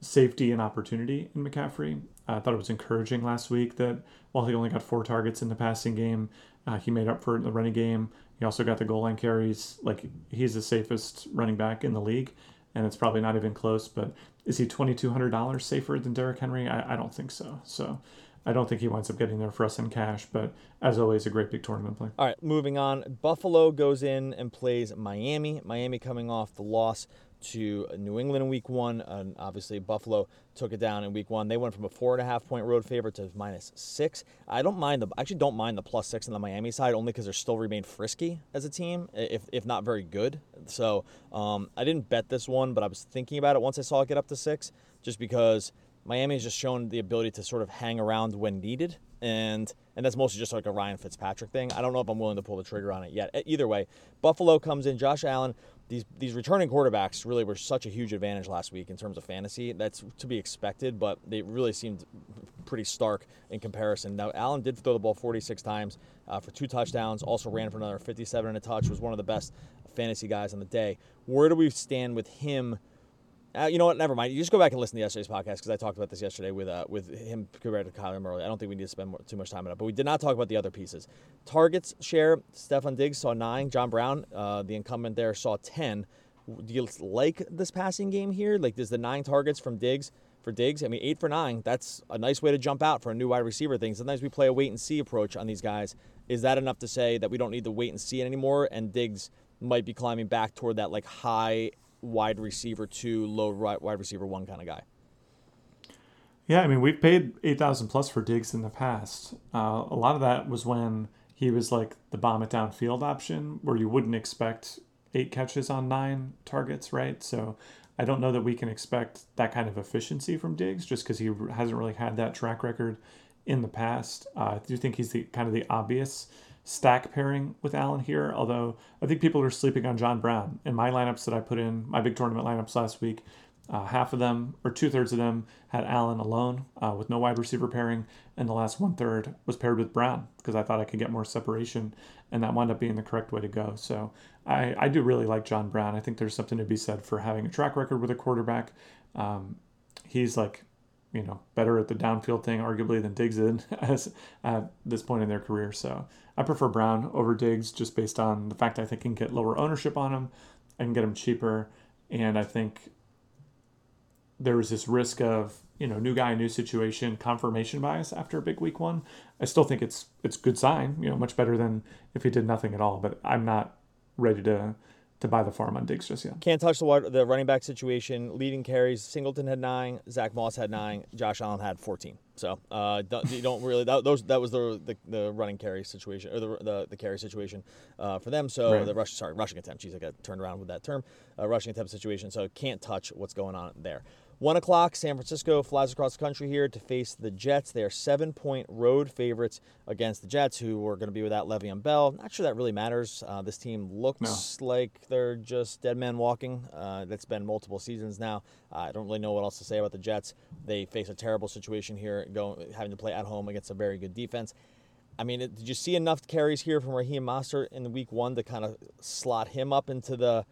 safety 0.00 0.50
and 0.50 0.60
opportunity 0.60 1.28
in 1.34 1.44
McCaffrey. 1.44 2.00
I 2.26 2.40
thought 2.40 2.54
it 2.54 2.58
was 2.58 2.70
encouraging 2.70 3.22
last 3.22 3.50
week 3.50 3.76
that 3.76 4.02
while 4.32 4.46
he 4.46 4.54
only 4.54 4.70
got 4.70 4.82
four 4.82 5.04
targets 5.04 5.42
in 5.42 5.48
the 5.48 5.54
passing 5.54 5.94
game, 5.94 6.30
uh, 6.70 6.78
he 6.78 6.90
made 6.90 7.08
up 7.08 7.22
for 7.22 7.34
it 7.34 7.38
in 7.38 7.44
the 7.44 7.52
running 7.52 7.72
game. 7.72 8.10
He 8.38 8.44
also 8.44 8.64
got 8.64 8.78
the 8.78 8.84
goal 8.84 9.02
line 9.02 9.16
carries. 9.16 9.78
Like 9.82 10.04
he's 10.30 10.54
the 10.54 10.62
safest 10.62 11.26
running 11.32 11.56
back 11.56 11.84
in 11.84 11.92
the 11.92 12.00
league, 12.00 12.32
and 12.74 12.86
it's 12.86 12.96
probably 12.96 13.20
not 13.20 13.36
even 13.36 13.54
close. 13.54 13.88
But 13.88 14.14
is 14.46 14.58
he 14.58 14.66
twenty 14.66 14.94
two 14.94 15.10
hundred 15.10 15.30
dollars 15.30 15.66
safer 15.66 15.98
than 15.98 16.14
Derrick 16.14 16.38
Henry? 16.38 16.68
I, 16.68 16.94
I 16.94 16.96
don't 16.96 17.14
think 17.14 17.30
so. 17.30 17.60
So 17.64 18.00
I 18.46 18.52
don't 18.52 18.68
think 18.68 18.80
he 18.80 18.88
winds 18.88 19.10
up 19.10 19.18
getting 19.18 19.38
there 19.38 19.50
for 19.50 19.64
us 19.64 19.78
in 19.78 19.90
cash. 19.90 20.26
But 20.32 20.54
as 20.80 20.98
always, 20.98 21.26
a 21.26 21.30
great 21.30 21.50
big 21.50 21.62
tournament 21.62 21.98
play. 21.98 22.08
All 22.18 22.26
right, 22.26 22.42
moving 22.42 22.78
on. 22.78 23.18
Buffalo 23.20 23.72
goes 23.72 24.02
in 24.02 24.32
and 24.34 24.52
plays 24.52 24.94
Miami. 24.96 25.60
Miami 25.64 25.98
coming 25.98 26.30
off 26.30 26.54
the 26.54 26.62
loss 26.62 27.06
to 27.40 27.86
New 27.98 28.18
England 28.18 28.44
in 28.44 28.48
week 28.48 28.68
one. 28.68 29.00
And 29.00 29.34
obviously, 29.38 29.78
Buffalo 29.78 30.28
took 30.54 30.72
it 30.72 30.80
down 30.80 31.04
in 31.04 31.12
week 31.12 31.30
one. 31.30 31.48
They 31.48 31.56
went 31.56 31.74
from 31.74 31.84
a 31.84 31.88
four 31.88 32.14
and 32.14 32.22
a 32.22 32.24
half 32.24 32.46
point 32.46 32.64
road 32.64 32.84
favorite 32.84 33.14
to 33.16 33.30
minus 33.34 33.72
six. 33.74 34.24
I 34.48 34.62
don't 34.62 34.78
mind 34.78 35.02
the, 35.02 35.08
I 35.16 35.22
actually 35.22 35.36
don't 35.36 35.56
mind 35.56 35.78
the 35.78 35.82
plus 35.82 36.06
six 36.06 36.26
on 36.26 36.32
the 36.32 36.38
Miami 36.38 36.70
side 36.70 36.94
only 36.94 37.12
because 37.12 37.24
they're 37.24 37.32
still 37.32 37.58
remain 37.58 37.82
frisky 37.82 38.40
as 38.54 38.64
a 38.64 38.70
team, 38.70 39.08
if, 39.14 39.42
if 39.52 39.64
not 39.64 39.84
very 39.84 40.02
good. 40.02 40.40
So 40.66 41.04
um, 41.32 41.70
I 41.76 41.84
didn't 41.84 42.08
bet 42.08 42.28
this 42.28 42.48
one, 42.48 42.74
but 42.74 42.84
I 42.84 42.86
was 42.86 43.04
thinking 43.10 43.38
about 43.38 43.56
it 43.56 43.62
once 43.62 43.78
I 43.78 43.82
saw 43.82 44.02
it 44.02 44.08
get 44.08 44.18
up 44.18 44.28
to 44.28 44.36
six, 44.36 44.72
just 45.02 45.18
because 45.18 45.72
Miami 46.04 46.34
has 46.34 46.42
just 46.42 46.56
shown 46.56 46.88
the 46.88 46.98
ability 46.98 47.30
to 47.32 47.42
sort 47.42 47.62
of 47.62 47.68
hang 47.68 48.00
around 48.00 48.34
when 48.34 48.60
needed. 48.60 48.96
And 49.22 49.72
and 49.96 50.06
that's 50.06 50.16
mostly 50.16 50.38
just 50.38 50.54
like 50.54 50.64
a 50.64 50.70
Ryan 50.70 50.96
Fitzpatrick 50.96 51.50
thing. 51.50 51.70
I 51.72 51.82
don't 51.82 51.92
know 51.92 52.00
if 52.00 52.08
I'm 52.08 52.18
willing 52.18 52.36
to 52.36 52.42
pull 52.42 52.56
the 52.56 52.64
trigger 52.64 52.90
on 52.90 53.04
it 53.04 53.12
yet. 53.12 53.30
Either 53.44 53.68
way, 53.68 53.86
Buffalo 54.22 54.58
comes 54.58 54.86
in. 54.86 54.96
Josh 54.96 55.24
Allen 55.24 55.54
these 55.90 56.04
these 56.20 56.34
returning 56.34 56.70
quarterbacks 56.70 57.26
really 57.26 57.42
were 57.42 57.56
such 57.56 57.84
a 57.84 57.88
huge 57.88 58.12
advantage 58.12 58.48
last 58.48 58.72
week 58.72 58.90
in 58.90 58.96
terms 58.96 59.18
of 59.18 59.24
fantasy. 59.24 59.72
That's 59.72 60.04
to 60.18 60.26
be 60.28 60.38
expected, 60.38 61.00
but 61.00 61.18
they 61.26 61.42
really 61.42 61.72
seemed 61.72 62.04
pretty 62.64 62.84
stark 62.84 63.26
in 63.50 63.58
comparison. 63.58 64.14
Now 64.14 64.30
Allen 64.34 64.62
did 64.62 64.78
throw 64.78 64.92
the 64.92 65.00
ball 65.00 65.14
46 65.14 65.60
times 65.62 65.98
uh, 66.28 66.38
for 66.38 66.52
two 66.52 66.68
touchdowns. 66.68 67.24
Also 67.24 67.50
ran 67.50 67.70
for 67.70 67.78
another 67.78 67.98
57 67.98 68.48
and 68.48 68.56
a 68.56 68.60
touch. 68.60 68.88
Was 68.88 69.00
one 69.00 69.12
of 69.12 69.16
the 69.16 69.24
best 69.24 69.52
fantasy 69.96 70.28
guys 70.28 70.54
on 70.54 70.60
the 70.60 70.64
day. 70.64 70.96
Where 71.26 71.48
do 71.48 71.56
we 71.56 71.68
stand 71.70 72.14
with 72.14 72.28
him? 72.28 72.78
Uh, 73.52 73.66
you 73.66 73.78
know 73.78 73.86
what? 73.86 73.96
Never 73.96 74.14
mind. 74.14 74.32
You 74.32 74.38
just 74.38 74.52
go 74.52 74.60
back 74.60 74.70
and 74.70 74.80
listen 74.80 74.96
to 74.96 75.00
yesterday's 75.00 75.26
podcast 75.26 75.56
because 75.56 75.70
I 75.70 75.76
talked 75.76 75.96
about 75.96 76.08
this 76.08 76.22
yesterday 76.22 76.52
with 76.52 76.68
uh, 76.68 76.84
with 76.88 77.12
him 77.18 77.48
compared 77.60 77.92
to 77.92 78.00
Kyler 78.00 78.22
Murray. 78.22 78.44
I 78.44 78.46
don't 78.46 78.58
think 78.58 78.70
we 78.70 78.76
need 78.76 78.84
to 78.84 78.88
spend 78.88 79.10
more, 79.10 79.20
too 79.26 79.36
much 79.36 79.50
time 79.50 79.66
on 79.66 79.72
it, 79.72 79.78
but 79.78 79.86
we 79.86 79.92
did 79.92 80.06
not 80.06 80.20
talk 80.20 80.34
about 80.34 80.48
the 80.48 80.56
other 80.56 80.70
pieces. 80.70 81.08
Targets 81.46 81.94
share. 82.00 82.38
Stefon 82.54 82.96
Diggs 82.96 83.18
saw 83.18 83.32
nine. 83.32 83.68
John 83.68 83.90
Brown, 83.90 84.24
uh, 84.32 84.62
the 84.62 84.76
incumbent 84.76 85.16
there, 85.16 85.34
saw 85.34 85.56
ten. 85.62 86.06
Do 86.64 86.72
you 86.72 86.86
like 87.00 87.42
this 87.50 87.72
passing 87.72 88.10
game 88.10 88.30
here? 88.30 88.56
Like, 88.56 88.76
does 88.76 88.88
the 88.88 88.98
nine 88.98 89.24
targets 89.24 89.58
from 89.58 89.78
Diggs 89.78 90.12
for 90.42 90.52
Diggs? 90.52 90.84
I 90.84 90.88
mean, 90.88 91.00
eight 91.02 91.18
for 91.18 91.28
nine. 91.28 91.62
That's 91.64 92.02
a 92.08 92.18
nice 92.18 92.40
way 92.42 92.52
to 92.52 92.58
jump 92.58 92.84
out 92.84 93.02
for 93.02 93.10
a 93.10 93.14
new 93.14 93.28
wide 93.28 93.40
receiver 93.40 93.76
thing. 93.78 93.94
Sometimes 93.94 94.22
we 94.22 94.28
play 94.28 94.46
a 94.46 94.52
wait 94.52 94.70
and 94.70 94.80
see 94.80 95.00
approach 95.00 95.36
on 95.36 95.48
these 95.48 95.60
guys. 95.60 95.96
Is 96.28 96.42
that 96.42 96.56
enough 96.56 96.78
to 96.78 96.88
say 96.88 97.18
that 97.18 97.32
we 97.32 97.36
don't 97.36 97.50
need 97.50 97.64
to 97.64 97.72
wait 97.72 97.90
and 97.90 98.00
see 98.00 98.20
it 98.20 98.26
anymore? 98.26 98.68
And 98.70 98.92
Diggs 98.92 99.30
might 99.60 99.84
be 99.84 99.92
climbing 99.92 100.28
back 100.28 100.54
toward 100.54 100.76
that 100.76 100.92
like 100.92 101.04
high 101.04 101.72
wide 102.02 102.38
receiver 102.38 102.86
two, 102.86 103.26
low 103.26 103.50
right 103.50 103.80
wide 103.80 103.98
receiver 103.98 104.26
one 104.26 104.46
kind 104.46 104.60
of 104.60 104.66
guy. 104.66 104.82
Yeah, 106.46 106.62
I 106.62 106.66
mean, 106.66 106.80
we've 106.80 107.00
paid 107.00 107.34
8,000 107.44 107.86
plus 107.86 108.08
for 108.08 108.22
Diggs 108.22 108.54
in 108.54 108.62
the 108.62 108.70
past. 108.70 109.34
Uh, 109.54 109.84
a 109.88 109.94
lot 109.94 110.16
of 110.16 110.20
that 110.20 110.48
was 110.48 110.66
when 110.66 111.06
he 111.32 111.50
was 111.50 111.70
like 111.70 111.94
the 112.10 112.18
bomb 112.18 112.42
it 112.42 112.50
downfield 112.50 113.02
option 113.02 113.60
where 113.62 113.76
you 113.76 113.88
wouldn't 113.88 114.16
expect 114.16 114.80
eight 115.14 115.30
catches 115.30 115.70
on 115.70 115.88
nine 115.88 116.32
targets, 116.44 116.92
right? 116.92 117.22
So 117.22 117.56
I 117.98 118.04
don't 118.04 118.20
know 118.20 118.32
that 118.32 118.42
we 118.42 118.54
can 118.54 118.68
expect 118.68 119.20
that 119.36 119.52
kind 119.52 119.68
of 119.68 119.78
efficiency 119.78 120.36
from 120.36 120.56
Diggs 120.56 120.84
just 120.84 121.04
because 121.04 121.18
he 121.18 121.30
hasn't 121.52 121.78
really 121.78 121.92
had 121.92 122.16
that 122.16 122.34
track 122.34 122.62
record 122.62 122.96
in 123.46 123.62
the 123.62 123.68
past. 123.68 124.26
Uh, 124.36 124.40
I 124.40 124.60
do 124.66 124.76
think 124.76 124.96
he's 124.96 125.12
the 125.12 125.24
kind 125.24 125.46
of 125.46 125.54
the 125.54 125.64
obvious 125.70 126.28
stack 126.70 127.12
pairing 127.12 127.56
with 127.62 127.74
Allen 127.74 127.98
here, 127.98 128.32
although 128.32 128.76
I 129.02 129.06
think 129.06 129.20
people 129.20 129.42
are 129.42 129.50
sleeping 129.50 129.84
on 129.86 129.96
John 129.96 130.20
Brown. 130.20 130.60
In 130.64 130.72
my 130.72 130.88
lineups 130.88 131.24
that 131.24 131.34
I 131.34 131.40
put 131.40 131.58
in, 131.58 131.84
my 131.90 132.00
big 132.00 132.14
tournament 132.14 132.46
lineups 132.46 132.76
last 132.76 133.00
week, 133.00 133.22
uh, 133.68 133.86
half 133.86 134.12
of 134.12 134.20
them, 134.20 134.54
or 134.62 134.70
two 134.70 134.88
thirds 134.88 135.10
of 135.10 135.18
them, 135.18 135.46
had 135.68 135.82
Allen 135.82 136.20
alone 136.20 136.66
uh, 136.80 136.94
with 136.96 137.10
no 137.10 137.18
wide 137.18 137.38
receiver 137.38 137.66
pairing, 137.66 138.06
and 138.36 138.48
the 138.48 138.52
last 138.52 138.78
one 138.78 138.94
third 138.94 139.34
was 139.46 139.56
paired 139.56 139.78
with 139.78 139.92
Brown 139.92 140.28
because 140.36 140.54
I 140.54 140.62
thought 140.62 140.78
I 140.78 140.84
could 140.84 141.00
get 141.00 141.10
more 141.10 141.24
separation, 141.24 141.92
and 142.30 142.40
that 142.44 142.54
wound 142.54 142.70
up 142.70 142.78
being 142.78 142.94
the 142.94 143.02
correct 143.02 143.32
way 143.32 143.40
to 143.40 143.48
go. 143.48 143.72
So 143.74 144.12
I, 144.46 144.76
I 144.78 144.88
do 144.88 145.02
really 145.02 145.26
like 145.26 145.44
John 145.44 145.70
Brown. 145.70 145.96
I 145.96 146.00
think 146.00 146.18
there's 146.18 146.36
something 146.36 146.58
to 146.58 146.64
be 146.64 146.76
said 146.76 147.04
for 147.04 147.18
having 147.18 147.46
a 147.46 147.50
track 147.50 147.74
record 147.74 148.00
with 148.00 148.12
a 148.12 148.14
quarterback. 148.14 148.72
Um, 149.16 149.56
he's 150.06 150.36
like 150.36 150.62
you 151.12 151.22
know, 151.22 151.40
better 151.54 151.78
at 151.78 151.88
the 151.88 151.94
downfield 151.94 152.44
thing, 152.44 152.60
arguably, 152.60 153.02
than 153.02 153.14
Diggs 153.14 153.36
did 153.36 153.64
as 153.80 154.12
at 154.44 154.70
this 154.86 155.02
point 155.02 155.22
in 155.22 155.28
their 155.28 155.40
career. 155.40 155.72
So 155.72 156.06
I 156.36 156.42
prefer 156.42 156.68
Brown 156.68 157.10
over 157.12 157.34
Diggs 157.34 157.72
just 157.72 157.96
based 157.96 158.20
on 158.20 158.48
the 158.48 158.54
fact 158.54 158.78
I 158.78 158.84
think 158.84 159.02
I 159.02 159.02
can 159.02 159.14
get 159.14 159.32
lower 159.32 159.58
ownership 159.58 159.96
on 159.96 160.12
him. 160.12 160.28
I 160.78 160.84
can 160.84 160.92
get 160.92 161.04
him 161.04 161.14
cheaper. 161.14 161.68
And 162.10 162.38
I 162.38 162.44
think 162.44 162.90
there 164.38 164.56
was 164.56 164.70
this 164.70 164.88
risk 164.88 165.20
of, 165.20 165.58
you 165.78 165.86
know, 165.86 165.98
new 165.98 166.14
guy, 166.14 166.34
new 166.34 166.48
situation, 166.48 167.16
confirmation 167.16 167.80
bias 167.80 168.12
after 168.12 168.38
a 168.38 168.42
big 168.42 168.60
week 168.60 168.80
one. 168.80 169.02
I 169.40 169.44
still 169.44 169.64
think 169.64 169.82
it's 169.82 170.06
it's 170.22 170.36
good 170.36 170.58
sign, 170.58 170.96
you 171.00 171.10
know, 171.10 171.16
much 171.16 171.36
better 171.36 171.56
than 171.56 171.82
if 172.14 172.22
he 172.22 172.30
did 172.30 172.46
nothing 172.46 172.74
at 172.74 172.80
all. 172.80 172.98
But 172.98 173.20
I'm 173.24 173.44
not 173.44 173.76
ready 174.16 174.42
to 174.42 174.74
to 175.20 175.28
buy 175.28 175.42
the 175.42 175.50
farm 175.50 175.76
on 175.76 175.84
Diggs 175.84 176.08
just 176.08 176.24
yet. 176.24 176.40
Can't 176.40 176.60
touch 176.60 176.78
the 176.78 176.86
water, 176.86 177.08
the 177.10 177.24
running 177.24 177.46
back 177.46 177.62
situation. 177.62 178.36
Leading 178.38 178.62
carries, 178.62 179.02
Singleton 179.02 179.46
had 179.46 179.58
nine, 179.58 180.00
Zach 180.10 180.34
Moss 180.34 180.56
had 180.56 180.70
nine, 180.70 181.04
Josh 181.14 181.40
Allen 181.40 181.60
had 181.60 181.78
14. 181.78 182.16
So 182.36 182.58
uh, 182.70 183.02
you 183.28 183.42
don't 183.42 183.62
really 183.62 183.84
that, 183.84 184.02
those 184.02 184.22
that 184.24 184.40
was 184.40 184.50
the, 184.50 184.80
the, 184.82 184.96
the 185.06 185.30
running 185.32 185.58
carry 185.58 185.84
situation 185.84 186.32
or 186.32 186.40
the 186.40 186.56
the, 186.62 186.86
the 186.88 186.96
carry 186.96 187.18
situation 187.18 187.62
uh, 187.98 188.18
for 188.18 188.30
them. 188.30 188.48
So 188.48 188.72
right. 188.72 188.86
the 188.86 188.94
rush 188.94 189.12
sorry 189.12 189.34
rushing 189.34 189.58
attempt. 189.58 189.82
Geez, 189.82 189.94
I 189.94 189.98
got 189.98 190.14
turned 190.22 190.40
around 190.40 190.58
with 190.58 190.68
that 190.68 190.82
term. 190.82 191.04
Uh, 191.38 191.46
rushing 191.46 191.70
attempt 191.70 191.90
situation. 191.90 192.30
So 192.30 192.48
can't 192.54 192.80
touch 192.80 193.12
what's 193.14 193.34
going 193.34 193.54
on 193.54 193.72
there. 193.76 194.02
One 194.40 194.56
o'clock, 194.56 194.96
San 194.96 195.16
Francisco 195.16 195.62
flies 195.62 195.92
across 195.92 196.16
the 196.16 196.24
country 196.24 196.48
here 196.48 196.66
to 196.66 196.80
face 196.80 197.14
the 197.14 197.30
Jets. 197.30 197.72
They 197.72 197.82
are 197.82 197.90
seven 197.90 198.32
point 198.32 198.64
road 198.70 199.12
favorites 199.12 199.60
against 199.86 200.22
the 200.22 200.28
Jets, 200.28 200.56
who 200.56 200.88
are 200.88 200.96
going 200.96 201.08
to 201.08 201.12
be 201.12 201.22
without 201.22 201.46
Le'Veon 201.46 201.82
Bell. 201.82 202.12
Not 202.12 202.32
sure 202.32 202.44
that 202.44 202.56
really 202.56 202.72
matters. 202.72 203.22
Uh, 203.26 203.42
this 203.42 203.58
team 203.58 203.90
looks 203.92 204.58
no. 204.58 204.66
like 204.66 204.98
they're 205.10 205.36
just 205.36 205.82
dead 205.82 205.98
man 205.98 206.16
walking. 206.16 206.66
Uh, 206.72 207.04
that's 207.04 207.26
been 207.26 207.44
multiple 207.44 207.78
seasons 207.78 208.18
now. 208.18 208.42
Uh, 208.72 208.78
I 208.78 208.92
don't 208.92 209.04
really 209.04 209.18
know 209.18 209.32
what 209.32 209.42
else 209.42 209.58
to 209.58 209.64
say 209.64 209.76
about 209.76 209.92
the 209.92 209.98
Jets. 209.98 210.32
They 210.64 210.86
face 210.86 211.10
a 211.10 211.14
terrible 211.14 211.46
situation 211.46 211.98
here, 211.98 212.26
going 212.32 212.72
having 212.72 212.92
to 212.92 212.96
play 212.96 213.12
at 213.12 213.26
home 213.26 213.50
against 213.50 213.70
a 213.70 213.74
very 213.74 213.98
good 213.98 214.14
defense. 214.14 214.54
I 215.18 215.24
mean, 215.24 215.40
did 215.40 215.68
you 215.68 215.74
see 215.74 215.96
enough 215.96 216.26
carries 216.26 216.62
here 216.62 216.80
from 216.80 216.92
Raheem 216.92 217.26
Mostert 217.26 217.66
in 217.72 217.82
the 217.82 217.90
week 217.90 218.10
one 218.10 218.36
to 218.36 218.42
kind 218.42 218.64
of 218.64 218.78
slot 219.00 219.48
him 219.48 219.70
up 219.70 219.90
into 219.90 220.16
the? 220.16 220.46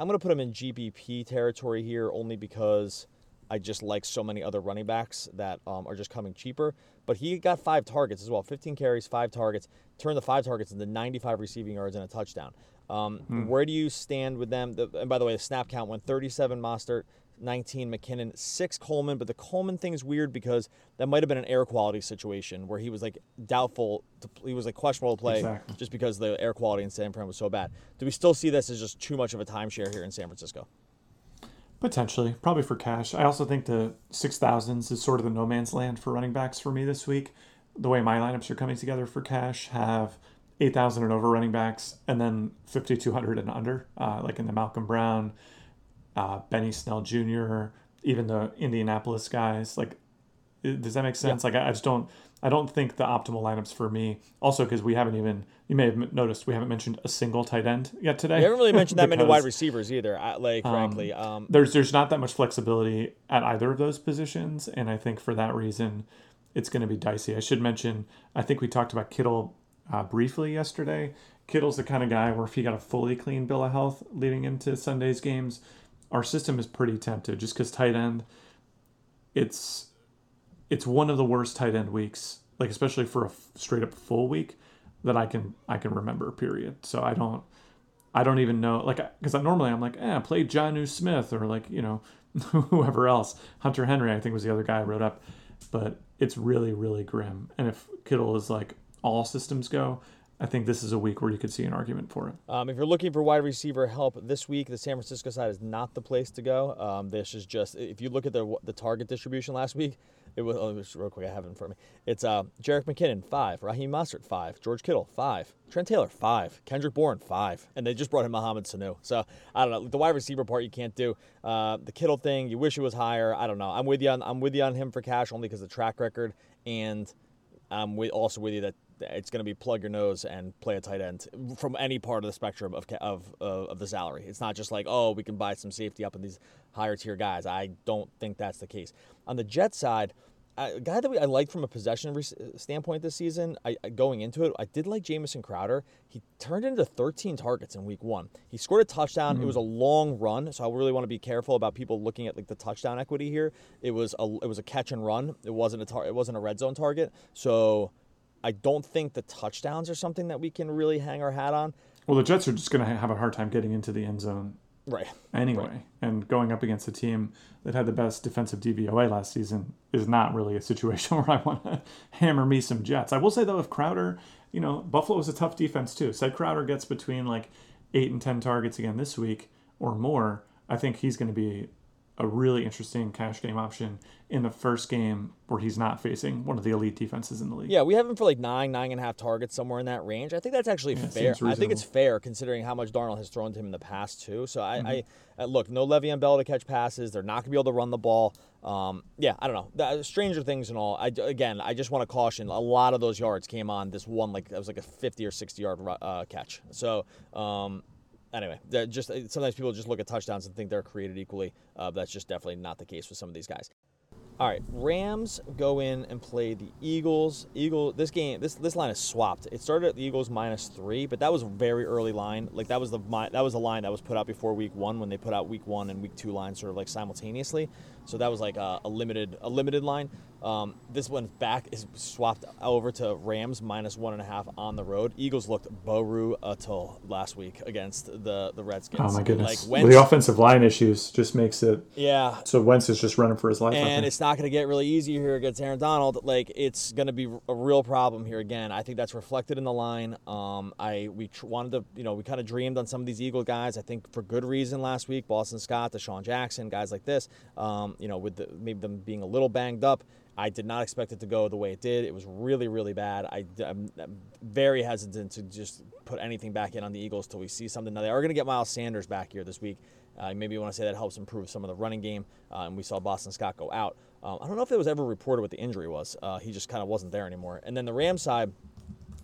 I'm 0.00 0.08
going 0.08 0.18
to 0.18 0.22
put 0.22 0.32
him 0.32 0.40
in 0.40 0.50
GPP 0.50 1.26
territory 1.26 1.82
here 1.82 2.10
only 2.10 2.36
because 2.36 3.06
I 3.50 3.58
just 3.58 3.82
like 3.82 4.04
so 4.04 4.22
many 4.22 4.42
other 4.42 4.60
running 4.60 4.86
backs 4.86 5.28
that 5.34 5.60
um, 5.66 5.86
are 5.86 5.94
just 5.94 6.10
coming 6.10 6.34
cheaper. 6.34 6.74
But 7.06 7.16
he 7.16 7.38
got 7.38 7.58
five 7.58 7.84
targets 7.84 8.22
as 8.22 8.30
well 8.30 8.42
15 8.42 8.76
carries, 8.76 9.06
five 9.06 9.30
targets, 9.30 9.68
turned 9.98 10.16
the 10.16 10.22
five 10.22 10.44
targets 10.44 10.72
into 10.72 10.86
95 10.86 11.40
receiving 11.40 11.74
yards 11.74 11.96
and 11.96 12.04
a 12.04 12.08
touchdown. 12.08 12.52
Um, 12.90 13.18
hmm. 13.20 13.46
Where 13.46 13.64
do 13.64 13.72
you 13.72 13.90
stand 13.90 14.38
with 14.38 14.50
them? 14.50 14.74
The, 14.74 14.88
and 14.94 15.08
by 15.08 15.18
the 15.18 15.24
way, 15.24 15.32
the 15.32 15.38
snap 15.38 15.68
count 15.68 15.88
went 15.88 16.04
37 16.06 16.60
Mostert, 16.60 17.02
19 17.40 17.90
McKinnon, 17.90 18.36
six 18.36 18.78
Coleman. 18.78 19.18
But 19.18 19.26
the 19.26 19.34
Coleman 19.34 19.78
thing 19.78 19.92
is 19.92 20.04
weird 20.04 20.32
because 20.32 20.68
that 20.96 21.06
might 21.06 21.22
have 21.22 21.28
been 21.28 21.38
an 21.38 21.44
air 21.44 21.64
quality 21.64 22.00
situation 22.00 22.66
where 22.66 22.78
he 22.78 22.90
was 22.90 23.02
like 23.02 23.18
doubtful. 23.46 24.04
To, 24.20 24.28
he 24.44 24.54
was 24.54 24.66
like 24.66 24.74
questionable 24.74 25.16
to 25.16 25.20
play 25.20 25.36
exactly. 25.36 25.76
just 25.76 25.90
because 25.90 26.18
the 26.18 26.40
air 26.40 26.54
quality 26.54 26.82
in 26.82 26.90
San 26.90 27.12
Fran 27.12 27.26
was 27.26 27.36
so 27.36 27.50
bad. 27.50 27.70
Do 27.98 28.06
we 28.06 28.12
still 28.12 28.34
see 28.34 28.50
this 28.50 28.70
as 28.70 28.80
just 28.80 29.00
too 29.00 29.16
much 29.16 29.34
of 29.34 29.40
a 29.40 29.44
timeshare 29.44 29.92
here 29.92 30.04
in 30.04 30.10
San 30.10 30.26
Francisco? 30.26 30.66
Potentially, 31.80 32.34
probably 32.42 32.64
for 32.64 32.74
cash. 32.74 33.14
I 33.14 33.22
also 33.22 33.44
think 33.44 33.66
the 33.66 33.94
six 34.10 34.36
thousands 34.36 34.90
is 34.90 35.00
sort 35.00 35.20
of 35.20 35.24
the 35.24 35.30
no 35.30 35.46
man's 35.46 35.72
land 35.72 36.00
for 36.00 36.12
running 36.12 36.32
backs 36.32 36.58
for 36.58 36.72
me 36.72 36.84
this 36.84 37.06
week. 37.06 37.32
The 37.76 37.88
way 37.88 38.00
my 38.00 38.18
lineups 38.18 38.50
are 38.50 38.56
coming 38.56 38.76
together 38.76 39.06
for 39.06 39.20
cash 39.20 39.68
have 39.68 40.18
eight 40.60 40.74
thousand 40.74 41.04
and 41.04 41.12
over 41.12 41.30
running 41.30 41.52
backs, 41.52 41.96
and 42.08 42.20
then 42.20 42.50
fifty 42.66 42.96
two 42.96 43.12
hundred 43.12 43.38
and 43.38 43.48
under, 43.48 43.86
uh, 43.96 44.20
like 44.24 44.40
in 44.40 44.48
the 44.48 44.52
Malcolm 44.52 44.86
Brown, 44.86 45.32
uh, 46.16 46.40
Benny 46.50 46.72
Snell 46.72 47.00
Jr., 47.00 47.66
even 48.02 48.26
the 48.26 48.52
Indianapolis 48.58 49.28
guys. 49.28 49.78
Like, 49.78 49.96
does 50.64 50.94
that 50.94 51.02
make 51.02 51.14
sense? 51.14 51.44
Yeah. 51.44 51.50
Like, 51.50 51.62
I, 51.62 51.68
I 51.68 51.70
just 51.70 51.84
don't. 51.84 52.08
I 52.42 52.48
don't 52.48 52.70
think 52.70 52.96
the 52.96 53.04
optimal 53.04 53.42
lineups 53.42 53.74
for 53.74 53.90
me. 53.90 54.20
Also, 54.40 54.64
because 54.64 54.82
we 54.82 54.94
haven't 54.94 55.16
even 55.16 55.44
you 55.68 55.76
may 55.76 55.84
have 55.84 56.12
noticed 56.12 56.46
we 56.46 56.54
haven't 56.54 56.68
mentioned 56.68 56.98
a 57.04 57.08
single 57.08 57.44
tight 57.44 57.66
end 57.66 57.90
yet 58.00 58.18
today. 58.18 58.38
We 58.38 58.44
haven't 58.44 58.58
really 58.58 58.72
mentioned 58.72 58.98
that 58.98 59.08
many 59.08 59.24
wide 59.24 59.44
receivers 59.52 59.92
either. 59.92 60.18
Like 60.38 60.64
um, 60.64 60.72
frankly, 60.72 61.12
um, 61.12 61.46
there's 61.50 61.72
there's 61.72 61.92
not 61.92 62.10
that 62.10 62.18
much 62.18 62.32
flexibility 62.32 63.14
at 63.28 63.42
either 63.42 63.70
of 63.70 63.78
those 63.78 63.98
positions, 63.98 64.68
and 64.68 64.88
I 64.88 64.96
think 64.96 65.20
for 65.20 65.34
that 65.34 65.54
reason, 65.54 66.06
it's 66.54 66.70
going 66.70 66.80
to 66.80 66.86
be 66.86 66.96
dicey. 66.96 67.36
I 67.36 67.40
should 67.40 67.60
mention. 67.60 68.06
I 68.34 68.42
think 68.42 68.60
we 68.60 68.68
talked 68.68 68.92
about 68.92 69.10
Kittle 69.10 69.54
uh, 69.92 70.04
briefly 70.04 70.54
yesterday. 70.54 71.14
Kittle's 71.46 71.76
the 71.76 71.84
kind 71.84 72.02
of 72.02 72.10
guy 72.10 72.30
where 72.32 72.46
if 72.46 72.54
he 72.54 72.62
got 72.62 72.74
a 72.74 72.78
fully 72.78 73.16
clean 73.16 73.46
bill 73.46 73.64
of 73.64 73.72
health 73.72 74.02
leading 74.10 74.44
into 74.44 74.76
Sunday's 74.76 75.20
games, 75.20 75.60
our 76.10 76.22
system 76.22 76.58
is 76.58 76.66
pretty 76.66 76.96
tempted 76.96 77.38
just 77.38 77.54
because 77.54 77.70
tight 77.70 77.94
end. 77.94 78.24
It's 79.34 79.87
it's 80.70 80.86
one 80.86 81.10
of 81.10 81.16
the 81.16 81.24
worst 81.24 81.56
tight 81.56 81.74
end 81.74 81.90
weeks, 81.90 82.40
like 82.58 82.70
especially 82.70 83.06
for 83.06 83.24
a 83.24 83.30
straight 83.54 83.82
up 83.82 83.94
full 83.94 84.28
week 84.28 84.58
that 85.04 85.16
I 85.16 85.26
can 85.26 85.54
I 85.68 85.78
can 85.78 85.92
remember. 85.92 86.30
Period. 86.30 86.84
So 86.84 87.02
I 87.02 87.14
don't 87.14 87.42
I 88.14 88.24
don't 88.24 88.38
even 88.38 88.60
know 88.60 88.80
like 88.84 88.96
because 89.20 89.34
normally 89.34 89.70
I'm 89.70 89.80
like 89.80 89.96
eh 89.98 90.18
play 90.20 90.44
Jonnu 90.44 90.88
Smith 90.88 91.32
or 91.32 91.46
like 91.46 91.70
you 91.70 91.82
know 91.82 92.00
whoever 92.52 93.08
else 93.08 93.34
Hunter 93.60 93.86
Henry 93.86 94.12
I 94.12 94.20
think 94.20 94.32
was 94.32 94.44
the 94.44 94.52
other 94.52 94.62
guy 94.62 94.80
I 94.80 94.82
wrote 94.82 95.02
up, 95.02 95.22
but 95.70 96.00
it's 96.18 96.36
really 96.36 96.72
really 96.72 97.04
grim. 97.04 97.50
And 97.58 97.68
if 97.68 97.86
Kittle 98.04 98.36
is 98.36 98.50
like 98.50 98.74
all 99.02 99.24
systems 99.24 99.68
go, 99.68 100.00
I 100.40 100.46
think 100.46 100.66
this 100.66 100.82
is 100.82 100.92
a 100.92 100.98
week 100.98 101.20
where 101.20 101.30
you 101.30 101.38
could 101.38 101.52
see 101.52 101.64
an 101.64 101.72
argument 101.72 102.10
for 102.10 102.28
it. 102.28 102.34
Um, 102.48 102.68
if 102.68 102.76
you're 102.76 102.86
looking 102.86 103.12
for 103.12 103.22
wide 103.22 103.42
receiver 103.42 103.86
help 103.86 104.18
this 104.26 104.48
week, 104.48 104.68
the 104.68 104.78
San 104.78 104.94
Francisco 104.94 105.30
side 105.30 105.50
is 105.50 105.60
not 105.60 105.94
the 105.94 106.02
place 106.02 106.30
to 106.32 106.42
go. 106.42 106.74
Um, 106.78 107.10
this 107.10 107.34
is 107.34 107.46
just 107.46 107.74
if 107.74 108.00
you 108.00 108.08
look 108.08 108.26
at 108.26 108.32
the 108.32 108.56
the 108.64 108.72
target 108.72 109.08
distribution 109.08 109.54
last 109.54 109.74
week, 109.74 109.98
it 110.38 110.42
was 110.42 110.56
oh, 110.56 111.00
real 111.00 111.10
quick. 111.10 111.26
I 111.26 111.34
have 111.34 111.44
it 111.44 111.48
in 111.48 111.56
front 111.56 111.72
of 111.72 111.78
me. 111.78 111.84
It's 112.06 112.22
uh, 112.22 112.44
Jerick 112.62 112.84
McKinnon 112.84 113.24
five, 113.24 113.60
Raheem 113.64 113.90
Mostert 113.90 114.24
five, 114.24 114.60
George 114.60 114.84
Kittle 114.84 115.08
five, 115.16 115.52
Trent 115.68 115.88
Taylor 115.88 116.06
five, 116.06 116.62
Kendrick 116.64 116.94
Bourne 116.94 117.18
five, 117.18 117.66
and 117.74 117.84
they 117.84 117.92
just 117.92 118.08
brought 118.08 118.24
in 118.24 118.30
Mohamed 118.30 118.64
Sanu. 118.64 118.96
So 119.02 119.24
I 119.52 119.64
don't 119.64 119.72
know 119.72 119.88
the 119.88 119.98
wide 119.98 120.14
receiver 120.14 120.44
part 120.44 120.62
you 120.62 120.70
can't 120.70 120.94
do. 120.94 121.16
Uh, 121.42 121.78
the 121.82 121.90
Kittle 121.90 122.18
thing, 122.18 122.48
you 122.48 122.56
wish 122.56 122.78
it 122.78 122.82
was 122.82 122.94
higher. 122.94 123.34
I 123.34 123.48
don't 123.48 123.58
know. 123.58 123.70
I'm 123.70 123.84
with 123.84 124.00
you 124.00 124.10
on 124.10 124.22
I'm 124.22 124.38
with 124.38 124.54
you 124.54 124.62
on 124.62 124.76
him 124.76 124.92
for 124.92 125.02
cash 125.02 125.32
only 125.32 125.48
because 125.48 125.60
the 125.60 125.66
track 125.66 125.98
record, 125.98 126.34
and 126.64 127.12
I'm 127.68 127.96
with, 127.96 128.12
also 128.12 128.40
with 128.40 128.54
you 128.54 128.60
that 128.60 128.74
it's 129.00 129.30
going 129.30 129.38
to 129.40 129.44
be 129.44 129.54
plug 129.54 129.82
your 129.82 129.90
nose 129.90 130.24
and 130.24 130.58
play 130.60 130.76
a 130.76 130.80
tight 130.80 131.00
end 131.00 131.28
from 131.56 131.76
any 131.78 131.98
part 131.98 132.24
of 132.24 132.28
the 132.28 132.32
spectrum 132.32 132.74
of 132.74 132.86
of 133.00 133.34
of 133.40 133.78
the 133.80 133.88
salary. 133.88 134.24
It's 134.26 134.40
not 134.40 134.54
just 134.54 134.70
like 134.70 134.86
oh 134.88 135.10
we 135.10 135.24
can 135.24 135.36
buy 135.36 135.54
some 135.54 135.72
safety 135.72 136.04
up 136.04 136.14
in 136.14 136.22
these 136.22 136.38
higher 136.72 136.96
tier 136.96 137.16
guys. 137.16 137.46
I 137.46 137.70
don't 137.84 138.10
think 138.20 138.36
that's 138.36 138.58
the 138.58 138.66
case. 138.66 138.92
On 139.26 139.36
the 139.36 139.44
Jet 139.44 139.74
side, 139.74 140.12
a 140.58 140.80
guy 140.80 141.00
that 141.00 141.10
we, 141.10 141.18
I 141.18 141.24
like 141.24 141.50
from 141.50 141.64
a 141.64 141.68
possession 141.68 142.14
re- 142.14 142.22
standpoint 142.56 143.02
this 143.02 143.14
season, 143.14 143.56
I, 143.64 143.76
I, 143.84 143.90
going 143.90 144.20
into 144.20 144.44
it, 144.44 144.52
I 144.58 144.64
did 144.64 144.86
like 144.86 145.02
Jamison 145.02 145.42
Crowder. 145.42 145.84
He 146.08 146.22
turned 146.38 146.64
into 146.64 146.84
13 146.84 147.36
targets 147.36 147.74
in 147.74 147.84
week 147.84 148.02
one. 148.02 148.28
He 148.48 148.56
scored 148.56 148.82
a 148.82 148.84
touchdown. 148.84 149.34
Mm-hmm. 149.34 149.44
It 149.44 149.46
was 149.46 149.56
a 149.56 149.60
long 149.60 150.18
run, 150.18 150.52
so 150.52 150.64
I 150.64 150.76
really 150.76 150.92
want 150.92 151.04
to 151.04 151.08
be 151.08 151.18
careful 151.18 151.54
about 151.54 151.74
people 151.74 152.02
looking 152.02 152.26
at 152.26 152.36
like 152.36 152.48
the 152.48 152.54
touchdown 152.54 152.98
equity 152.98 153.30
here. 153.30 153.52
It 153.82 153.92
was 153.92 154.14
a 154.18 154.24
it 154.42 154.46
was 154.46 154.58
a 154.58 154.62
catch 154.62 154.92
and 154.92 155.04
run. 155.04 155.34
It 155.44 155.54
wasn't 155.54 155.82
a 155.82 155.86
tar- 155.86 156.06
it 156.06 156.14
wasn't 156.14 156.36
a 156.36 156.40
red 156.40 156.58
zone 156.58 156.74
target. 156.74 157.12
So 157.34 157.92
I 158.42 158.52
don't 158.52 158.84
think 158.84 159.14
the 159.14 159.22
touchdowns 159.22 159.88
are 159.88 159.94
something 159.94 160.28
that 160.28 160.40
we 160.40 160.50
can 160.50 160.70
really 160.70 160.98
hang 160.98 161.22
our 161.22 161.32
hat 161.32 161.54
on. 161.54 161.74
Well, 162.06 162.16
the 162.16 162.22
Jets 162.22 162.48
are 162.48 162.52
just 162.52 162.70
going 162.70 162.84
to 162.84 162.96
have 162.96 163.10
a 163.10 163.16
hard 163.16 163.34
time 163.34 163.50
getting 163.50 163.72
into 163.72 163.92
the 163.92 164.04
end 164.04 164.20
zone 164.20 164.54
right. 164.88 165.06
Anyway 165.34 165.64
right. 165.64 165.84
and 166.02 166.26
going 166.28 166.52
up 166.52 166.62
against 166.62 166.88
a 166.88 166.92
team 166.92 167.32
that 167.64 167.74
had 167.74 167.86
the 167.86 167.92
best 167.92 168.22
defensive 168.22 168.60
dvoa 168.60 169.10
last 169.10 169.32
season 169.32 169.74
is 169.92 170.08
not 170.08 170.34
really 170.34 170.56
a 170.56 170.60
situation 170.60 171.16
where 171.18 171.30
i 171.30 171.42
want 171.42 171.62
to 171.64 171.82
hammer 172.12 172.44
me 172.46 172.60
some 172.60 172.82
jets. 172.82 173.12
I 173.12 173.18
will 173.18 173.30
say 173.30 173.44
though 173.44 173.58
if 173.58 173.70
crowder 173.70 174.18
you 174.52 174.60
know 174.60 174.78
buffalo 174.78 175.18
is 175.18 175.28
a 175.28 175.32
tough 175.32 175.56
defense 175.56 175.94
too. 175.94 176.12
Said 176.12 176.34
crowder 176.34 176.64
gets 176.64 176.84
between 176.84 177.26
like 177.26 177.50
8 177.94 178.10
and 178.12 178.22
10 178.22 178.40
targets 178.40 178.78
again 178.78 178.96
this 178.96 179.16
week 179.16 179.50
or 179.78 179.94
more 179.94 180.44
i 180.68 180.76
think 180.76 180.96
he's 180.96 181.16
going 181.16 181.28
to 181.28 181.34
be 181.34 181.68
a 182.18 182.26
really 182.26 182.64
interesting 182.64 183.12
cash 183.12 183.40
game 183.40 183.56
option 183.56 183.98
in 184.28 184.42
the 184.42 184.50
first 184.50 184.88
game 184.88 185.32
where 185.46 185.60
he's 185.60 185.78
not 185.78 186.02
facing 186.02 186.44
one 186.44 186.58
of 186.58 186.64
the 186.64 186.70
elite 186.70 186.96
defenses 186.96 187.40
in 187.40 187.48
the 187.48 187.56
league. 187.56 187.70
Yeah, 187.70 187.82
we 187.82 187.94
have 187.94 188.06
him 188.06 188.16
for 188.16 188.24
like 188.24 188.38
nine, 188.38 188.72
nine 188.72 188.90
and 188.90 189.00
a 189.00 189.04
half 189.04 189.16
targets 189.16 189.54
somewhere 189.54 189.78
in 189.78 189.86
that 189.86 190.04
range. 190.04 190.34
I 190.34 190.40
think 190.40 190.52
that's 190.52 190.68
actually 190.68 190.94
yeah, 190.94 191.06
fair. 191.06 191.34
I 191.44 191.54
think 191.54 191.70
it's 191.70 191.82
fair 191.82 192.18
considering 192.18 192.64
how 192.64 192.74
much 192.74 192.92
Darnold 192.92 193.18
has 193.18 193.28
thrown 193.28 193.52
to 193.52 193.58
him 193.60 193.66
in 193.66 193.72
the 193.72 193.78
past 193.78 194.22
too. 194.22 194.46
So 194.48 194.62
I, 194.62 194.78
mm-hmm. 194.78 194.86
I, 194.86 195.04
I 195.38 195.44
look, 195.44 195.70
no 195.70 195.86
Le'Veon 195.86 196.18
Bell 196.18 196.36
to 196.38 196.44
catch 196.44 196.66
passes. 196.66 197.12
They're 197.12 197.22
not 197.22 197.36
going 197.36 197.44
to 197.44 197.50
be 197.50 197.56
able 197.56 197.64
to 197.64 197.72
run 197.72 197.90
the 197.90 197.98
ball. 197.98 198.34
Um, 198.64 199.04
yeah, 199.16 199.34
I 199.38 199.46
don't 199.46 199.54
know. 199.54 199.70
The, 199.96 200.02
stranger 200.02 200.42
things 200.42 200.70
and 200.70 200.78
all. 200.78 200.96
I 200.96 201.12
again, 201.22 201.60
I 201.60 201.72
just 201.72 201.92
want 201.92 202.02
to 202.02 202.12
caution. 202.12 202.48
A 202.48 202.58
lot 202.58 202.94
of 202.94 203.00
those 203.00 203.18
yards 203.18 203.46
came 203.46 203.70
on 203.70 203.90
this 203.90 204.06
one 204.06 204.32
like 204.32 204.50
it 204.50 204.58
was 204.58 204.66
like 204.66 204.78
a 204.78 204.82
50 204.82 205.24
or 205.24 205.30
60 205.30 205.62
yard 205.62 205.78
uh, 206.02 206.24
catch. 206.28 206.60
So. 206.72 207.06
Um, 207.32 207.84
anyway, 208.32 208.58
just 208.88 209.10
sometimes 209.30 209.54
people 209.54 209.72
just 209.72 209.88
look 209.88 210.00
at 210.00 210.06
touchdowns 210.06 210.46
and 210.46 210.54
think 210.54 210.70
they're 210.70 210.82
created 210.82 211.18
equally. 211.18 211.52
Uh, 211.76 211.90
that's 211.90 212.10
just 212.10 212.28
definitely 212.28 212.56
not 212.56 212.78
the 212.78 212.84
case 212.84 213.08
with 213.08 213.18
some 213.18 213.28
of 213.28 213.34
these 213.34 213.46
guys. 213.46 213.70
All 214.40 214.46
right, 214.46 214.62
Rams 214.72 215.40
go 215.56 215.80
in 215.80 216.04
and 216.04 216.22
play 216.22 216.54
the 216.54 216.70
Eagles. 216.80 217.48
Eagle, 217.56 217.92
this 217.92 218.12
game, 218.12 218.38
this 218.38 218.54
this 218.54 218.76
line 218.76 218.88
is 218.88 218.98
swapped. 218.98 219.48
It 219.50 219.60
started 219.60 219.88
at 219.88 219.96
the 219.96 220.02
Eagles 220.04 220.30
minus 220.30 220.68
three, 220.68 221.06
but 221.06 221.18
that 221.18 221.32
was 221.32 221.42
a 221.42 221.46
very 221.46 221.84
early 221.84 222.12
line. 222.12 222.48
Like 222.52 222.68
that 222.68 222.78
was 222.78 222.92
the 222.92 223.00
that 223.32 223.40
was 223.40 223.54
the 223.54 223.58
line 223.58 223.82
that 223.82 223.90
was 223.90 224.00
put 224.00 224.16
out 224.16 224.28
before 224.28 224.54
Week 224.54 224.72
One 224.76 225.00
when 225.00 225.08
they 225.08 225.16
put 225.16 225.34
out 225.34 225.48
Week 225.48 225.66
One 225.66 225.90
and 225.90 226.00
Week 226.00 226.14
Two 226.14 226.30
lines 226.30 226.60
sort 226.60 226.70
of 226.70 226.76
like 226.76 226.86
simultaneously. 226.86 227.68
So 228.04 228.16
that 228.18 228.30
was 228.30 228.40
like 228.40 228.56
a, 228.56 228.78
a 228.84 228.88
limited 228.88 229.36
a 229.40 229.48
limited 229.48 229.82
line. 229.82 230.08
Um, 230.42 230.76
this 230.92 231.08
one 231.08 231.26
back 231.38 231.68
is 231.72 231.86
swapped 231.94 232.44
over 232.60 232.92
to 232.92 233.14
Rams 233.16 233.60
minus 233.60 233.96
one 233.96 234.12
and 234.12 234.22
a 234.22 234.24
half 234.24 234.46
on 234.56 234.76
the 234.76 234.84
road. 234.84 235.12
Eagles 235.16 235.48
looked 235.48 235.68
Boru 235.84 236.36
until 236.42 237.00
last 237.06 237.36
week 237.36 237.60
against 237.66 238.06
the 238.06 238.52
the 238.54 238.62
Redskins. 238.62 239.00
Oh 239.04 239.12
my 239.12 239.22
goodness! 239.22 239.64
Like 239.64 239.70
Wentz, 239.70 239.94
the 239.94 240.00
offensive 240.00 240.38
line 240.38 240.62
issues 240.62 241.10
just 241.10 241.34
makes 241.34 241.62
it 241.62 241.84
yeah. 241.96 242.38
So 242.44 242.62
Wentz 242.62 242.88
is 242.88 243.00
just 243.00 243.18
running 243.18 243.36
for 243.36 243.48
his 243.48 243.60
life, 243.60 243.74
and 243.74 244.06
it's 244.06 244.20
not 244.20 244.36
going 244.36 244.44
to 244.44 244.50
get 244.50 244.68
really 244.68 244.86
easy 244.86 245.14
here 245.14 245.34
against 245.34 245.60
Aaron 245.60 245.78
Donald. 245.78 246.24
Like 246.24 246.52
it's 246.54 246.92
going 246.92 247.08
to 247.08 247.12
be 247.12 247.28
a 247.48 247.54
real 247.54 247.82
problem 247.82 248.24
here 248.24 248.38
again. 248.38 248.70
I 248.70 248.82
think 248.82 248.96
that's 248.96 249.14
reflected 249.14 249.58
in 249.58 249.64
the 249.64 249.72
line. 249.72 250.16
Um, 250.26 250.72
I 250.78 251.08
we 251.12 251.28
tr- 251.28 251.46
wanted 251.46 251.72
to 251.72 251.84
you 251.96 252.04
know 252.04 252.14
we 252.14 252.22
kind 252.22 252.38
of 252.38 252.46
dreamed 252.46 252.78
on 252.78 252.86
some 252.86 253.00
of 253.00 253.06
these 253.06 253.20
Eagle 253.20 253.42
guys. 253.42 253.76
I 253.76 253.82
think 253.82 254.12
for 254.12 254.22
good 254.22 254.44
reason 254.44 254.80
last 254.80 255.08
week. 255.08 255.26
Boston 255.26 255.58
Scott, 255.58 255.92
DeSean 255.92 256.22
Jackson, 256.22 256.68
guys 256.68 256.92
like 256.92 257.04
this. 257.04 257.28
Um, 257.56 257.96
you 257.98 258.08
know, 258.08 258.18
with 258.18 258.36
the, 258.36 258.48
maybe 258.58 258.80
them 258.80 258.98
being 258.98 259.22
a 259.22 259.26
little 259.26 259.48
banged 259.48 259.84
up. 259.84 260.04
I 260.38 260.50
did 260.50 260.66
not 260.66 260.82
expect 260.82 261.10
it 261.10 261.18
to 261.20 261.26
go 261.26 261.48
the 261.48 261.56
way 261.56 261.72
it 261.72 261.80
did. 261.80 262.04
It 262.04 262.14
was 262.14 262.24
really, 262.24 262.68
really 262.68 262.92
bad. 262.92 263.24
I, 263.24 263.44
am 263.58 263.90
very 264.40 264.84
hesitant 264.84 265.32
to 265.32 265.42
just 265.42 265.82
put 266.04 266.20
anything 266.20 266.52
back 266.52 266.76
in 266.76 266.84
on 266.84 266.92
the 266.92 267.00
Eagles 267.00 267.26
till 267.26 267.40
we 267.40 267.48
see 267.48 267.66
something. 267.66 267.92
Now, 267.92 268.02
they 268.02 268.08
are 268.08 268.20
going 268.20 268.28
to 268.28 268.34
get 268.34 268.46
Miles 268.46 268.70
Sanders 268.70 269.08
back 269.08 269.32
here 269.32 269.42
this 269.42 269.60
week. 269.60 269.78
Uh, 270.16 270.32
maybe 270.34 270.54
you 270.54 270.60
want 270.60 270.72
to 270.72 270.76
say 270.76 270.84
that 270.84 270.94
helps 270.94 271.16
improve 271.16 271.50
some 271.50 271.64
of 271.64 271.68
the 271.68 271.74
running 271.74 272.00
game. 272.00 272.24
Uh, 272.52 272.66
and 272.66 272.76
we 272.76 272.84
saw 272.84 273.00
Boston 273.00 273.32
Scott 273.32 273.56
go 273.56 273.68
out. 273.72 273.96
Um, 274.22 274.38
I 274.40 274.46
don't 274.46 274.54
know 274.54 274.62
if 274.62 274.70
it 274.70 274.78
was 274.78 274.86
ever 274.86 275.04
reported 275.04 275.42
what 275.42 275.50
the 275.50 275.58
injury 275.58 275.88
was. 275.88 276.16
Uh, 276.22 276.38
he 276.38 276.52
just 276.52 276.68
kind 276.68 276.82
of 276.82 276.88
wasn't 276.88 277.10
there 277.10 277.26
anymore. 277.26 277.60
And 277.64 277.76
then 277.76 277.84
the 277.84 277.92
Rams 277.92 278.22
side, 278.22 278.52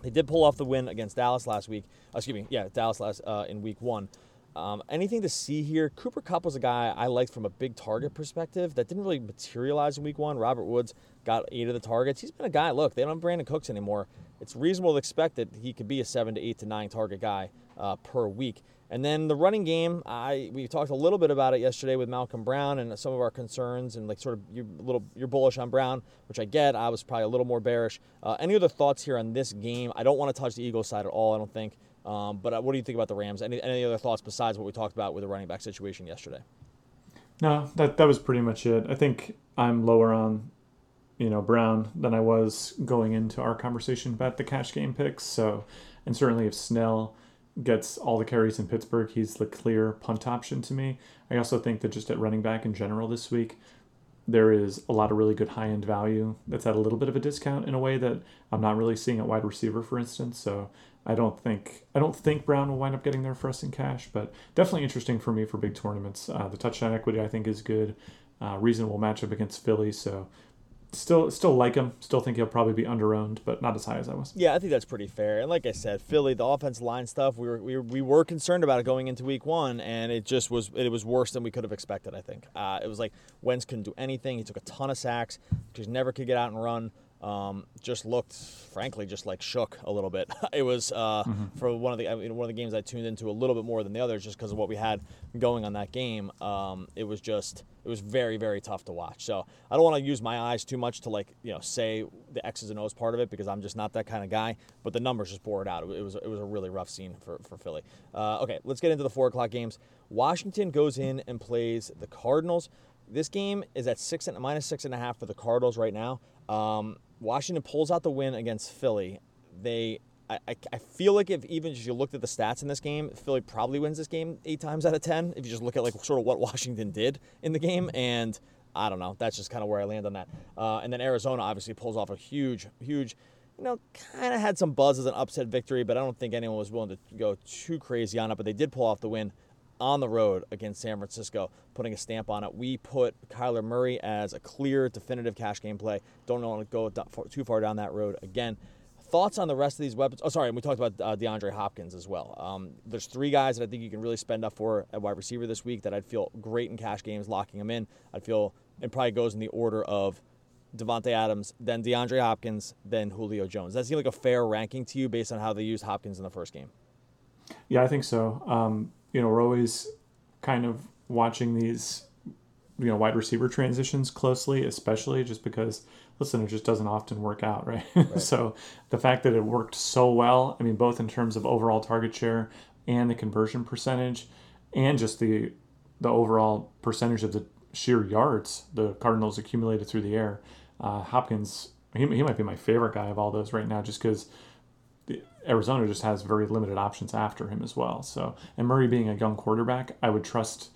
they 0.02 0.10
did 0.10 0.26
pull 0.26 0.42
off 0.42 0.56
the 0.56 0.64
win 0.64 0.88
against 0.88 1.14
Dallas 1.14 1.46
last 1.46 1.68
week. 1.68 1.84
Excuse 2.12 2.34
me, 2.34 2.46
yeah, 2.50 2.66
Dallas 2.72 2.98
last 2.98 3.20
uh, 3.24 3.44
in 3.48 3.62
week 3.62 3.80
one. 3.80 4.08
Um, 4.56 4.82
anything 4.88 5.22
to 5.22 5.28
see 5.28 5.62
here? 5.62 5.90
Cooper 5.90 6.20
Kupp 6.20 6.44
was 6.44 6.54
a 6.54 6.60
guy 6.60 6.94
I 6.96 7.06
liked 7.06 7.32
from 7.32 7.44
a 7.44 7.50
big 7.50 7.74
target 7.74 8.14
perspective 8.14 8.74
that 8.76 8.86
didn't 8.86 9.02
really 9.02 9.18
materialize 9.18 9.98
in 9.98 10.04
week 10.04 10.18
one. 10.18 10.38
Robert 10.38 10.64
Woods 10.64 10.94
got 11.24 11.44
eight 11.50 11.66
of 11.66 11.74
the 11.74 11.80
targets. 11.80 12.20
He's 12.20 12.30
been 12.30 12.46
a 12.46 12.50
guy, 12.50 12.70
look, 12.70 12.94
they 12.94 13.02
don't 13.02 13.16
have 13.16 13.18
Brandin 13.18 13.46
Cooks 13.46 13.68
anymore. 13.68 14.06
It's 14.40 14.54
reasonable 14.54 14.92
to 14.92 14.98
expect 14.98 15.36
that 15.36 15.48
he 15.60 15.72
could 15.72 15.88
be 15.88 16.00
a 16.00 16.04
seven 16.04 16.34
to 16.36 16.40
eight 16.40 16.58
to 16.58 16.66
nine 16.66 16.88
target 16.88 17.20
guy 17.20 17.50
uh, 17.76 17.96
per 17.96 18.28
week. 18.28 18.62
And 18.94 19.04
then 19.04 19.26
the 19.26 19.34
running 19.34 19.64
game, 19.64 20.04
I 20.06 20.50
we 20.52 20.68
talked 20.68 20.92
a 20.92 20.94
little 20.94 21.18
bit 21.18 21.32
about 21.32 21.52
it 21.52 21.58
yesterday 21.58 21.96
with 21.96 22.08
Malcolm 22.08 22.44
Brown 22.44 22.78
and 22.78 22.96
some 22.96 23.12
of 23.12 23.18
our 23.18 23.28
concerns 23.32 23.96
and 23.96 24.06
like 24.06 24.20
sort 24.20 24.34
of 24.34 24.42
you're 24.52 24.66
little 24.78 25.04
you're 25.16 25.26
bullish 25.26 25.58
on 25.58 25.68
Brown, 25.68 26.00
which 26.28 26.38
I 26.38 26.44
get. 26.44 26.76
I 26.76 26.90
was 26.90 27.02
probably 27.02 27.24
a 27.24 27.28
little 27.28 27.44
more 27.44 27.58
bearish. 27.58 28.00
Uh, 28.22 28.36
any 28.38 28.54
other 28.54 28.68
thoughts 28.68 29.02
here 29.02 29.18
on 29.18 29.32
this 29.32 29.52
game? 29.52 29.90
I 29.96 30.04
don't 30.04 30.16
want 30.16 30.32
to 30.32 30.40
touch 30.40 30.54
the 30.54 30.62
Eagles 30.62 30.86
side 30.86 31.06
at 31.06 31.10
all. 31.10 31.34
I 31.34 31.38
don't 31.38 31.52
think. 31.52 31.76
Um, 32.06 32.38
but 32.38 32.54
uh, 32.54 32.60
what 32.60 32.70
do 32.70 32.78
you 32.78 32.84
think 32.84 32.94
about 32.94 33.08
the 33.08 33.16
Rams? 33.16 33.42
Any, 33.42 33.60
any 33.64 33.84
other 33.84 33.98
thoughts 33.98 34.22
besides 34.22 34.58
what 34.58 34.64
we 34.64 34.70
talked 34.70 34.94
about 34.94 35.12
with 35.12 35.22
the 35.22 35.28
running 35.28 35.48
back 35.48 35.60
situation 35.60 36.06
yesterday? 36.06 36.44
No, 37.42 37.72
that 37.74 37.96
that 37.96 38.06
was 38.06 38.20
pretty 38.20 38.42
much 38.42 38.64
it. 38.64 38.86
I 38.88 38.94
think 38.94 39.34
I'm 39.58 39.84
lower 39.84 40.12
on, 40.12 40.52
you 41.18 41.30
know, 41.30 41.42
Brown 41.42 41.88
than 41.96 42.14
I 42.14 42.20
was 42.20 42.74
going 42.84 43.12
into 43.12 43.40
our 43.40 43.56
conversation 43.56 44.14
about 44.14 44.36
the 44.36 44.44
cash 44.44 44.72
game 44.72 44.94
picks. 44.94 45.24
So, 45.24 45.64
and 46.06 46.16
certainly 46.16 46.46
if 46.46 46.54
Snell 46.54 47.16
gets 47.62 47.96
all 47.96 48.18
the 48.18 48.24
carries 48.24 48.58
in 48.58 48.66
Pittsburgh, 48.66 49.10
he's 49.10 49.34
the 49.34 49.46
clear 49.46 49.92
punt 49.92 50.26
option 50.26 50.60
to 50.62 50.74
me. 50.74 50.98
I 51.30 51.36
also 51.36 51.58
think 51.58 51.80
that 51.80 51.92
just 51.92 52.10
at 52.10 52.18
running 52.18 52.42
back 52.42 52.64
in 52.64 52.74
general 52.74 53.08
this 53.08 53.30
week, 53.30 53.56
there 54.26 54.50
is 54.52 54.82
a 54.88 54.92
lot 54.92 55.10
of 55.10 55.18
really 55.18 55.34
good 55.34 55.50
high 55.50 55.68
end 55.68 55.84
value 55.84 56.34
that's 56.48 56.66
at 56.66 56.74
a 56.74 56.78
little 56.78 56.98
bit 56.98 57.08
of 57.08 57.16
a 57.16 57.20
discount 57.20 57.68
in 57.68 57.74
a 57.74 57.78
way 57.78 57.98
that 57.98 58.22
I'm 58.50 58.60
not 58.60 58.76
really 58.76 58.96
seeing 58.96 59.18
at 59.18 59.26
wide 59.26 59.44
receiver, 59.44 59.82
for 59.82 59.98
instance. 59.98 60.38
So 60.38 60.70
I 61.06 61.14
don't 61.14 61.38
think 61.38 61.84
I 61.94 61.98
don't 61.98 62.16
think 62.16 62.46
Brown 62.46 62.70
will 62.70 62.78
wind 62.78 62.94
up 62.94 63.04
getting 63.04 63.22
there 63.22 63.34
for 63.34 63.48
us 63.48 63.62
in 63.62 63.70
cash, 63.70 64.08
but 64.12 64.32
definitely 64.54 64.84
interesting 64.84 65.18
for 65.18 65.32
me 65.32 65.44
for 65.44 65.58
big 65.58 65.74
tournaments. 65.74 66.28
Uh, 66.28 66.48
the 66.48 66.56
touchdown 66.56 66.94
equity 66.94 67.20
I 67.20 67.28
think 67.28 67.46
is 67.46 67.60
good, 67.60 67.94
uh, 68.40 68.56
reasonable 68.58 68.98
matchup 68.98 69.30
against 69.30 69.64
Philly. 69.64 69.92
So 69.92 70.28
still 70.94 71.30
still 71.30 71.54
like 71.54 71.74
him. 71.74 71.92
Still 72.00 72.20
think 72.20 72.36
he'll 72.36 72.46
probably 72.46 72.72
be 72.72 72.84
underowned, 72.84 73.38
but 73.44 73.62
not 73.62 73.74
as 73.74 73.84
high 73.84 73.98
as 73.98 74.08
I 74.08 74.14
was. 74.14 74.32
Yeah, 74.34 74.54
I 74.54 74.58
think 74.58 74.70
that's 74.70 74.84
pretty 74.84 75.06
fair. 75.06 75.40
And 75.40 75.48
like 75.48 75.66
I 75.66 75.72
said, 75.72 76.00
Philly, 76.02 76.34
the 76.34 76.44
offense 76.44 76.80
line 76.80 77.06
stuff, 77.06 77.36
we 77.36 77.48
were 77.48 77.62
we 77.62 77.78
we 77.78 78.02
were 78.02 78.24
concerned 78.24 78.64
about 78.64 78.80
it 78.80 78.84
going 78.84 79.08
into 79.08 79.24
Week 79.24 79.46
One, 79.46 79.80
and 79.80 80.10
it 80.10 80.24
just 80.24 80.50
was 80.50 80.70
it 80.74 80.90
was 80.90 81.04
worse 81.04 81.32
than 81.32 81.42
we 81.42 81.50
could 81.50 81.64
have 81.64 81.72
expected. 81.72 82.14
I 82.14 82.20
think 82.20 82.46
uh, 82.54 82.80
it 82.82 82.86
was 82.86 82.98
like 82.98 83.12
Wentz 83.42 83.64
couldn't 83.64 83.84
do 83.84 83.94
anything. 83.96 84.38
He 84.38 84.44
took 84.44 84.56
a 84.56 84.60
ton 84.60 84.90
of 84.90 84.98
sacks. 84.98 85.38
Just 85.72 85.88
never 85.88 86.12
could 86.12 86.26
get 86.26 86.36
out 86.36 86.50
and 86.50 86.62
run 86.62 86.92
um, 87.22 87.64
just 87.80 88.04
looked, 88.04 88.34
frankly, 88.72 89.06
just 89.06 89.24
like 89.24 89.40
shook 89.40 89.78
a 89.84 89.90
little 89.90 90.10
bit. 90.10 90.30
it 90.52 90.62
was 90.62 90.92
uh, 90.92 91.24
mm-hmm. 91.24 91.44
for 91.56 91.74
one 91.76 91.92
of 91.92 91.98
the 91.98 92.08
I 92.08 92.14
mean, 92.14 92.34
one 92.36 92.44
of 92.44 92.54
the 92.54 92.60
games 92.60 92.74
I 92.74 92.82
tuned 92.82 93.06
into 93.06 93.30
a 93.30 93.32
little 93.32 93.54
bit 93.54 93.64
more 93.64 93.82
than 93.82 93.92
the 93.92 94.00
others, 94.00 94.22
just 94.22 94.36
because 94.36 94.52
of 94.52 94.58
what 94.58 94.68
we 94.68 94.76
had 94.76 95.00
going 95.38 95.64
on 95.64 95.72
that 95.72 95.90
game. 95.90 96.30
Um, 96.42 96.88
it 96.96 97.04
was 97.04 97.20
just 97.20 97.64
it 97.84 97.88
was 97.88 98.00
very 98.00 98.36
very 98.36 98.60
tough 98.60 98.84
to 98.86 98.92
watch. 98.92 99.24
So 99.24 99.46
I 99.70 99.76
don't 99.76 99.84
want 99.84 99.96
to 99.96 100.02
use 100.02 100.20
my 100.20 100.38
eyes 100.38 100.64
too 100.64 100.76
much 100.76 101.00
to 101.02 101.10
like 101.10 101.34
you 101.42 101.52
know 101.52 101.60
say 101.60 102.04
the 102.32 102.44
X's 102.46 102.70
and 102.70 102.78
O's 102.78 102.92
part 102.92 103.14
of 103.14 103.20
it 103.20 103.30
because 103.30 103.48
I'm 103.48 103.62
just 103.62 103.76
not 103.76 103.94
that 103.94 104.06
kind 104.06 104.22
of 104.22 104.28
guy. 104.28 104.56
But 104.82 104.92
the 104.92 105.00
numbers 105.00 105.30
just 105.30 105.42
bore 105.42 105.62
it 105.62 105.68
out. 105.68 105.82
It 105.84 106.02
was 106.02 106.16
it 106.16 106.28
was 106.28 106.40
a 106.40 106.44
really 106.44 106.68
rough 106.68 106.90
scene 106.90 107.14
for 107.24 107.38
for 107.48 107.56
Philly. 107.56 107.82
Uh, 108.14 108.40
okay, 108.40 108.58
let's 108.64 108.80
get 108.80 108.90
into 108.90 109.02
the 109.02 109.10
four 109.10 109.28
o'clock 109.28 109.50
games. 109.50 109.78
Washington 110.10 110.70
goes 110.70 110.98
in 110.98 111.22
and 111.26 111.40
plays 111.40 111.90
the 111.98 112.06
Cardinals. 112.06 112.68
This 113.08 113.28
game 113.28 113.64
is 113.74 113.86
at 113.86 113.98
six 113.98 114.28
and 114.28 114.38
minus 114.38 114.66
six 114.66 114.84
and 114.84 114.94
a 114.94 114.98
half 114.98 115.18
for 115.18 115.26
the 115.26 115.34
Cardinals 115.34 115.76
right 115.76 115.92
now. 115.92 116.20
Um, 116.48 116.96
Washington 117.24 117.62
pulls 117.62 117.90
out 117.90 118.02
the 118.02 118.10
win 118.10 118.34
against 118.34 118.70
Philly. 118.70 119.18
They 119.62 120.00
I, 120.30 120.38
I, 120.72 120.78
feel 120.78 121.12
like 121.12 121.28
if 121.28 121.44
even 121.44 121.72
if 121.72 121.86
you 121.86 121.92
looked 121.92 122.14
at 122.14 122.22
the 122.22 122.26
stats 122.26 122.62
in 122.62 122.68
this 122.68 122.80
game, 122.80 123.10
Philly 123.10 123.42
probably 123.42 123.78
wins 123.78 123.98
this 123.98 124.06
game 124.06 124.38
eight 124.46 124.58
times 124.58 124.86
out 124.86 124.94
of 124.94 125.02
ten. 125.02 125.34
If 125.36 125.44
you 125.44 125.50
just 125.50 125.62
look 125.62 125.76
at 125.76 125.82
like 125.82 125.92
sort 126.02 126.18
of 126.18 126.24
what 126.24 126.40
Washington 126.40 126.92
did 126.92 127.20
in 127.42 127.52
the 127.52 127.58
game, 127.58 127.90
and 127.92 128.38
I 128.74 128.88
don't 128.88 128.98
know, 128.98 129.16
that's 129.18 129.36
just 129.36 129.50
kind 129.50 129.62
of 129.62 129.68
where 129.68 129.80
I 129.80 129.84
land 129.84 130.06
on 130.06 130.14
that. 130.14 130.28
Uh, 130.56 130.78
and 130.78 130.92
then 130.92 131.00
Arizona 131.00 131.42
obviously 131.42 131.74
pulls 131.74 131.96
off 131.96 132.10
a 132.10 132.16
huge, 132.16 132.66
huge, 132.80 133.16
you 133.58 133.64
know, 133.64 133.78
kind 134.12 134.32
of 134.34 134.40
had 134.40 134.56
some 134.56 134.72
buzz 134.72 134.98
as 134.98 135.06
an 135.06 135.14
upset 135.14 135.46
victory, 135.48 135.84
but 135.84 135.96
I 135.96 136.00
don't 136.00 136.18
think 136.18 136.32
anyone 136.32 136.56
was 136.56 136.72
willing 136.72 136.88
to 136.90 136.98
go 137.16 137.36
too 137.44 137.78
crazy 137.78 138.18
on 138.18 138.30
it. 138.30 138.36
But 138.36 138.46
they 138.46 138.54
did 138.54 138.72
pull 138.72 138.86
off 138.86 139.00
the 139.00 139.10
win 139.10 139.30
on 139.84 140.00
the 140.00 140.08
road 140.08 140.44
against 140.50 140.80
San 140.80 140.96
Francisco, 140.96 141.50
putting 141.74 141.92
a 141.92 141.96
stamp 141.98 142.30
on 142.30 142.42
it. 142.42 142.54
We 142.54 142.78
put 142.78 143.14
Kyler 143.28 143.62
Murray 143.62 144.00
as 144.02 144.32
a 144.32 144.40
clear, 144.40 144.88
definitive 144.88 145.34
cash 145.34 145.60
game 145.60 145.76
play. 145.76 146.00
Don't 146.24 146.40
want 146.40 146.62
to 146.62 146.72
go 146.72 146.88
too 147.28 147.44
far 147.44 147.60
down 147.60 147.76
that 147.76 147.92
road 147.92 148.16
again. 148.22 148.56
Thoughts 149.10 149.36
on 149.36 149.46
the 149.46 149.54
rest 149.54 149.78
of 149.78 149.82
these 149.82 149.94
weapons? 149.94 150.22
Oh, 150.24 150.30
sorry, 150.30 150.50
we 150.50 150.62
talked 150.62 150.80
about 150.80 150.94
uh, 150.98 151.14
DeAndre 151.16 151.52
Hopkins 151.52 151.94
as 151.94 152.08
well. 152.08 152.34
Um, 152.40 152.70
there's 152.86 153.04
three 153.04 153.28
guys 153.28 153.58
that 153.58 153.64
I 153.64 153.66
think 153.66 153.82
you 153.82 153.90
can 153.90 154.00
really 154.00 154.16
spend 154.16 154.42
up 154.42 154.54
for 154.54 154.86
at 154.90 155.02
wide 155.02 155.18
receiver 155.18 155.46
this 155.46 155.66
week 155.66 155.82
that 155.82 155.92
I'd 155.92 156.06
feel 156.06 156.30
great 156.40 156.70
in 156.70 156.78
cash 156.78 157.02
games, 157.02 157.28
locking 157.28 157.58
them 157.58 157.70
in. 157.70 157.86
I'd 158.14 158.24
feel 158.24 158.54
it 158.80 158.90
probably 158.90 159.10
goes 159.10 159.34
in 159.34 159.40
the 159.40 159.48
order 159.48 159.84
of 159.84 160.22
Davante 160.74 161.12
Adams, 161.12 161.52
then 161.60 161.82
DeAndre 161.82 162.20
Hopkins, 162.20 162.74
then 162.86 163.10
Julio 163.10 163.46
Jones. 163.46 163.74
That 163.74 163.84
seem 163.84 163.98
like 163.98 164.06
a 164.06 164.12
fair 164.12 164.46
ranking 164.46 164.86
to 164.86 164.98
you 164.98 165.10
based 165.10 165.30
on 165.30 165.40
how 165.40 165.52
they 165.52 165.62
used 165.62 165.84
Hopkins 165.84 166.18
in 166.18 166.24
the 166.24 166.30
first 166.30 166.54
game? 166.54 166.70
Yeah, 167.68 167.82
I 167.82 167.86
think 167.86 168.04
so. 168.04 168.42
Um, 168.46 168.90
you 169.14 169.22
know, 169.22 169.28
we're 169.28 169.42
always 169.42 169.88
kind 170.42 170.66
of 170.66 170.82
watching 171.08 171.58
these, 171.58 172.02
you 172.78 172.86
know, 172.86 172.96
wide 172.96 173.16
receiver 173.16 173.48
transitions 173.48 174.10
closely, 174.10 174.66
especially 174.66 175.24
just 175.24 175.42
because 175.42 175.86
listen, 176.18 176.42
it 176.42 176.48
just 176.48 176.64
doesn't 176.64 176.86
often 176.86 177.22
work 177.22 177.42
out, 177.42 177.66
right? 177.66 177.84
right. 177.94 178.20
so 178.20 178.54
the 178.90 178.98
fact 178.98 179.22
that 179.22 179.32
it 179.32 179.44
worked 179.44 179.74
so 179.74 180.10
well, 180.10 180.56
I 180.60 180.64
mean, 180.64 180.76
both 180.76 181.00
in 181.00 181.08
terms 181.08 181.36
of 181.36 181.46
overall 181.46 181.80
target 181.80 182.14
share 182.14 182.50
and 182.86 183.08
the 183.08 183.14
conversion 183.14 183.64
percentage, 183.64 184.28
and 184.74 184.98
just 184.98 185.20
the 185.20 185.52
the 186.00 186.08
overall 186.08 186.72
percentage 186.82 187.22
of 187.22 187.32
the 187.32 187.46
sheer 187.72 188.04
yards 188.04 188.64
the 188.74 188.94
Cardinals 188.94 189.38
accumulated 189.38 189.86
through 189.86 190.02
the 190.02 190.16
air. 190.16 190.40
Uh, 190.80 191.02
Hopkins, 191.02 191.70
he, 191.96 192.06
he 192.08 192.22
might 192.24 192.36
be 192.36 192.42
my 192.42 192.56
favorite 192.56 192.94
guy 192.94 193.06
of 193.06 193.18
all 193.18 193.30
those 193.30 193.52
right 193.52 193.68
now, 193.68 193.80
just 193.80 194.02
because 194.02 194.28
Arizona 195.46 195.86
just 195.86 196.02
has 196.02 196.22
very 196.22 196.46
limited 196.46 196.78
options 196.78 197.14
after 197.14 197.48
him 197.48 197.62
as 197.62 197.76
well. 197.76 198.02
So, 198.02 198.34
and 198.56 198.66
Murray 198.66 198.86
being 198.86 199.08
a 199.08 199.14
young 199.14 199.36
quarterback, 199.36 199.96
I 200.02 200.10
would 200.10 200.24
trust 200.24 200.70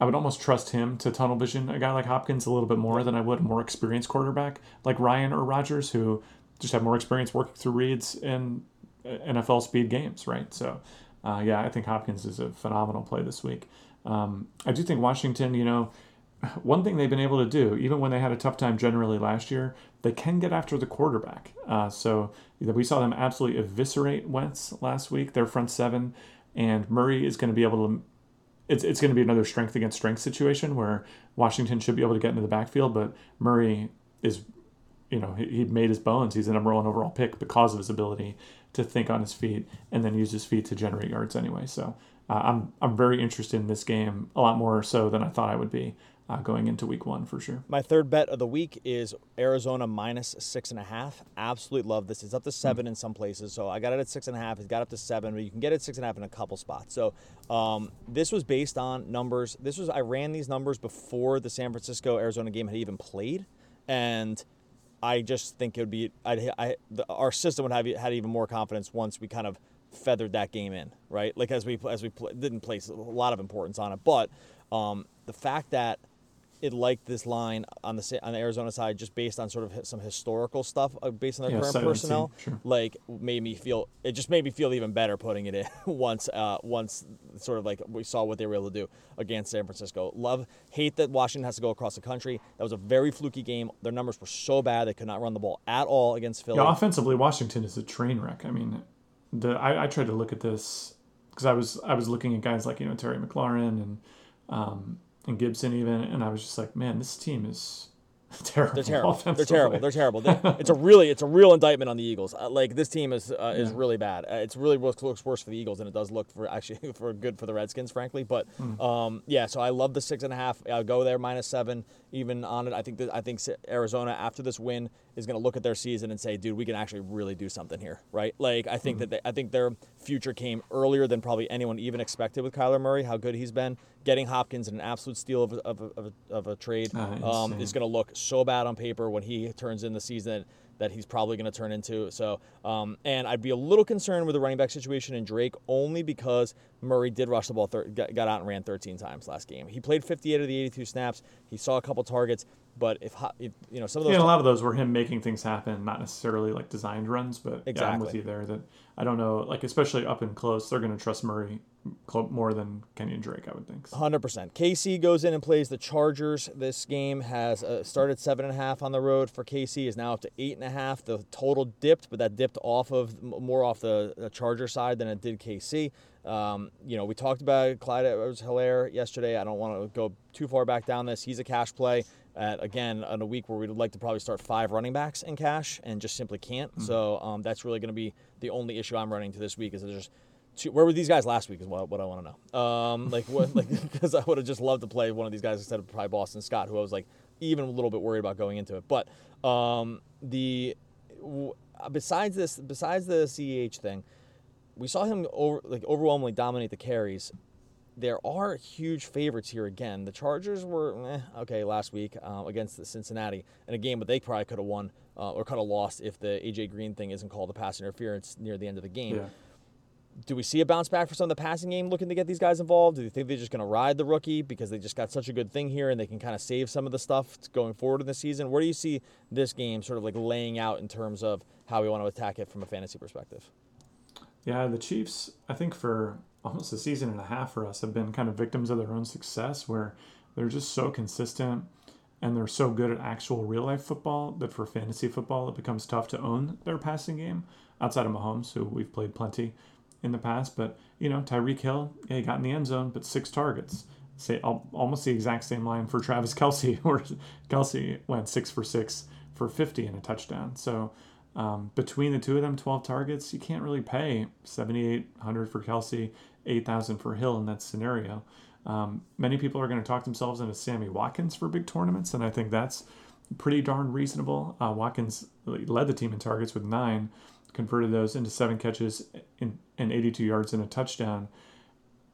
I 0.00 0.04
would 0.04 0.14
almost 0.14 0.40
trust 0.40 0.70
him 0.70 0.98
to 0.98 1.10
tunnel 1.10 1.36
vision 1.36 1.70
a 1.70 1.78
guy 1.78 1.92
like 1.92 2.04
Hopkins 2.04 2.44
a 2.44 2.50
little 2.50 2.68
bit 2.68 2.78
more 2.78 3.02
than 3.02 3.14
I 3.14 3.22
would 3.22 3.38
a 3.38 3.42
more 3.42 3.60
experienced 3.60 4.08
quarterback 4.08 4.60
like 4.84 4.98
Ryan 4.98 5.32
or 5.32 5.42
Rodgers, 5.42 5.90
who 5.90 6.22
just 6.58 6.72
have 6.72 6.82
more 6.82 6.96
experience 6.96 7.32
working 7.32 7.54
through 7.54 7.72
reads 7.72 8.14
in 8.14 8.62
uh, 9.04 9.08
NFL 9.26 9.62
speed 9.62 9.88
games, 9.88 10.26
right? 10.26 10.52
So, 10.52 10.80
uh, 11.24 11.42
yeah, 11.44 11.62
I 11.62 11.70
think 11.70 11.86
Hopkins 11.86 12.26
is 12.26 12.40
a 12.40 12.50
phenomenal 12.50 13.02
play 13.02 13.22
this 13.22 13.42
week. 13.42 13.68
Um, 14.04 14.48
I 14.66 14.72
do 14.72 14.82
think 14.82 15.00
Washington, 15.00 15.54
you 15.54 15.64
know, 15.64 15.90
one 16.62 16.84
thing 16.84 16.96
they've 16.96 17.10
been 17.10 17.20
able 17.20 17.42
to 17.42 17.50
do, 17.50 17.76
even 17.76 17.98
when 17.98 18.10
they 18.10 18.20
had 18.20 18.32
a 18.32 18.36
tough 18.36 18.56
time 18.56 18.76
generally 18.76 19.18
last 19.18 19.50
year, 19.50 19.74
they 20.02 20.12
can 20.12 20.38
get 20.38 20.52
after 20.52 20.76
the 20.76 20.86
quarterback. 20.86 21.52
Uh, 21.66 21.88
so 21.88 22.32
we 22.60 22.84
saw 22.84 23.00
them 23.00 23.12
absolutely 23.12 23.58
eviscerate 23.60 24.28
Wentz 24.28 24.74
last 24.80 25.10
week, 25.10 25.32
their 25.32 25.46
front 25.46 25.70
seven, 25.70 26.14
and 26.54 26.88
Murray 26.90 27.26
is 27.26 27.36
going 27.36 27.50
to 27.50 27.54
be 27.54 27.62
able 27.62 27.86
to 27.86 28.02
it's 28.68 28.84
it's 28.84 29.00
going 29.00 29.10
to 29.10 29.14
be 29.14 29.22
another 29.22 29.44
strength 29.44 29.76
against 29.76 29.96
strength 29.96 30.20
situation 30.20 30.74
where 30.74 31.04
Washington 31.36 31.80
should 31.80 31.96
be 31.96 32.02
able 32.02 32.14
to 32.14 32.20
get 32.20 32.30
into 32.30 32.42
the 32.42 32.48
backfield, 32.48 32.94
but 32.94 33.14
Murray 33.38 33.90
is, 34.22 34.42
you 35.10 35.20
know, 35.20 35.34
he, 35.34 35.46
he 35.46 35.64
made 35.64 35.88
his 35.88 35.98
bones. 35.98 36.34
He's 36.34 36.46
the 36.46 36.52
number 36.52 36.74
one 36.74 36.86
overall 36.86 37.10
pick 37.10 37.38
because 37.38 37.72
of 37.72 37.78
his 37.78 37.90
ability 37.90 38.36
to 38.72 38.82
think 38.82 39.08
on 39.08 39.20
his 39.20 39.32
feet 39.32 39.68
and 39.92 40.04
then 40.04 40.14
use 40.14 40.32
his 40.32 40.44
feet 40.44 40.64
to 40.66 40.74
generate 40.74 41.10
yards 41.10 41.36
anyway. 41.36 41.66
So 41.66 41.96
uh, 42.28 42.40
I'm 42.44 42.72
I'm 42.82 42.96
very 42.96 43.22
interested 43.22 43.60
in 43.60 43.68
this 43.68 43.84
game 43.84 44.30
a 44.34 44.40
lot 44.40 44.58
more 44.58 44.82
so 44.82 45.08
than 45.08 45.22
I 45.22 45.28
thought 45.28 45.50
I 45.50 45.56
would 45.56 45.70
be 45.70 45.94
uh, 46.28 46.38
going 46.38 46.66
into 46.66 46.86
week 46.86 47.06
one 47.06 47.24
for 47.24 47.40
sure. 47.40 47.62
My 47.68 47.82
third 47.82 48.10
bet 48.10 48.28
of 48.28 48.38
the 48.38 48.46
week 48.46 48.80
is 48.84 49.14
Arizona 49.38 49.86
minus 49.86 50.34
six 50.38 50.70
and 50.70 50.80
a 50.80 50.82
half. 50.82 51.22
Absolutely 51.36 51.88
love 51.88 52.08
this. 52.08 52.22
It's 52.22 52.34
up 52.34 52.42
to 52.44 52.52
7 52.52 52.84
mm 52.84 52.88
in 52.88 52.94
some 52.94 53.14
places, 53.14 53.52
so 53.52 53.68
I 53.68 53.78
got 53.78 53.92
it 53.92 54.00
at 54.00 54.08
six 54.08 54.26
and 54.26 54.36
a 54.36 54.40
half. 54.40 54.58
It's 54.58 54.66
got 54.66 54.82
up 54.82 54.90
to 54.90 54.96
seven, 54.96 55.34
but 55.34 55.42
you 55.42 55.50
can 55.50 55.60
get 55.60 55.72
it 55.72 55.82
six 55.82 55.98
and 55.98 56.04
a 56.04 56.08
half 56.08 56.16
in 56.16 56.24
a 56.24 56.28
couple 56.28 56.56
spots. 56.56 56.94
So 56.94 57.14
um, 57.48 57.92
this 58.08 58.32
was 58.32 58.42
based 58.42 58.76
on 58.76 59.10
numbers. 59.10 59.56
This 59.60 59.78
was 59.78 59.88
I 59.88 60.00
ran 60.00 60.32
these 60.32 60.48
numbers 60.48 60.78
before 60.78 61.38
the 61.38 61.50
San 61.50 61.70
Francisco 61.70 62.18
Arizona 62.18 62.50
game 62.50 62.66
had 62.66 62.76
even 62.76 62.96
played, 62.96 63.46
and 63.86 64.42
I 65.02 65.22
just 65.22 65.58
think 65.58 65.78
it 65.78 65.82
would 65.82 65.90
be 65.90 66.10
I, 66.24 66.50
I 66.58 66.76
the, 66.90 67.06
our 67.08 67.30
system 67.30 67.64
would 67.64 67.72
have 67.72 67.86
had 67.86 68.12
even 68.12 68.30
more 68.30 68.48
confidence 68.48 68.92
once 68.92 69.20
we 69.20 69.28
kind 69.28 69.46
of 69.46 69.58
feathered 69.92 70.32
that 70.32 70.50
game 70.50 70.72
in, 70.72 70.92
right? 71.08 71.36
Like 71.36 71.52
as 71.52 71.64
we 71.64 71.78
as 71.88 72.02
we 72.02 72.08
pl- 72.08 72.32
didn't 72.36 72.60
place 72.60 72.88
a 72.88 72.94
lot 72.94 73.32
of 73.32 73.38
importance 73.38 73.78
on 73.78 73.92
it, 73.92 74.00
but 74.02 74.28
um, 74.72 75.06
the 75.26 75.32
fact 75.32 75.70
that 75.70 76.00
it 76.66 76.74
liked 76.74 77.06
this 77.06 77.24
line 77.24 77.64
on 77.82 77.96
the 77.96 78.20
on 78.22 78.32
the 78.32 78.38
Arizona 78.38 78.70
side 78.70 78.98
just 78.98 79.14
based 79.14 79.40
on 79.40 79.48
sort 79.48 79.64
of 79.64 79.86
some 79.86 80.00
historical 80.00 80.62
stuff 80.62 80.92
uh, 81.02 81.10
based 81.10 81.40
on 81.40 81.48
their 81.48 81.56
yeah, 81.56 81.62
current 81.62 81.84
personnel. 81.84 82.32
Sure. 82.36 82.60
Like 82.64 82.96
made 83.08 83.42
me 83.42 83.54
feel 83.54 83.88
it 84.04 84.12
just 84.12 84.28
made 84.28 84.44
me 84.44 84.50
feel 84.50 84.74
even 84.74 84.92
better 84.92 85.16
putting 85.16 85.46
it 85.46 85.54
in 85.54 85.66
once 85.86 86.28
uh, 86.28 86.58
once 86.62 87.06
sort 87.36 87.58
of 87.58 87.64
like 87.64 87.80
we 87.88 88.04
saw 88.04 88.24
what 88.24 88.38
they 88.38 88.46
were 88.46 88.54
able 88.54 88.70
to 88.70 88.80
do 88.80 88.88
against 89.16 89.52
San 89.52 89.64
Francisco. 89.64 90.12
Love 90.14 90.46
hate 90.70 90.96
that 90.96 91.10
Washington 91.10 91.44
has 91.44 91.54
to 91.56 91.62
go 91.62 91.70
across 91.70 91.94
the 91.94 92.00
country. 92.00 92.40
That 92.58 92.64
was 92.64 92.72
a 92.72 92.76
very 92.76 93.10
fluky 93.10 93.42
game. 93.42 93.70
Their 93.82 93.92
numbers 93.92 94.20
were 94.20 94.26
so 94.26 94.60
bad 94.60 94.88
they 94.88 94.94
could 94.94 95.06
not 95.06 95.22
run 95.22 95.32
the 95.32 95.40
ball 95.40 95.60
at 95.66 95.86
all 95.86 96.16
against 96.16 96.44
Philly. 96.44 96.58
Yeah, 96.58 96.70
offensively, 96.70 97.14
Washington 97.14 97.64
is 97.64 97.76
a 97.76 97.82
train 97.82 98.20
wreck. 98.20 98.44
I 98.44 98.50
mean, 98.50 98.82
the 99.32 99.50
I, 99.50 99.84
I 99.84 99.86
tried 99.86 100.08
to 100.08 100.12
look 100.12 100.32
at 100.32 100.40
this 100.40 100.94
because 101.30 101.46
I 101.46 101.52
was 101.52 101.80
I 101.84 101.94
was 101.94 102.08
looking 102.08 102.34
at 102.34 102.40
guys 102.40 102.66
like 102.66 102.80
you 102.80 102.86
know 102.86 102.94
Terry 102.94 103.18
McLaurin 103.18 103.82
and. 103.82 103.98
Um, 104.48 105.00
and 105.26 105.38
Gibson 105.38 105.72
even, 105.72 106.02
and 106.04 106.22
I 106.22 106.28
was 106.28 106.42
just 106.42 106.58
like, 106.58 106.76
man, 106.76 106.98
this 106.98 107.16
team 107.16 107.44
is 107.46 107.88
terrible. 108.44 108.74
They're 108.74 108.84
terrible. 108.84 109.14
They're 109.14 109.44
terrible. 109.44 109.78
They're 110.20 110.34
terrible. 110.34 110.56
it's 110.60 110.70
a 110.70 110.74
really, 110.74 111.10
it's 111.10 111.22
a 111.22 111.26
real 111.26 111.54
indictment 111.54 111.88
on 111.88 111.96
the 111.96 112.02
Eagles. 112.02 112.34
Uh, 112.34 112.50
like 112.50 112.74
this 112.74 112.88
team 112.88 113.12
is 113.12 113.30
uh, 113.30 113.54
is 113.56 113.70
really 113.70 113.96
bad. 113.96 114.24
Uh, 114.24 114.36
it's 114.36 114.56
really 114.56 114.76
looks, 114.76 115.02
looks 115.02 115.24
worse 115.24 115.42
for 115.42 115.50
the 115.50 115.56
Eagles 115.56 115.78
than 115.78 115.86
it 115.86 115.94
does 115.94 116.10
look 116.10 116.30
for 116.30 116.50
actually 116.50 116.92
for 116.94 117.12
good 117.12 117.38
for 117.38 117.46
the 117.46 117.54
Redskins, 117.54 117.92
frankly. 117.92 118.24
But 118.24 118.46
mm. 118.58 118.80
um, 118.80 119.22
yeah, 119.26 119.46
so 119.46 119.60
I 119.60 119.70
love 119.70 119.94
the 119.94 120.00
six 120.00 120.22
and 120.22 120.32
a 120.32 120.36
half. 120.36 120.58
I'll 120.70 120.84
go 120.84 121.04
there 121.04 121.18
minus 121.18 121.46
seven 121.46 121.84
even 122.16 122.44
on 122.44 122.66
it. 122.66 122.72
I 122.72 122.82
think 122.82 122.98
that 122.98 123.14
I 123.14 123.20
think 123.20 123.40
Arizona 123.68 124.12
after 124.12 124.42
this 124.42 124.58
win 124.58 124.90
is 125.14 125.26
going 125.26 125.38
to 125.38 125.42
look 125.42 125.56
at 125.56 125.62
their 125.62 125.74
season 125.74 126.10
and 126.10 126.20
say, 126.20 126.36
dude, 126.36 126.56
we 126.56 126.64
can 126.64 126.74
actually 126.74 127.00
really 127.00 127.34
do 127.34 127.48
something 127.48 127.78
here, 127.78 128.00
right? 128.12 128.34
Like 128.38 128.66
I 128.66 128.78
think 128.78 128.96
mm-hmm. 128.96 129.00
that 129.00 129.10
they, 129.10 129.20
I 129.24 129.32
think 129.32 129.52
their 129.52 129.72
future 129.98 130.32
came 130.32 130.62
earlier 130.70 131.06
than 131.06 131.20
probably 131.20 131.48
anyone 131.50 131.78
even 131.78 132.00
expected 132.00 132.42
with 132.42 132.54
Kyler 132.54 132.80
Murray. 132.80 133.02
How 133.02 133.16
good 133.16 133.34
he's 133.34 133.52
been. 133.52 133.76
Getting 134.04 134.26
Hopkins 134.26 134.68
an 134.68 134.80
absolute 134.80 135.16
steal 135.16 135.42
of, 135.42 135.52
of, 135.52 135.92
of, 135.96 136.12
of 136.30 136.46
a 136.46 136.56
trade 136.56 136.90
oh, 136.94 137.28
um, 137.28 137.60
is 137.60 137.72
going 137.72 137.82
to 137.82 137.86
look 137.86 138.10
so 138.14 138.44
bad 138.44 138.66
on 138.66 138.76
paper 138.76 139.10
when 139.10 139.22
he 139.22 139.52
turns 139.52 139.84
in 139.84 139.92
the 139.92 140.00
season 140.00 140.26
that 140.26 140.44
he's 140.90 141.06
probably 141.06 141.36
going 141.36 141.50
to 141.50 141.56
turn 141.56 141.72
into. 141.72 142.10
So, 142.10 142.40
um, 142.64 142.96
and 143.04 143.26
I'd 143.26 143.42
be 143.42 143.50
a 143.50 143.56
little 143.56 143.84
concerned 143.84 144.26
with 144.26 144.34
the 144.34 144.40
running 144.40 144.58
back 144.58 144.70
situation 144.70 145.14
in 145.14 145.24
Drake 145.24 145.54
only 145.68 146.02
because 146.02 146.54
Murray 146.80 147.10
did 147.10 147.28
rush 147.28 147.48
the 147.48 147.54
ball, 147.54 147.66
thir- 147.66 147.84
got, 147.84 148.14
got, 148.14 148.28
out 148.28 148.40
and 148.40 148.48
ran 148.48 148.62
13 148.62 148.96
times 148.96 149.28
last 149.28 149.48
game. 149.48 149.68
He 149.68 149.80
played 149.80 150.04
58 150.04 150.40
of 150.40 150.48
the 150.48 150.58
82 150.58 150.84
snaps. 150.84 151.22
He 151.48 151.56
saw 151.56 151.76
a 151.76 151.82
couple 151.82 152.02
targets, 152.04 152.46
but 152.78 152.98
if, 153.00 153.14
if 153.38 153.52
you 153.70 153.80
know 153.80 153.86
some 153.86 154.00
of 154.00 154.04
those, 154.04 154.14
yeah, 154.14 154.22
a 154.22 154.24
lot 154.24 154.38
of 154.38 154.44
those 154.44 154.62
were 154.62 154.74
him 154.74 154.92
making 154.92 155.22
things 155.22 155.42
happen, 155.42 155.84
not 155.84 156.00
necessarily 156.00 156.52
like 156.52 156.68
designed 156.68 157.08
runs, 157.08 157.38
but 157.38 157.62
exactly. 157.66 157.80
yeah, 157.80 157.90
I'm 157.90 158.00
with 158.00 158.14
you 158.14 158.22
there. 158.22 158.44
That 158.44 158.60
I 158.98 159.04
don't 159.04 159.16
know, 159.16 159.38
like 159.38 159.64
especially 159.64 160.04
up 160.04 160.22
and 160.22 160.34
close, 160.34 160.68
they're 160.68 160.80
going 160.80 160.96
to 160.96 161.02
trust 161.02 161.24
Murray 161.24 161.60
more 162.30 162.54
than 162.54 162.82
Kenyan 162.96 163.20
Drake, 163.20 163.48
I 163.48 163.54
would 163.54 163.66
think. 163.66 163.90
Hundred 163.90 164.20
percent. 164.20 164.54
KC 164.54 165.00
goes 165.00 165.24
in 165.24 165.34
and 165.34 165.42
plays 165.42 165.68
the 165.68 165.78
Chargers. 165.78 166.48
This 166.54 166.84
game 166.84 167.20
has 167.20 167.62
uh, 167.62 167.82
started 167.84 168.18
seven 168.18 168.44
and 168.44 168.54
a 168.54 168.56
half 168.56 168.82
on 168.82 168.92
the 168.92 169.00
road 169.00 169.30
for 169.30 169.44
KC, 169.44 169.86
is 169.86 169.96
now 169.96 170.12
up 170.12 170.20
to 170.22 170.30
eight 170.38 170.54
and 170.54 170.64
a 170.64 170.70
half. 170.70 171.04
The 171.04 171.24
total 171.30 171.66
dipped, 171.80 172.08
but 172.10 172.18
that 172.18 172.36
dipped 172.36 172.58
off 172.62 172.90
of 172.90 173.22
more 173.22 173.64
off 173.64 173.80
the, 173.80 174.14
the 174.16 174.30
Charger 174.30 174.68
side 174.68 174.98
than 174.98 175.08
it 175.08 175.20
did 175.20 175.40
KC. 175.40 175.90
Um, 176.24 176.72
you 176.84 176.96
know, 176.96 177.04
we 177.04 177.14
talked 177.14 177.40
about 177.40 177.78
Clyde 177.78 178.04
Edwards-Helaire 178.04 178.92
yesterday. 178.92 179.36
I 179.36 179.44
don't 179.44 179.58
want 179.58 179.80
to 179.80 179.88
go 179.94 180.12
too 180.32 180.48
far 180.48 180.64
back 180.64 180.84
down 180.84 181.06
this. 181.06 181.22
He's 181.22 181.38
a 181.38 181.44
cash 181.44 181.72
play. 181.72 182.04
At, 182.34 182.62
again, 182.62 183.02
on 183.02 183.22
a 183.22 183.26
week 183.26 183.48
where 183.48 183.58
we'd 183.58 183.70
like 183.70 183.92
to 183.92 183.98
probably 183.98 184.18
start 184.18 184.42
five 184.42 184.70
running 184.70 184.92
backs 184.92 185.22
in 185.22 185.36
cash 185.36 185.80
and 185.84 186.02
just 186.02 186.16
simply 186.16 186.36
can't. 186.36 186.70
Mm-hmm. 186.72 186.82
So 186.82 187.18
um, 187.20 187.40
that's 187.40 187.64
really 187.64 187.80
going 187.80 187.88
to 187.88 187.94
be 187.94 188.12
the 188.40 188.50
only 188.50 188.78
issue 188.78 188.94
I'm 188.94 189.10
running 189.10 189.32
to 189.32 189.38
this 189.38 189.56
week 189.56 189.72
is 189.72 189.80
there's 189.80 190.10
where 190.64 190.84
were 190.84 190.92
these 190.92 191.08
guys 191.08 191.26
last 191.26 191.48
week? 191.48 191.60
Is 191.60 191.66
what, 191.66 191.88
what 191.88 192.00
I 192.00 192.04
want 192.04 192.24
to 192.24 192.34
know. 192.54 192.58
Um, 192.58 193.10
like 193.10 193.24
what, 193.26 193.54
like 193.54 193.68
because 193.92 194.14
I 194.14 194.22
would 194.26 194.38
have 194.38 194.46
just 194.46 194.60
loved 194.60 194.80
to 194.82 194.86
play 194.86 195.12
one 195.12 195.26
of 195.26 195.32
these 195.32 195.42
guys 195.42 195.58
instead 195.58 195.78
of 195.78 195.86
probably 195.86 196.08
Boston 196.08 196.40
Scott, 196.42 196.68
who 196.68 196.78
I 196.78 196.80
was 196.80 196.92
like 196.92 197.06
even 197.40 197.64
a 197.64 197.70
little 197.70 197.90
bit 197.90 198.00
worried 198.00 198.20
about 198.20 198.38
going 198.38 198.56
into 198.56 198.76
it. 198.76 198.84
But 198.88 199.08
um, 199.46 200.00
the 200.22 200.76
w- 201.20 201.54
besides 201.92 202.34
this, 202.36 202.58
besides 202.58 203.06
the 203.06 203.24
CEH 203.26 203.76
thing, 203.76 204.02
we 204.76 204.88
saw 204.88 205.04
him 205.04 205.26
over 205.32 205.60
like 205.64 205.84
overwhelmingly 205.84 206.32
dominate 206.32 206.70
the 206.70 206.76
carries. 206.76 207.32
there 207.98 208.18
are 208.26 208.56
huge 208.56 209.06
favorites 209.06 209.48
here 209.50 209.66
again. 209.66 210.04
The 210.04 210.12
Chargers 210.12 210.64
were 210.64 211.12
eh, 211.14 211.20
okay 211.40 211.64
last 211.64 211.92
week 211.92 212.16
uh, 212.22 212.44
against 212.46 212.76
the 212.76 212.84
Cincinnati 212.84 213.44
in 213.68 213.74
a 213.74 213.78
game, 213.78 213.98
but 213.98 214.06
they 214.08 214.20
probably 214.20 214.44
could 214.44 214.58
have 214.58 214.66
won 214.66 214.92
uh, 215.16 215.32
or 215.32 215.44
could 215.44 215.56
have 215.58 215.66
lost 215.66 216.00
if 216.02 216.18
the 216.18 216.40
AJ 216.44 216.70
Green 216.70 216.94
thing 216.94 217.10
isn't 217.10 217.28
called 217.30 217.48
a 217.48 217.54
pass 217.54 217.80
interference 217.80 218.36
near 218.38 218.58
the 218.58 218.66
end 218.68 218.76
of 218.76 218.82
the 218.82 218.88
game. 218.90 219.16
Yeah. 219.16 219.22
Do 220.24 220.34
we 220.34 220.42
see 220.42 220.60
a 220.62 220.66
bounce 220.66 220.88
back 220.88 221.08
for 221.08 221.14
some 221.14 221.30
of 221.30 221.36
the 221.36 221.42
passing 221.42 221.70
game 221.70 221.90
looking 221.90 222.08
to 222.08 222.14
get 222.14 222.26
these 222.26 222.38
guys 222.38 222.58
involved? 222.58 222.96
Do 222.96 223.02
you 223.02 223.10
think 223.10 223.28
they're 223.28 223.36
just 223.36 223.50
going 223.50 223.60
to 223.60 223.66
ride 223.66 223.98
the 223.98 224.04
rookie 224.04 224.40
because 224.40 224.70
they 224.70 224.78
just 224.78 224.96
got 224.96 225.12
such 225.12 225.28
a 225.28 225.32
good 225.32 225.52
thing 225.52 225.68
here 225.68 225.90
and 225.90 226.00
they 226.00 226.06
can 226.06 226.18
kind 226.18 226.34
of 226.34 226.40
save 226.40 226.70
some 226.70 226.86
of 226.86 226.92
the 226.92 226.98
stuff 226.98 227.38
going 227.52 227.74
forward 227.74 228.00
in 228.00 228.06
the 228.06 228.14
season? 228.14 228.50
Where 228.50 228.62
do 228.62 228.66
you 228.66 228.72
see 228.72 229.02
this 229.30 229.52
game 229.52 229.82
sort 229.82 229.98
of 229.98 230.04
like 230.04 230.14
laying 230.16 230.58
out 230.58 230.78
in 230.78 230.88
terms 230.88 231.22
of 231.22 231.42
how 231.66 231.82
we 231.82 231.90
want 231.90 232.02
to 232.02 232.06
attack 232.06 232.38
it 232.38 232.48
from 232.48 232.62
a 232.62 232.66
fantasy 232.66 232.98
perspective? 232.98 233.50
Yeah, 234.44 234.66
the 234.68 234.78
Chiefs, 234.78 235.32
I 235.48 235.54
think 235.54 235.74
for 235.74 236.18
almost 236.44 236.72
a 236.72 236.78
season 236.78 237.10
and 237.10 237.20
a 237.20 237.24
half 237.24 237.52
for 237.52 237.66
us, 237.66 237.82
have 237.82 237.92
been 237.92 238.12
kind 238.12 238.28
of 238.28 238.36
victims 238.36 238.70
of 238.70 238.78
their 238.78 238.92
own 238.92 239.04
success 239.04 239.68
where 239.68 239.96
they're 240.34 240.48
just 240.48 240.72
so 240.72 240.90
consistent 240.90 241.64
and 242.22 242.36
they're 242.36 242.46
so 242.46 242.70
good 242.70 242.90
at 242.90 243.00
actual 243.00 243.44
real 243.44 243.64
life 243.64 243.82
football 243.82 244.32
that 244.32 244.52
for 244.52 244.64
fantasy 244.64 245.08
football, 245.08 245.48
it 245.48 245.56
becomes 245.56 245.84
tough 245.84 246.08
to 246.08 246.20
own 246.20 246.56
their 246.64 246.78
passing 246.78 247.16
game 247.16 247.44
outside 247.80 248.06
of 248.06 248.12
Mahomes, 248.12 248.54
who 248.54 248.64
we've 248.64 248.92
played 248.92 249.14
plenty 249.14 249.52
in 250.06 250.12
the 250.12 250.18
past. 250.18 250.56
But, 250.56 250.78
you 250.98 251.08
know, 251.08 251.20
Tyreek 251.20 251.60
Hill, 251.60 251.92
yeah, 252.08 252.16
he 252.16 252.22
got 252.22 252.36
in 252.36 252.42
the 252.42 252.52
end 252.52 252.66
zone, 252.66 252.90
but 252.90 253.04
six 253.04 253.30
targets. 253.30 253.84
Say 254.16 254.40
almost 254.40 255.04
the 255.04 255.10
exact 255.10 255.44
same 255.44 255.64
line 255.66 255.86
for 255.86 256.00
Travis 256.00 256.32
Kelce, 256.32 256.78
where 256.82 257.02
Kelce 257.50 257.98
went 258.06 258.28
six 258.28 258.50
for 258.50 258.64
six 258.64 259.04
for 259.34 259.48
50 259.48 259.86
and 259.86 259.98
a 259.98 260.00
touchdown. 260.00 260.56
So 260.56 260.92
um, 261.34 261.70
between 261.74 262.12
the 262.12 262.18
two 262.18 262.36
of 262.36 262.42
them, 262.42 262.56
12 262.56 262.82
targets, 262.82 263.34
you 263.34 263.38
can't 263.38 263.62
really 263.62 263.82
pay 263.82 264.26
7,800 264.44 265.50
for 265.50 265.62
Kelce, 265.62 266.10
8,000 266.46 266.96
for 266.96 267.14
Hill 267.14 267.36
in 267.36 267.44
that 267.46 267.60
scenario. 267.60 268.22
Um, 268.64 269.02
many 269.18 269.36
people 269.36 269.60
are 269.60 269.68
going 269.68 269.80
to 269.80 269.86
talk 269.86 270.04
themselves 270.04 270.40
into 270.40 270.54
Sammy 270.54 270.88
Watkins 270.88 271.36
for 271.36 271.46
big 271.48 271.66
tournaments, 271.66 272.14
and 272.14 272.24
I 272.24 272.30
think 272.30 272.50
that's 272.50 272.84
pretty 273.38 273.60
darn 273.60 273.92
reasonable. 273.92 274.56
Uh, 274.60 274.72
Watkins 274.74 275.26
led 275.44 275.86
the 275.86 275.94
team 275.94 276.12
in 276.12 276.18
targets 276.18 276.54
with 276.54 276.64
nine, 276.64 277.10
converted 277.52 277.92
those 277.92 278.16
into 278.16 278.30
seven 278.30 278.58
catches 278.58 279.08
in, 279.38 279.58
and 279.78 279.92
82 279.92 280.24
yards 280.24 280.52
and 280.52 280.62
a 280.62 280.66
touchdown. 280.66 281.28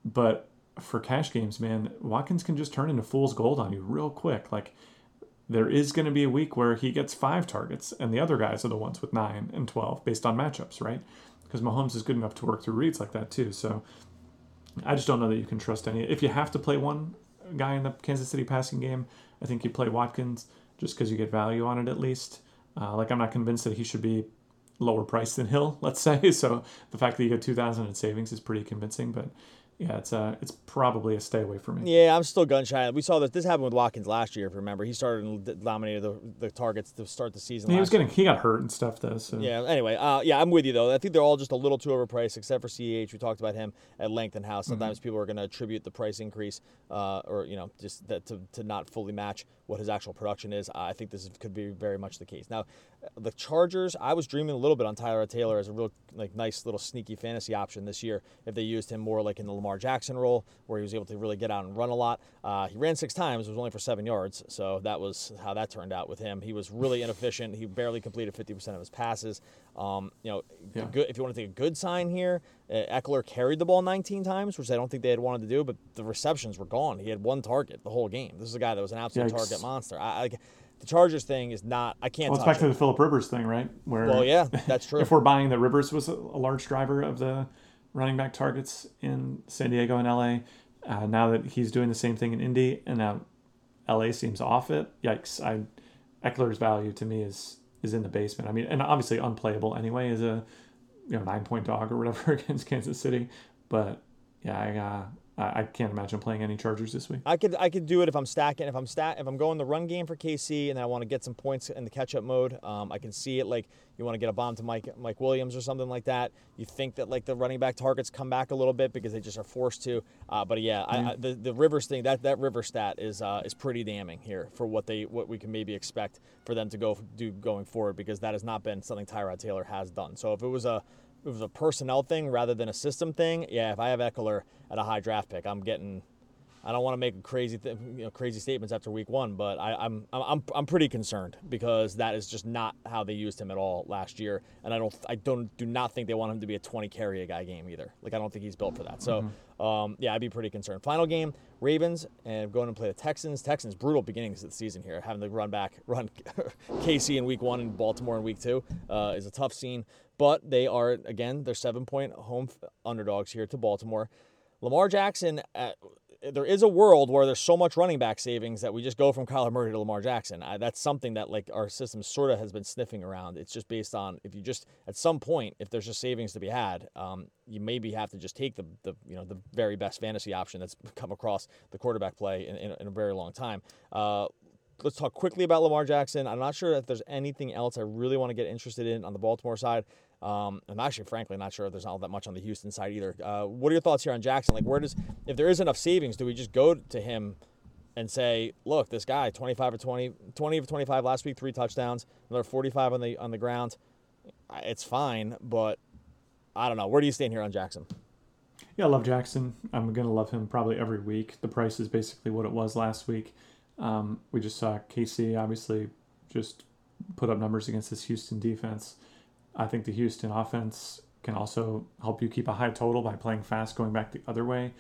But 0.05 0.49
for 0.79 1.01
cash 1.01 1.33
games, 1.33 1.61
man, 1.61 1.93
Watkins 2.01 2.43
can 2.43 2.57
just 2.57 2.73
turn 2.73 2.91
into 2.91 3.03
fool's 3.03 3.35
gold 3.35 3.59
on 3.61 3.73
you 3.73 3.83
real 3.83 4.11
quick. 4.11 4.51
Like 4.51 4.75
there 5.49 5.69
is 5.69 5.93
going 5.93 6.07
to 6.07 6.13
be 6.13 6.23
a 6.23 6.31
week 6.31 6.57
where 6.57 6.75
he 6.75 6.93
gets 6.93 7.15
five 7.15 7.47
targets, 7.47 7.93
and 7.99 8.13
the 8.13 8.21
other 8.21 8.37
guys 8.37 8.65
are 8.65 8.69
the 8.69 8.77
ones 8.77 9.03
with 9.03 9.13
nine 9.13 9.51
and 9.53 9.69
12 9.69 10.05
based 10.05 10.25
on 10.25 10.37
matchups, 10.37 10.81
right? 10.81 11.01
Because 11.45 11.61
Mahomes 11.61 11.95
is 11.95 12.03
good 12.03 12.17
enough 12.17 12.35
to 12.37 12.47
work 12.47 12.63
through 12.63 12.75
reads 12.75 13.01
like 13.01 13.13
that 13.13 13.31
too. 13.31 13.53
So 13.53 13.83
I 14.85 14.95
just 14.95 15.07
don't 15.07 15.21
know 15.21 15.29
that 15.29 15.37
you 15.37 15.45
can 15.45 15.59
trust 15.59 15.87
any. 15.87 16.03
If 16.05 16.23
you 16.23 16.29
have 16.29 16.51
to 16.53 16.59
play 16.59 16.77
one 16.77 17.15
guy 17.57 17.75
in 17.75 17.83
the 17.83 17.91
Kansas 17.91 18.29
City 18.29 18.45
passing 18.45 18.81
game, 18.81 19.07
I 19.43 19.47
think 19.47 19.65
you 19.65 19.71
play 19.71 19.89
Watkins 19.89 20.47
just 20.79 20.97
because 20.97 21.11
you 21.11 21.17
get 21.17 21.31
value 21.31 21.67
on 21.67 21.79
it 21.79 21.89
at 21.89 22.01
least. 22.01 22.41
Uh, 22.81 22.97
like 22.97 23.11
I'm 23.11 23.19
not 23.19 23.33
convinced 23.33 23.65
that 23.65 23.75
he 23.75 23.85
should 23.85 24.01
be 24.01 24.25
lower 24.83 25.05
price 25.05 25.37
than 25.37 25.47
Hill, 25.47 25.79
let's 25.81 26.01
say. 26.01 26.31
So 26.43 26.65
the 26.91 26.99
fact 26.99 27.17
that 27.17 27.25
you 27.25 27.29
get 27.29 27.43
2,000 27.43 27.87
in 27.87 27.95
savings 27.95 28.33
is 28.33 28.41
pretty 28.41 28.65
convincing. 28.65 29.13
But 29.13 29.29
yeah, 29.83 29.99
it's 29.99 30.13
uh, 30.13 30.37
it's 30.41 30.53
probably 30.53 31.17
a 31.17 31.21
stay 31.21 31.41
away 31.41 31.59
from 31.59 31.83
me. 31.83 32.05
Yeah, 32.05 32.15
I'm 32.15 32.23
still 32.23 32.47
gun 32.47 32.65
shy. 32.65 32.89
We 32.91 33.03
saw 33.03 33.19
that 33.19 33.33
this 33.33 33.45
happened 33.45 33.65
with 33.65 33.75
Watkins 33.75 34.07
last 34.07 34.37
year. 34.37 34.47
If 34.47 34.53
you 34.53 34.57
remember, 34.57 34.85
he 34.85 34.93
started 34.93 35.25
and 35.25 35.65
dominated 35.65 36.03
the, 36.03 36.21
the 36.39 36.51
targets 36.51 36.93
to 36.93 37.07
start 37.07 37.33
the 37.33 37.41
season. 37.41 37.71
he 37.71 37.81
was 37.81 37.91
getting 37.91 38.07
year. 38.07 38.15
he 38.15 38.25
got 38.25 38.39
hurt 38.39 38.61
and 38.61 38.71
stuff 38.71 39.01
though. 39.01 39.19
So 39.19 39.39
yeah. 39.39 39.65
Anyway, 39.65 39.97
uh, 39.97 40.21
yeah, 40.21 40.41
I'm 40.41 40.51
with 40.51 40.67
you 40.67 40.73
though. 40.73 40.93
I 40.93 40.99
think 40.99 41.13
they're 41.13 41.23
all 41.23 41.37
just 41.37 41.51
a 41.51 41.57
little 41.57 41.79
too 41.79 41.91
overpriced, 41.91 42.37
except 42.37 42.63
for 42.63 42.69
Ch. 42.69 42.79
We 42.79 43.19
talked 43.19 43.41
about 43.41 43.57
him 43.57 43.73
at 43.99 44.11
length 44.11 44.37
and 44.37 44.47
how 44.47 44.61
mm-hmm. 44.61 44.71
sometimes 44.71 44.99
mm-hmm. 44.99 45.05
people 45.05 45.19
are 45.19 45.27
going 45.27 45.37
to 45.37 45.45
attribute 45.45 45.83
the 45.83 45.91
price 45.91 46.21
increase, 46.21 46.61
uh, 46.91 47.21
or 47.25 47.45
you 47.47 47.57
know, 47.57 47.71
just 47.81 48.07
that 48.07 48.25
to, 48.27 48.41
to 48.53 48.63
not 48.63 48.89
fully 48.89 49.13
match 49.13 49.47
what 49.67 49.81
his 49.81 49.89
actual 49.89 50.15
production 50.15 50.53
is. 50.53 50.71
I 50.75 50.93
think 50.93 51.11
this 51.11 51.29
could 51.41 51.55
be 51.55 51.71
very 51.71 51.99
much 51.99 52.19
the 52.19 52.27
case. 52.27 52.47
Now, 52.51 52.67
the 53.19 53.33
Chargers, 53.33 53.97
I 54.01 54.15
was 54.15 54.27
dreaming 54.27 54.55
a 54.55 54.59
little 54.59 54.77
bit 54.77 54.87
on 54.87 54.95
Tyrod 54.95 55.29
Taylor 55.29 55.59
as 55.59 55.69
a 55.69 55.73
real 55.73 55.91
like 56.15 56.35
nice 56.37 56.67
little 56.67 56.79
sneaky 56.79 57.17
fantasy 57.17 57.55
option 57.55 57.85
this 57.85 58.03
year 58.03 58.23
if 58.47 58.55
they 58.55 58.63
used 58.63 58.91
him 58.91 59.01
more 59.01 59.23
like 59.23 59.41
in 59.41 59.47
the 59.47 59.53
Lamar 59.53 59.79
Jackson 59.79 60.17
role 60.17 60.45
where 60.67 60.79
he 60.79 60.83
was 60.83 60.95
able 60.95 61.07
to 61.07 61.17
really 61.17 61.37
get 61.37 61.51
out 61.51 61.65
and 61.65 61.77
run 61.77 61.89
a 61.89 61.95
lot. 61.95 62.21
Uh, 62.45 62.69
he 62.69 62.77
ran 62.77 62.95
six 62.95 63.15
times, 63.15 63.47
it 63.47 63.51
was 63.51 63.59
only 63.59 63.71
for 63.71 63.79
seven 63.79 64.07
yards, 64.07 64.45
so 64.49 64.81
that 64.81 65.01
was 65.01 65.33
how 65.43 65.55
that 65.55 65.71
turned 65.71 65.93
out 65.93 66.09
with 66.09 66.19
him. 66.19 66.41
He 66.41 66.53
was 66.53 66.71
really 66.71 67.03
inefficient. 67.03 67.55
He 67.55 67.67
barely 67.67 68.01
completed 68.01 68.35
50% 68.35 68.69
of 68.69 68.79
his 68.79 68.91
passes. 68.91 69.41
Um, 69.77 70.13
you 70.23 70.31
know, 70.31 70.43
yeah. 70.75 70.85
good, 70.91 71.07
if 71.09 71.17
you 71.17 71.23
want 71.23 71.35
to 71.35 71.41
take 71.41 71.51
a 71.51 71.55
good 71.55 71.77
sign 71.77 72.11
here, 72.11 72.43
uh, 72.71 72.85
Ekeler 72.91 73.25
carried 73.25 73.59
the 73.59 73.65
ball 73.65 73.83
19 73.83 74.23
times, 74.23 74.59
which 74.59 74.71
I 74.71 74.77
don't 74.77 74.91
think 74.91 75.03
they 75.03 75.11
had 75.11 75.19
wanted 75.19 75.43
to 75.43 75.49
do, 75.49 75.65
but 75.65 75.77
the 75.95 76.05
receptions 76.05 76.59
were 76.59 76.67
gone. 76.67 76.99
He 76.99 77.11
had 77.11 77.23
one 77.23 77.43
target 77.43 77.81
the 77.83 77.91
whole 77.91 78.09
game. 78.09 78.37
This 78.39 78.49
is 78.49 78.55
a 78.55 78.59
guy 78.59 78.75
that 78.75 78.83
was 78.83 78.93
an 78.93 78.99
absolute 78.99 79.33
Yikes. 79.33 79.37
target 79.37 79.63
monster. 79.63 79.99
I, 79.99 80.25
I 80.25 80.31
the 80.83 80.89
Chargers 80.89 81.23
thing 81.23 81.53
is 81.53 81.63
not. 81.63 81.97
I 82.03 82.09
can't. 82.09 82.31
Well, 82.31 82.41
it's 82.41 82.45
back 82.45 82.57
it. 82.57 82.61
to 82.61 82.69
the 82.69 82.75
Philip 82.75 82.99
Rivers 82.99 83.29
thing, 83.29 83.47
right? 83.47 83.71
Where 83.85 84.07
well, 84.07 84.25
yeah, 84.25 84.49
that's 84.67 84.87
true. 84.89 85.01
if 85.01 85.13
we're 85.13 85.21
buying 85.21 85.49
that 85.51 85.59
Rivers 85.61 85.93
was 85.93 86.09
a, 86.09 86.15
large 86.15 86.67
driver 86.67 87.01
of 87.01 87.21
the 87.21 87.47
running 87.95 88.17
back 88.17 88.33
targets 88.33 88.89
in 89.01 89.45
San 89.47 89.71
Diego 89.71 89.97
and 89.97 90.09
LA, 90.09 90.41
uh, 90.93 91.07
now 91.07 91.31
that 91.31 91.47
he's 91.47 91.71
doing 91.71 91.89
the 91.89 91.95
same 91.95 92.17
thing 92.17 92.33
in 92.33 92.41
Indy, 92.41 92.83
and 92.85 92.99
now 92.99 93.21
LA 93.89 94.11
seems 94.11 94.41
off 94.41 94.73
it. 94.73 94.89
Yikes! 95.05 95.41
I 95.41 95.61
Ekeler's 96.29 96.59
value 96.59 96.93
to 96.93 97.07
me 97.07 97.23
is 97.23 97.59
is 97.85 97.95
in 97.95 98.03
the 98.03 98.09
basement. 98.09 98.51
I 98.51 98.53
mean, 98.53 98.67
and 98.67 98.83
obviously 98.83 99.19
unplayable 99.19 99.77
anyway 99.77 100.11
as 100.11 100.21
a 100.21 100.45
you 101.07 101.17
know 101.17 101.23
nine 101.23 101.45
point 101.45 101.65
dog 101.65 101.93
or 101.93 101.97
whatever 101.97 102.33
against 102.33 102.67
Kansas 102.67 102.99
City. 102.99 103.29
But 103.69 104.03
yeah, 104.43 104.59
I 104.59 104.77
uh, 104.77 105.03
I 105.39 105.63
can't 105.63 105.91
imagine 105.91 106.19
playing 106.19 106.43
any 106.43 106.59
Chargers 106.59 106.93
this 106.93 107.09
week. 107.09 107.21
I 107.25 107.39
could 107.39 107.57
I 107.59 107.71
could 107.71 107.87
do 107.87 108.03
it 108.03 108.09
if 108.09 108.15
I'm 108.15 108.27
stacking 108.27 108.69
if 108.69 108.75
I'm 108.75 108.87
stat 108.87 109.17
if 109.19 109.27
I'm 109.27 109.39
going 109.39 109.57
the 109.57 109.65
run 109.65 109.87
game 109.87 110.07
for 110.07 110.15
KC 110.15 110.69
and 110.69 110.79
I 110.79 110.85
want 110.85 111.01
to 111.03 111.07
get 111.07 111.25
some 111.25 111.33
points 111.33 111.71
in 111.71 111.85
the 111.85 111.91
catch 111.91 112.15
up 112.15 112.23
mode. 112.23 112.59
Um, 112.63 112.93
I 112.93 112.99
can 112.99 113.13
see 113.13 113.39
it 113.39 113.47
like 113.47 113.67
you 113.97 114.05
want 114.05 114.15
to 114.15 114.19
get 114.19 114.29
a 114.29 114.33
bomb 114.33 114.57
to 114.57 114.63
Mike 114.63 114.89
Mike 114.99 115.21
Williams 115.21 115.57
or 115.57 115.63
something 115.63 115.89
like 115.89 116.05
that. 116.05 116.33
You 116.59 116.67
think 116.67 116.97
that 116.97 117.09
like 117.09 117.25
the 117.25 117.35
running 117.35 117.59
back 117.59 117.77
targets 117.77 118.11
come 118.11 118.29
back 118.29 118.51
a 118.51 118.55
little 118.55 118.75
bit 118.75 118.93
because 118.93 119.13
they 119.13 119.21
just 119.21 119.39
are 119.39 119.45
forced 119.45 119.83
to. 119.85 120.03
Uh, 120.29 120.45
but 120.45 120.61
yeah, 120.61 120.83
mm-hmm. 120.83 121.09
I, 121.09 121.13
I, 121.13 121.17
the 121.17 121.35
the 121.35 121.55
Rivers 121.55 121.87
thing 121.87 122.03
that 122.03 122.23
that 122.23 122.39
River 122.39 122.63
stat 122.63 122.97
is 122.99 123.23
uh, 123.23 123.41
is 123.43 123.55
pretty 123.55 123.85
damning 123.85 124.19
here 124.19 124.49
for 124.53 124.67
what 124.67 124.87
they 124.87 125.05
what 125.05 125.29
we 125.29 125.39
can 125.39 125.51
maybe 125.51 125.75
expect 125.75 126.21
for 126.45 126.55
them 126.55 126.69
to 126.69 126.77
go 126.77 126.99
do 127.17 127.31
going 127.31 127.65
forward 127.65 127.97
because 127.97 128.21
that 128.21 128.35
has 128.35 128.45
not 128.45 128.63
been 128.63 128.83
something 128.83 129.07
Tyrod 129.07 129.39
Taylor 129.39 129.65
has 129.65 129.91
done. 129.91 130.15
So 130.15 130.35
if 130.35 130.43
it 130.43 130.49
was 130.49 130.67
a 130.67 130.83
it 131.25 131.29
was 131.29 131.41
a 131.41 131.49
personnel 131.49 132.03
thing 132.03 132.29
rather 132.29 132.55
than 132.55 132.69
a 132.69 132.73
system 132.73 133.13
thing, 133.13 133.47
yeah, 133.51 133.73
if 133.73 133.79
I 133.79 133.91
have 133.91 134.01
Ekeler 134.01 134.43
at 134.71 134.79
a 134.79 134.83
high 134.83 135.01
draft 135.01 135.29
pick, 135.29 135.47
I'm 135.47 135.61
getting. 135.61 136.03
I 136.65 136.71
don't 136.71 136.85
want 136.85 136.93
to 136.93 136.99
make 136.99 137.25
crazy, 137.25 137.59
th- 137.59 137.77
you 137.97 138.05
know, 138.05 138.11
crazy 138.13 138.39
statements 138.39 138.73
after 138.73 138.89
week 138.89 139.09
one, 139.09 139.35
but 139.35 139.59
I, 139.59 139.75
I'm, 139.75 140.07
I'm, 140.13 140.45
I'm 140.55 140.65
pretty 140.65 140.89
concerned 140.89 141.37
because 141.49 141.97
that 141.97 142.15
is 142.15 142.29
just 142.29 142.47
not 142.47 142.77
how 142.87 143.03
they 143.03 143.15
used 143.15 143.41
him 143.41 143.51
at 143.51 143.57
all 143.57 143.85
last 143.89 144.21
year, 144.21 144.43
and 144.63 144.73
I 144.73 144.79
don't, 144.79 144.95
I 145.09 145.17
don't, 145.17 145.51
do 145.57 145.67
not 145.67 145.93
think 145.93 146.07
they 146.07 146.15
want 146.15 146.31
him 146.31 146.41
to 146.41 146.47
be 146.47 146.55
a 146.55 146.61
20 146.61 146.89
carry 146.89 147.23
a 147.23 147.27
guy 147.27 147.43
game 147.43 147.69
either. 147.69 147.93
Like 148.01 148.15
I 148.15 148.19
don't 148.19 148.33
think 148.33 148.45
he's 148.45 148.55
built 148.55 148.77
for 148.77 148.85
that. 148.85 149.03
So, 149.03 149.23
mm-hmm. 149.23 149.63
um, 149.63 149.97
yeah, 149.99 150.15
I'd 150.15 150.21
be 150.21 150.31
pretty 150.31 150.51
concerned. 150.51 150.85
Final 150.85 151.05
game, 151.05 151.35
Ravens 151.61 152.07
and 152.25 152.53
going 152.53 152.69
to 152.69 152.75
play 152.75 152.87
the 152.87 152.95
Texans. 152.95 153.43
Texans 153.43 153.75
brutal 153.75 154.01
beginnings 154.01 154.45
of 154.45 154.51
the 154.51 154.57
season 154.57 154.85
here, 154.85 155.01
having 155.01 155.21
to 155.21 155.29
run 155.31 155.51
back, 155.51 155.73
run 155.89 156.11
KC 156.69 157.17
in 157.17 157.25
week 157.25 157.43
one 157.43 157.59
and 157.59 157.77
Baltimore 157.77 158.19
in 158.19 158.23
week 158.23 158.41
two 158.41 158.63
uh, 158.89 159.15
is 159.17 159.27
a 159.27 159.33
tough 159.33 159.53
scene. 159.53 159.85
But 160.19 160.49
they 160.49 160.67
are, 160.67 160.93
again, 161.05 161.45
they're 161.45 161.55
seven 161.55 161.87
point 161.87 162.13
home 162.13 162.49
underdogs 162.85 163.33
here 163.33 163.47
to 163.47 163.57
Baltimore. 163.57 164.09
Lamar 164.61 164.89
Jackson, 164.89 165.43
uh, 165.55 165.73
there 166.31 166.45
is 166.45 166.63
a 166.63 166.69
world 166.69 167.11
where 167.11 167.27
there's 167.27 167.41
so 167.41 167.57
much 167.57 167.77
running 167.77 167.99
back 167.99 168.21
savings 168.21 168.61
that 168.61 168.73
we 168.73 168.83
just 168.83 168.97
go 168.97 169.13
from 169.13 169.27
Kyler 169.33 169.53
Murray 169.53 169.73
to 169.73 169.79
Lamar 169.79 170.01
Jackson. 170.01 170.43
I, 170.43 170.57
that's 170.59 170.81
something 170.81 171.15
that 171.15 171.31
like 171.31 171.51
our 171.53 171.69
system 171.69 172.03
sort 172.03 172.31
of 172.31 172.39
has 172.39 172.53
been 172.53 172.65
sniffing 172.65 173.03
around. 173.03 173.37
It's 173.39 173.53
just 173.53 173.69
based 173.69 173.95
on 173.95 174.19
if 174.25 174.35
you 174.35 174.41
just 174.43 174.67
at 174.87 174.97
some 174.97 175.19
point 175.19 175.57
if 175.59 175.71
there's 175.71 175.87
just 175.87 176.01
savings 176.01 176.33
to 176.35 176.41
be 176.41 176.49
had, 176.49 176.89
um, 176.95 177.27
you 177.47 177.61
maybe 177.61 177.93
have 177.93 178.11
to 178.11 178.19
just 178.19 178.37
take 178.37 178.55
the, 178.55 178.65
the 178.85 178.95
you 179.07 179.17
know 179.17 179.25
the 179.25 179.39
very 179.53 179.77
best 179.77 180.01
fantasy 180.01 180.33
option 180.33 180.61
that's 180.61 180.77
come 180.95 181.11
across 181.11 181.49
the 181.71 181.79
quarterback 181.79 182.17
play 182.17 182.47
in, 182.47 182.57
in, 182.57 182.77
in 182.81 182.87
a 182.87 182.91
very 182.91 183.13
long 183.13 183.33
time. 183.33 183.63
Uh, 183.91 184.27
let's 184.83 184.97
talk 184.97 185.15
quickly 185.15 185.45
about 185.45 185.63
Lamar 185.63 185.85
Jackson. 185.85 186.27
I'm 186.27 186.39
not 186.39 186.55
sure 186.55 186.75
if 186.75 186.87
there's 186.87 187.03
anything 187.07 187.53
else 187.53 187.79
I 187.79 187.83
really 187.83 188.17
want 188.17 188.31
to 188.31 188.35
get 188.35 188.47
interested 188.47 188.87
in 188.87 189.05
on 189.05 189.13
the 189.13 189.19
Baltimore 189.19 189.57
side. 189.57 189.85
Um, 190.21 190.61
I'm 190.69 190.79
actually, 190.79 191.05
frankly, 191.05 191.37
not 191.37 191.53
sure 191.53 191.67
if 191.67 191.73
there's 191.73 191.87
all 191.87 191.99
that 191.99 192.11
much 192.11 192.27
on 192.27 192.35
the 192.35 192.41
Houston 192.41 192.71
side 192.71 192.93
either. 192.93 193.17
Uh, 193.23 193.45
what 193.45 193.71
are 193.71 193.75
your 193.75 193.81
thoughts 193.81 194.05
here 194.05 194.13
on 194.13 194.23
Jackson? 194.23 194.55
Like, 194.55 194.65
where 194.65 194.81
does, 194.81 194.95
if 195.27 195.37
there 195.37 195.49
is 195.49 195.61
enough 195.61 195.77
savings, 195.77 196.17
do 196.17 196.25
we 196.25 196.35
just 196.35 196.53
go 196.53 196.75
to 196.75 197.01
him 197.01 197.37
and 197.97 198.11
say, 198.11 198.53
look, 198.65 198.89
this 198.91 199.05
guy, 199.05 199.31
25 199.31 199.75
or 199.75 199.79
20, 199.79 200.13
20 200.35 200.59
of 200.59 200.67
25 200.67 201.05
last 201.05 201.25
week, 201.25 201.37
three 201.37 201.53
touchdowns, 201.53 202.07
another 202.31 202.45
45 202.45 202.93
on 202.93 203.01
the 203.01 203.17
on 203.19 203.31
the 203.31 203.39
ground. 203.39 203.77
It's 204.63 204.85
fine, 204.85 205.37
but 205.41 205.79
I 206.55 206.69
don't 206.69 206.77
know. 206.77 206.87
Where 206.87 207.01
do 207.01 207.07
you 207.07 207.13
stand 207.13 207.33
here 207.33 207.43
on 207.43 207.53
Jackson? 207.53 207.87
Yeah, 208.77 208.87
I 208.87 208.89
love 208.89 209.05
Jackson. 209.05 209.55
I'm 209.73 209.93
gonna 209.93 210.13
love 210.13 210.31
him 210.31 210.47
probably 210.47 210.79
every 210.79 211.01
week. 211.01 211.41
The 211.41 211.49
price 211.49 211.81
is 211.81 211.89
basically 211.89 212.31
what 212.31 212.47
it 212.47 212.53
was 212.53 212.77
last 212.77 213.09
week. 213.09 213.35
Um, 213.79 214.21
we 214.31 214.41
just 214.41 214.59
saw 214.59 214.79
KC 214.91 215.39
obviously 215.41 215.89
just 216.29 216.65
put 217.17 217.31
up 217.31 217.39
numbers 217.39 217.69
against 217.69 217.91
this 217.91 218.05
Houston 218.05 218.39
defense. 218.39 218.97
I 219.55 219.67
think 219.67 219.85
the 219.85 219.93
Houston 219.93 220.31
offense 220.31 221.03
can 221.23 221.35
also 221.35 221.87
help 222.01 222.23
you 222.23 222.29
keep 222.29 222.49
a 222.49 222.55
high 222.55 222.71
total 222.71 223.03
by 223.03 223.17
playing 223.17 223.43
fast, 223.43 223.77
going 223.77 223.93
back 223.93 224.13
the 224.13 224.23
other 224.27 224.45
way. 224.45 224.73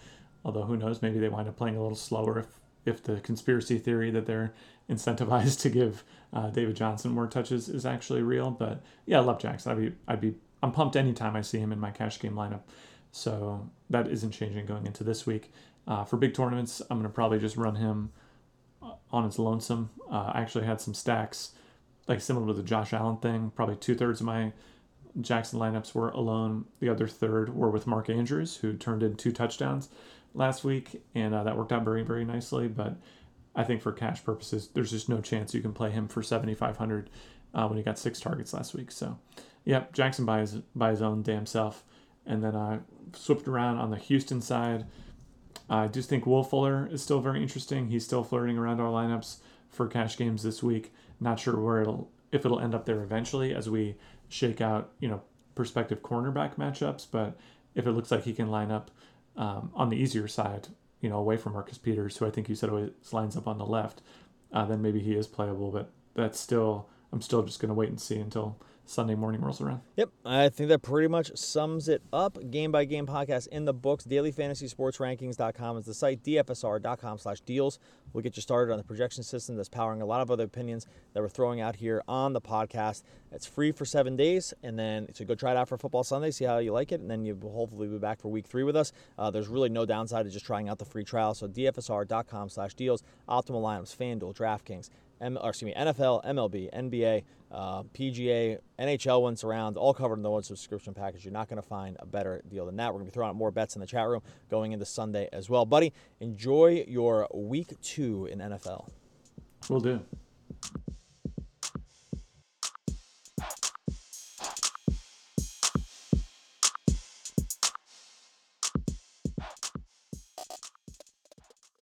Although 0.44 0.62
who 0.62 0.76
knows, 0.76 1.02
maybe 1.02 1.18
they 1.18 1.28
wind 1.28 1.48
up 1.48 1.56
playing 1.56 1.76
a 1.76 1.82
little 1.82 1.96
slower 1.96 2.38
if 2.38 2.46
if 2.84 3.00
the 3.02 3.20
conspiracy 3.20 3.78
theory 3.78 4.10
that 4.10 4.26
they're 4.26 4.52
incentivized 4.90 5.60
to 5.60 5.68
give 5.68 6.02
uh, 6.32 6.50
David 6.50 6.74
Johnson 6.74 7.12
more 7.12 7.28
touches 7.28 7.68
is 7.68 7.86
actually 7.86 8.22
real. 8.22 8.50
But 8.50 8.82
yeah, 9.06 9.18
I 9.18 9.20
love 9.20 9.38
Jackson. 9.38 9.72
I'd 9.72 9.78
be 9.78 9.92
I'd 10.08 10.20
be 10.20 10.34
I'm 10.62 10.72
pumped 10.72 10.96
anytime 10.96 11.36
I 11.36 11.42
see 11.42 11.58
him 11.58 11.72
in 11.72 11.78
my 11.78 11.90
cash 11.90 12.18
game 12.18 12.34
lineup. 12.34 12.62
So 13.12 13.68
that 13.90 14.08
isn't 14.08 14.30
changing 14.30 14.66
going 14.66 14.86
into 14.86 15.04
this 15.04 15.26
week. 15.26 15.52
Uh, 15.86 16.04
for 16.04 16.16
big 16.16 16.34
tournaments, 16.34 16.80
I'm 16.90 16.98
gonna 16.98 17.08
probably 17.08 17.38
just 17.38 17.56
run 17.56 17.76
him 17.76 18.10
on 19.10 19.24
its 19.24 19.38
lonesome. 19.38 19.90
Uh, 20.10 20.32
I 20.34 20.40
actually 20.40 20.66
had 20.66 20.80
some 20.80 20.94
stacks 20.94 21.52
like 22.08 22.20
similar 22.20 22.48
to 22.48 22.52
the 22.52 22.62
Josh 22.62 22.92
Allen 22.92 23.18
thing. 23.18 23.52
Probably 23.54 23.76
two 23.76 23.94
thirds 23.94 24.20
of 24.20 24.26
my 24.26 24.52
Jackson 25.20 25.58
lineups 25.58 25.94
were 25.94 26.08
alone. 26.10 26.64
The 26.80 26.88
other 26.88 27.06
third 27.06 27.54
were 27.54 27.70
with 27.70 27.86
Mark 27.86 28.08
Andrews, 28.08 28.56
who 28.56 28.74
turned 28.74 29.02
in 29.02 29.16
two 29.16 29.32
touchdowns 29.32 29.88
last 30.34 30.64
week, 30.64 31.02
and 31.14 31.34
uh, 31.34 31.44
that 31.44 31.56
worked 31.56 31.72
out 31.72 31.84
very, 31.84 32.02
very 32.02 32.24
nicely. 32.24 32.68
But 32.68 32.96
I 33.54 33.64
think 33.64 33.82
for 33.82 33.92
cash 33.92 34.24
purposes, 34.24 34.68
there's 34.72 34.90
just 34.90 35.08
no 35.08 35.20
chance 35.20 35.54
you 35.54 35.60
can 35.60 35.74
play 35.74 35.90
him 35.90 36.08
for 36.08 36.22
7,500 36.22 37.10
uh, 37.54 37.66
when 37.66 37.76
he 37.76 37.84
got 37.84 37.98
six 37.98 38.18
targets 38.20 38.54
last 38.54 38.74
week. 38.74 38.90
So, 38.90 39.18
yep, 39.64 39.92
Jackson 39.92 40.24
by 40.24 40.40
his 40.40 40.54
by 40.74 40.90
his 40.90 41.02
own 41.02 41.22
damn 41.22 41.46
self. 41.46 41.84
And 42.24 42.42
then 42.42 42.56
I 42.56 42.76
uh, 42.76 43.34
around 43.46 43.78
on 43.78 43.90
the 43.90 43.96
Houston 43.96 44.40
side. 44.40 44.86
I 45.72 45.86
do 45.86 46.02
think 46.02 46.26
Will 46.26 46.44
Fuller 46.44 46.86
is 46.92 47.02
still 47.02 47.20
very 47.20 47.40
interesting. 47.40 47.88
He's 47.88 48.04
still 48.04 48.24
flirting 48.24 48.58
around 48.58 48.80
our 48.80 48.90
lineups 48.90 49.38
for 49.70 49.86
cash 49.86 50.18
games 50.18 50.42
this 50.42 50.62
week. 50.62 50.92
Not 51.18 51.40
sure 51.40 51.58
where 51.58 51.80
it'll 51.80 52.10
if 52.30 52.44
it'll 52.44 52.60
end 52.60 52.74
up 52.74 52.84
there 52.84 53.02
eventually 53.02 53.54
as 53.54 53.70
we 53.70 53.96
shake 54.28 54.60
out, 54.60 54.90
you 55.00 55.08
know, 55.08 55.22
prospective 55.54 56.02
cornerback 56.02 56.56
matchups. 56.56 57.06
But 57.10 57.38
if 57.74 57.86
it 57.86 57.92
looks 57.92 58.10
like 58.10 58.24
he 58.24 58.34
can 58.34 58.50
line 58.50 58.70
up 58.70 58.90
um, 59.36 59.70
on 59.74 59.88
the 59.88 59.96
easier 59.96 60.28
side, 60.28 60.68
you 61.00 61.08
know, 61.08 61.18
away 61.18 61.38
from 61.38 61.54
Marcus 61.54 61.78
Peters, 61.78 62.18
who 62.18 62.26
I 62.26 62.30
think 62.30 62.48
you 62.48 62.54
said 62.54 62.68
always 62.68 62.90
lines 63.10 63.36
up 63.36 63.48
on 63.48 63.58
the 63.58 63.66
left, 63.66 64.02
uh, 64.52 64.66
then 64.66 64.82
maybe 64.82 65.00
he 65.00 65.14
is 65.14 65.26
playable. 65.26 65.70
But 65.70 65.90
that's 66.14 66.38
still, 66.38 66.88
I'm 67.12 67.22
still 67.22 67.42
just 67.42 67.60
going 67.60 67.68
to 67.70 67.74
wait 67.74 67.88
and 67.88 68.00
see 68.00 68.18
until 68.18 68.58
Sunday 68.92 69.14
morning 69.14 69.40
rolls 69.40 69.60
around. 69.60 69.80
Yep, 69.96 70.10
I 70.24 70.48
think 70.50 70.68
that 70.68 70.82
pretty 70.82 71.08
much 71.08 71.34
sums 71.34 71.88
it 71.88 72.02
up. 72.12 72.38
Game 72.50 72.70
by 72.70 72.84
game 72.84 73.06
podcast 73.06 73.48
in 73.48 73.64
the 73.64 73.72
books. 73.72 74.04
DailyFantasySportsRankings.com 74.04 75.78
is 75.78 75.86
the 75.86 75.94
site. 75.94 76.22
DFSR.com 76.22 77.18
slash 77.18 77.40
deals 77.40 77.78
We'll 78.12 78.22
get 78.22 78.36
you 78.36 78.42
started 78.42 78.70
on 78.72 78.78
the 78.78 78.84
projection 78.84 79.22
system 79.22 79.56
that's 79.56 79.68
powering 79.68 80.02
a 80.02 80.06
lot 80.06 80.20
of 80.20 80.30
other 80.30 80.44
opinions 80.44 80.86
that 81.14 81.22
we're 81.22 81.28
throwing 81.28 81.60
out 81.60 81.76
here 81.76 82.02
on 82.06 82.32
the 82.32 82.40
podcast. 82.40 83.02
It's 83.30 83.46
free 83.46 83.72
for 83.72 83.84
seven 83.84 84.16
days, 84.16 84.52
and 84.62 84.78
then 84.78 85.08
so 85.14 85.24
go 85.24 85.34
try 85.34 85.52
it 85.52 85.56
out 85.56 85.68
for 85.68 85.78
Football 85.78 86.04
Sunday, 86.04 86.30
see 86.30 86.44
how 86.44 86.58
you 86.58 86.72
like 86.72 86.92
it, 86.92 87.00
and 87.00 87.10
then 87.10 87.24
you 87.24 87.34
will 87.34 87.52
hopefully 87.52 87.88
be 87.88 87.98
back 87.98 88.20
for 88.20 88.28
week 88.28 88.46
three 88.46 88.64
with 88.64 88.76
us. 88.76 88.92
Uh, 89.18 89.30
there's 89.30 89.48
really 89.48 89.70
no 89.70 89.86
downside 89.86 90.26
to 90.26 90.30
just 90.30 90.44
trying 90.44 90.68
out 90.68 90.78
the 90.78 90.84
free 90.84 91.04
trial. 91.04 91.34
So 91.34 91.48
DFSR.com 91.48 92.50
slash 92.50 92.74
deals, 92.74 93.02
optimal 93.28 93.62
lineups, 93.62 93.96
FanDuel, 93.96 94.36
DraftKings, 94.36 94.90
M, 95.20 95.38
excuse 95.42 95.74
me, 95.74 95.74
NFL, 95.74 96.24
MLB, 96.24 96.70
NBA, 96.74 97.22
uh, 97.52 97.82
PGA, 97.94 98.58
NHL 98.78 99.20
ones 99.20 99.44
around, 99.44 99.76
all 99.76 99.92
covered 99.92 100.16
in 100.16 100.22
the 100.22 100.30
one 100.30 100.42
subscription 100.42 100.94
package. 100.94 101.24
You're 101.24 101.32
not 101.32 101.48
going 101.48 101.60
to 101.60 101.68
find 101.68 101.96
a 102.00 102.06
better 102.06 102.42
deal 102.48 102.66
than 102.66 102.76
that. 102.76 102.86
We're 102.86 103.00
going 103.00 103.06
to 103.06 103.10
be 103.10 103.14
throwing 103.14 103.30
out 103.30 103.36
more 103.36 103.50
bets 103.50 103.76
in 103.76 103.80
the 103.80 103.86
chat 103.86 104.08
room 104.08 104.22
going 104.50 104.72
into 104.72 104.86
Sunday 104.86 105.28
as 105.32 105.50
well. 105.50 105.66
Buddy, 105.66 105.92
enjoy 106.20 106.84
your 106.88 107.28
week 107.34 107.74
two 107.82 108.26
in 108.26 108.38
NFL. 108.38 108.88
Will 109.68 109.80
do. 109.80 110.00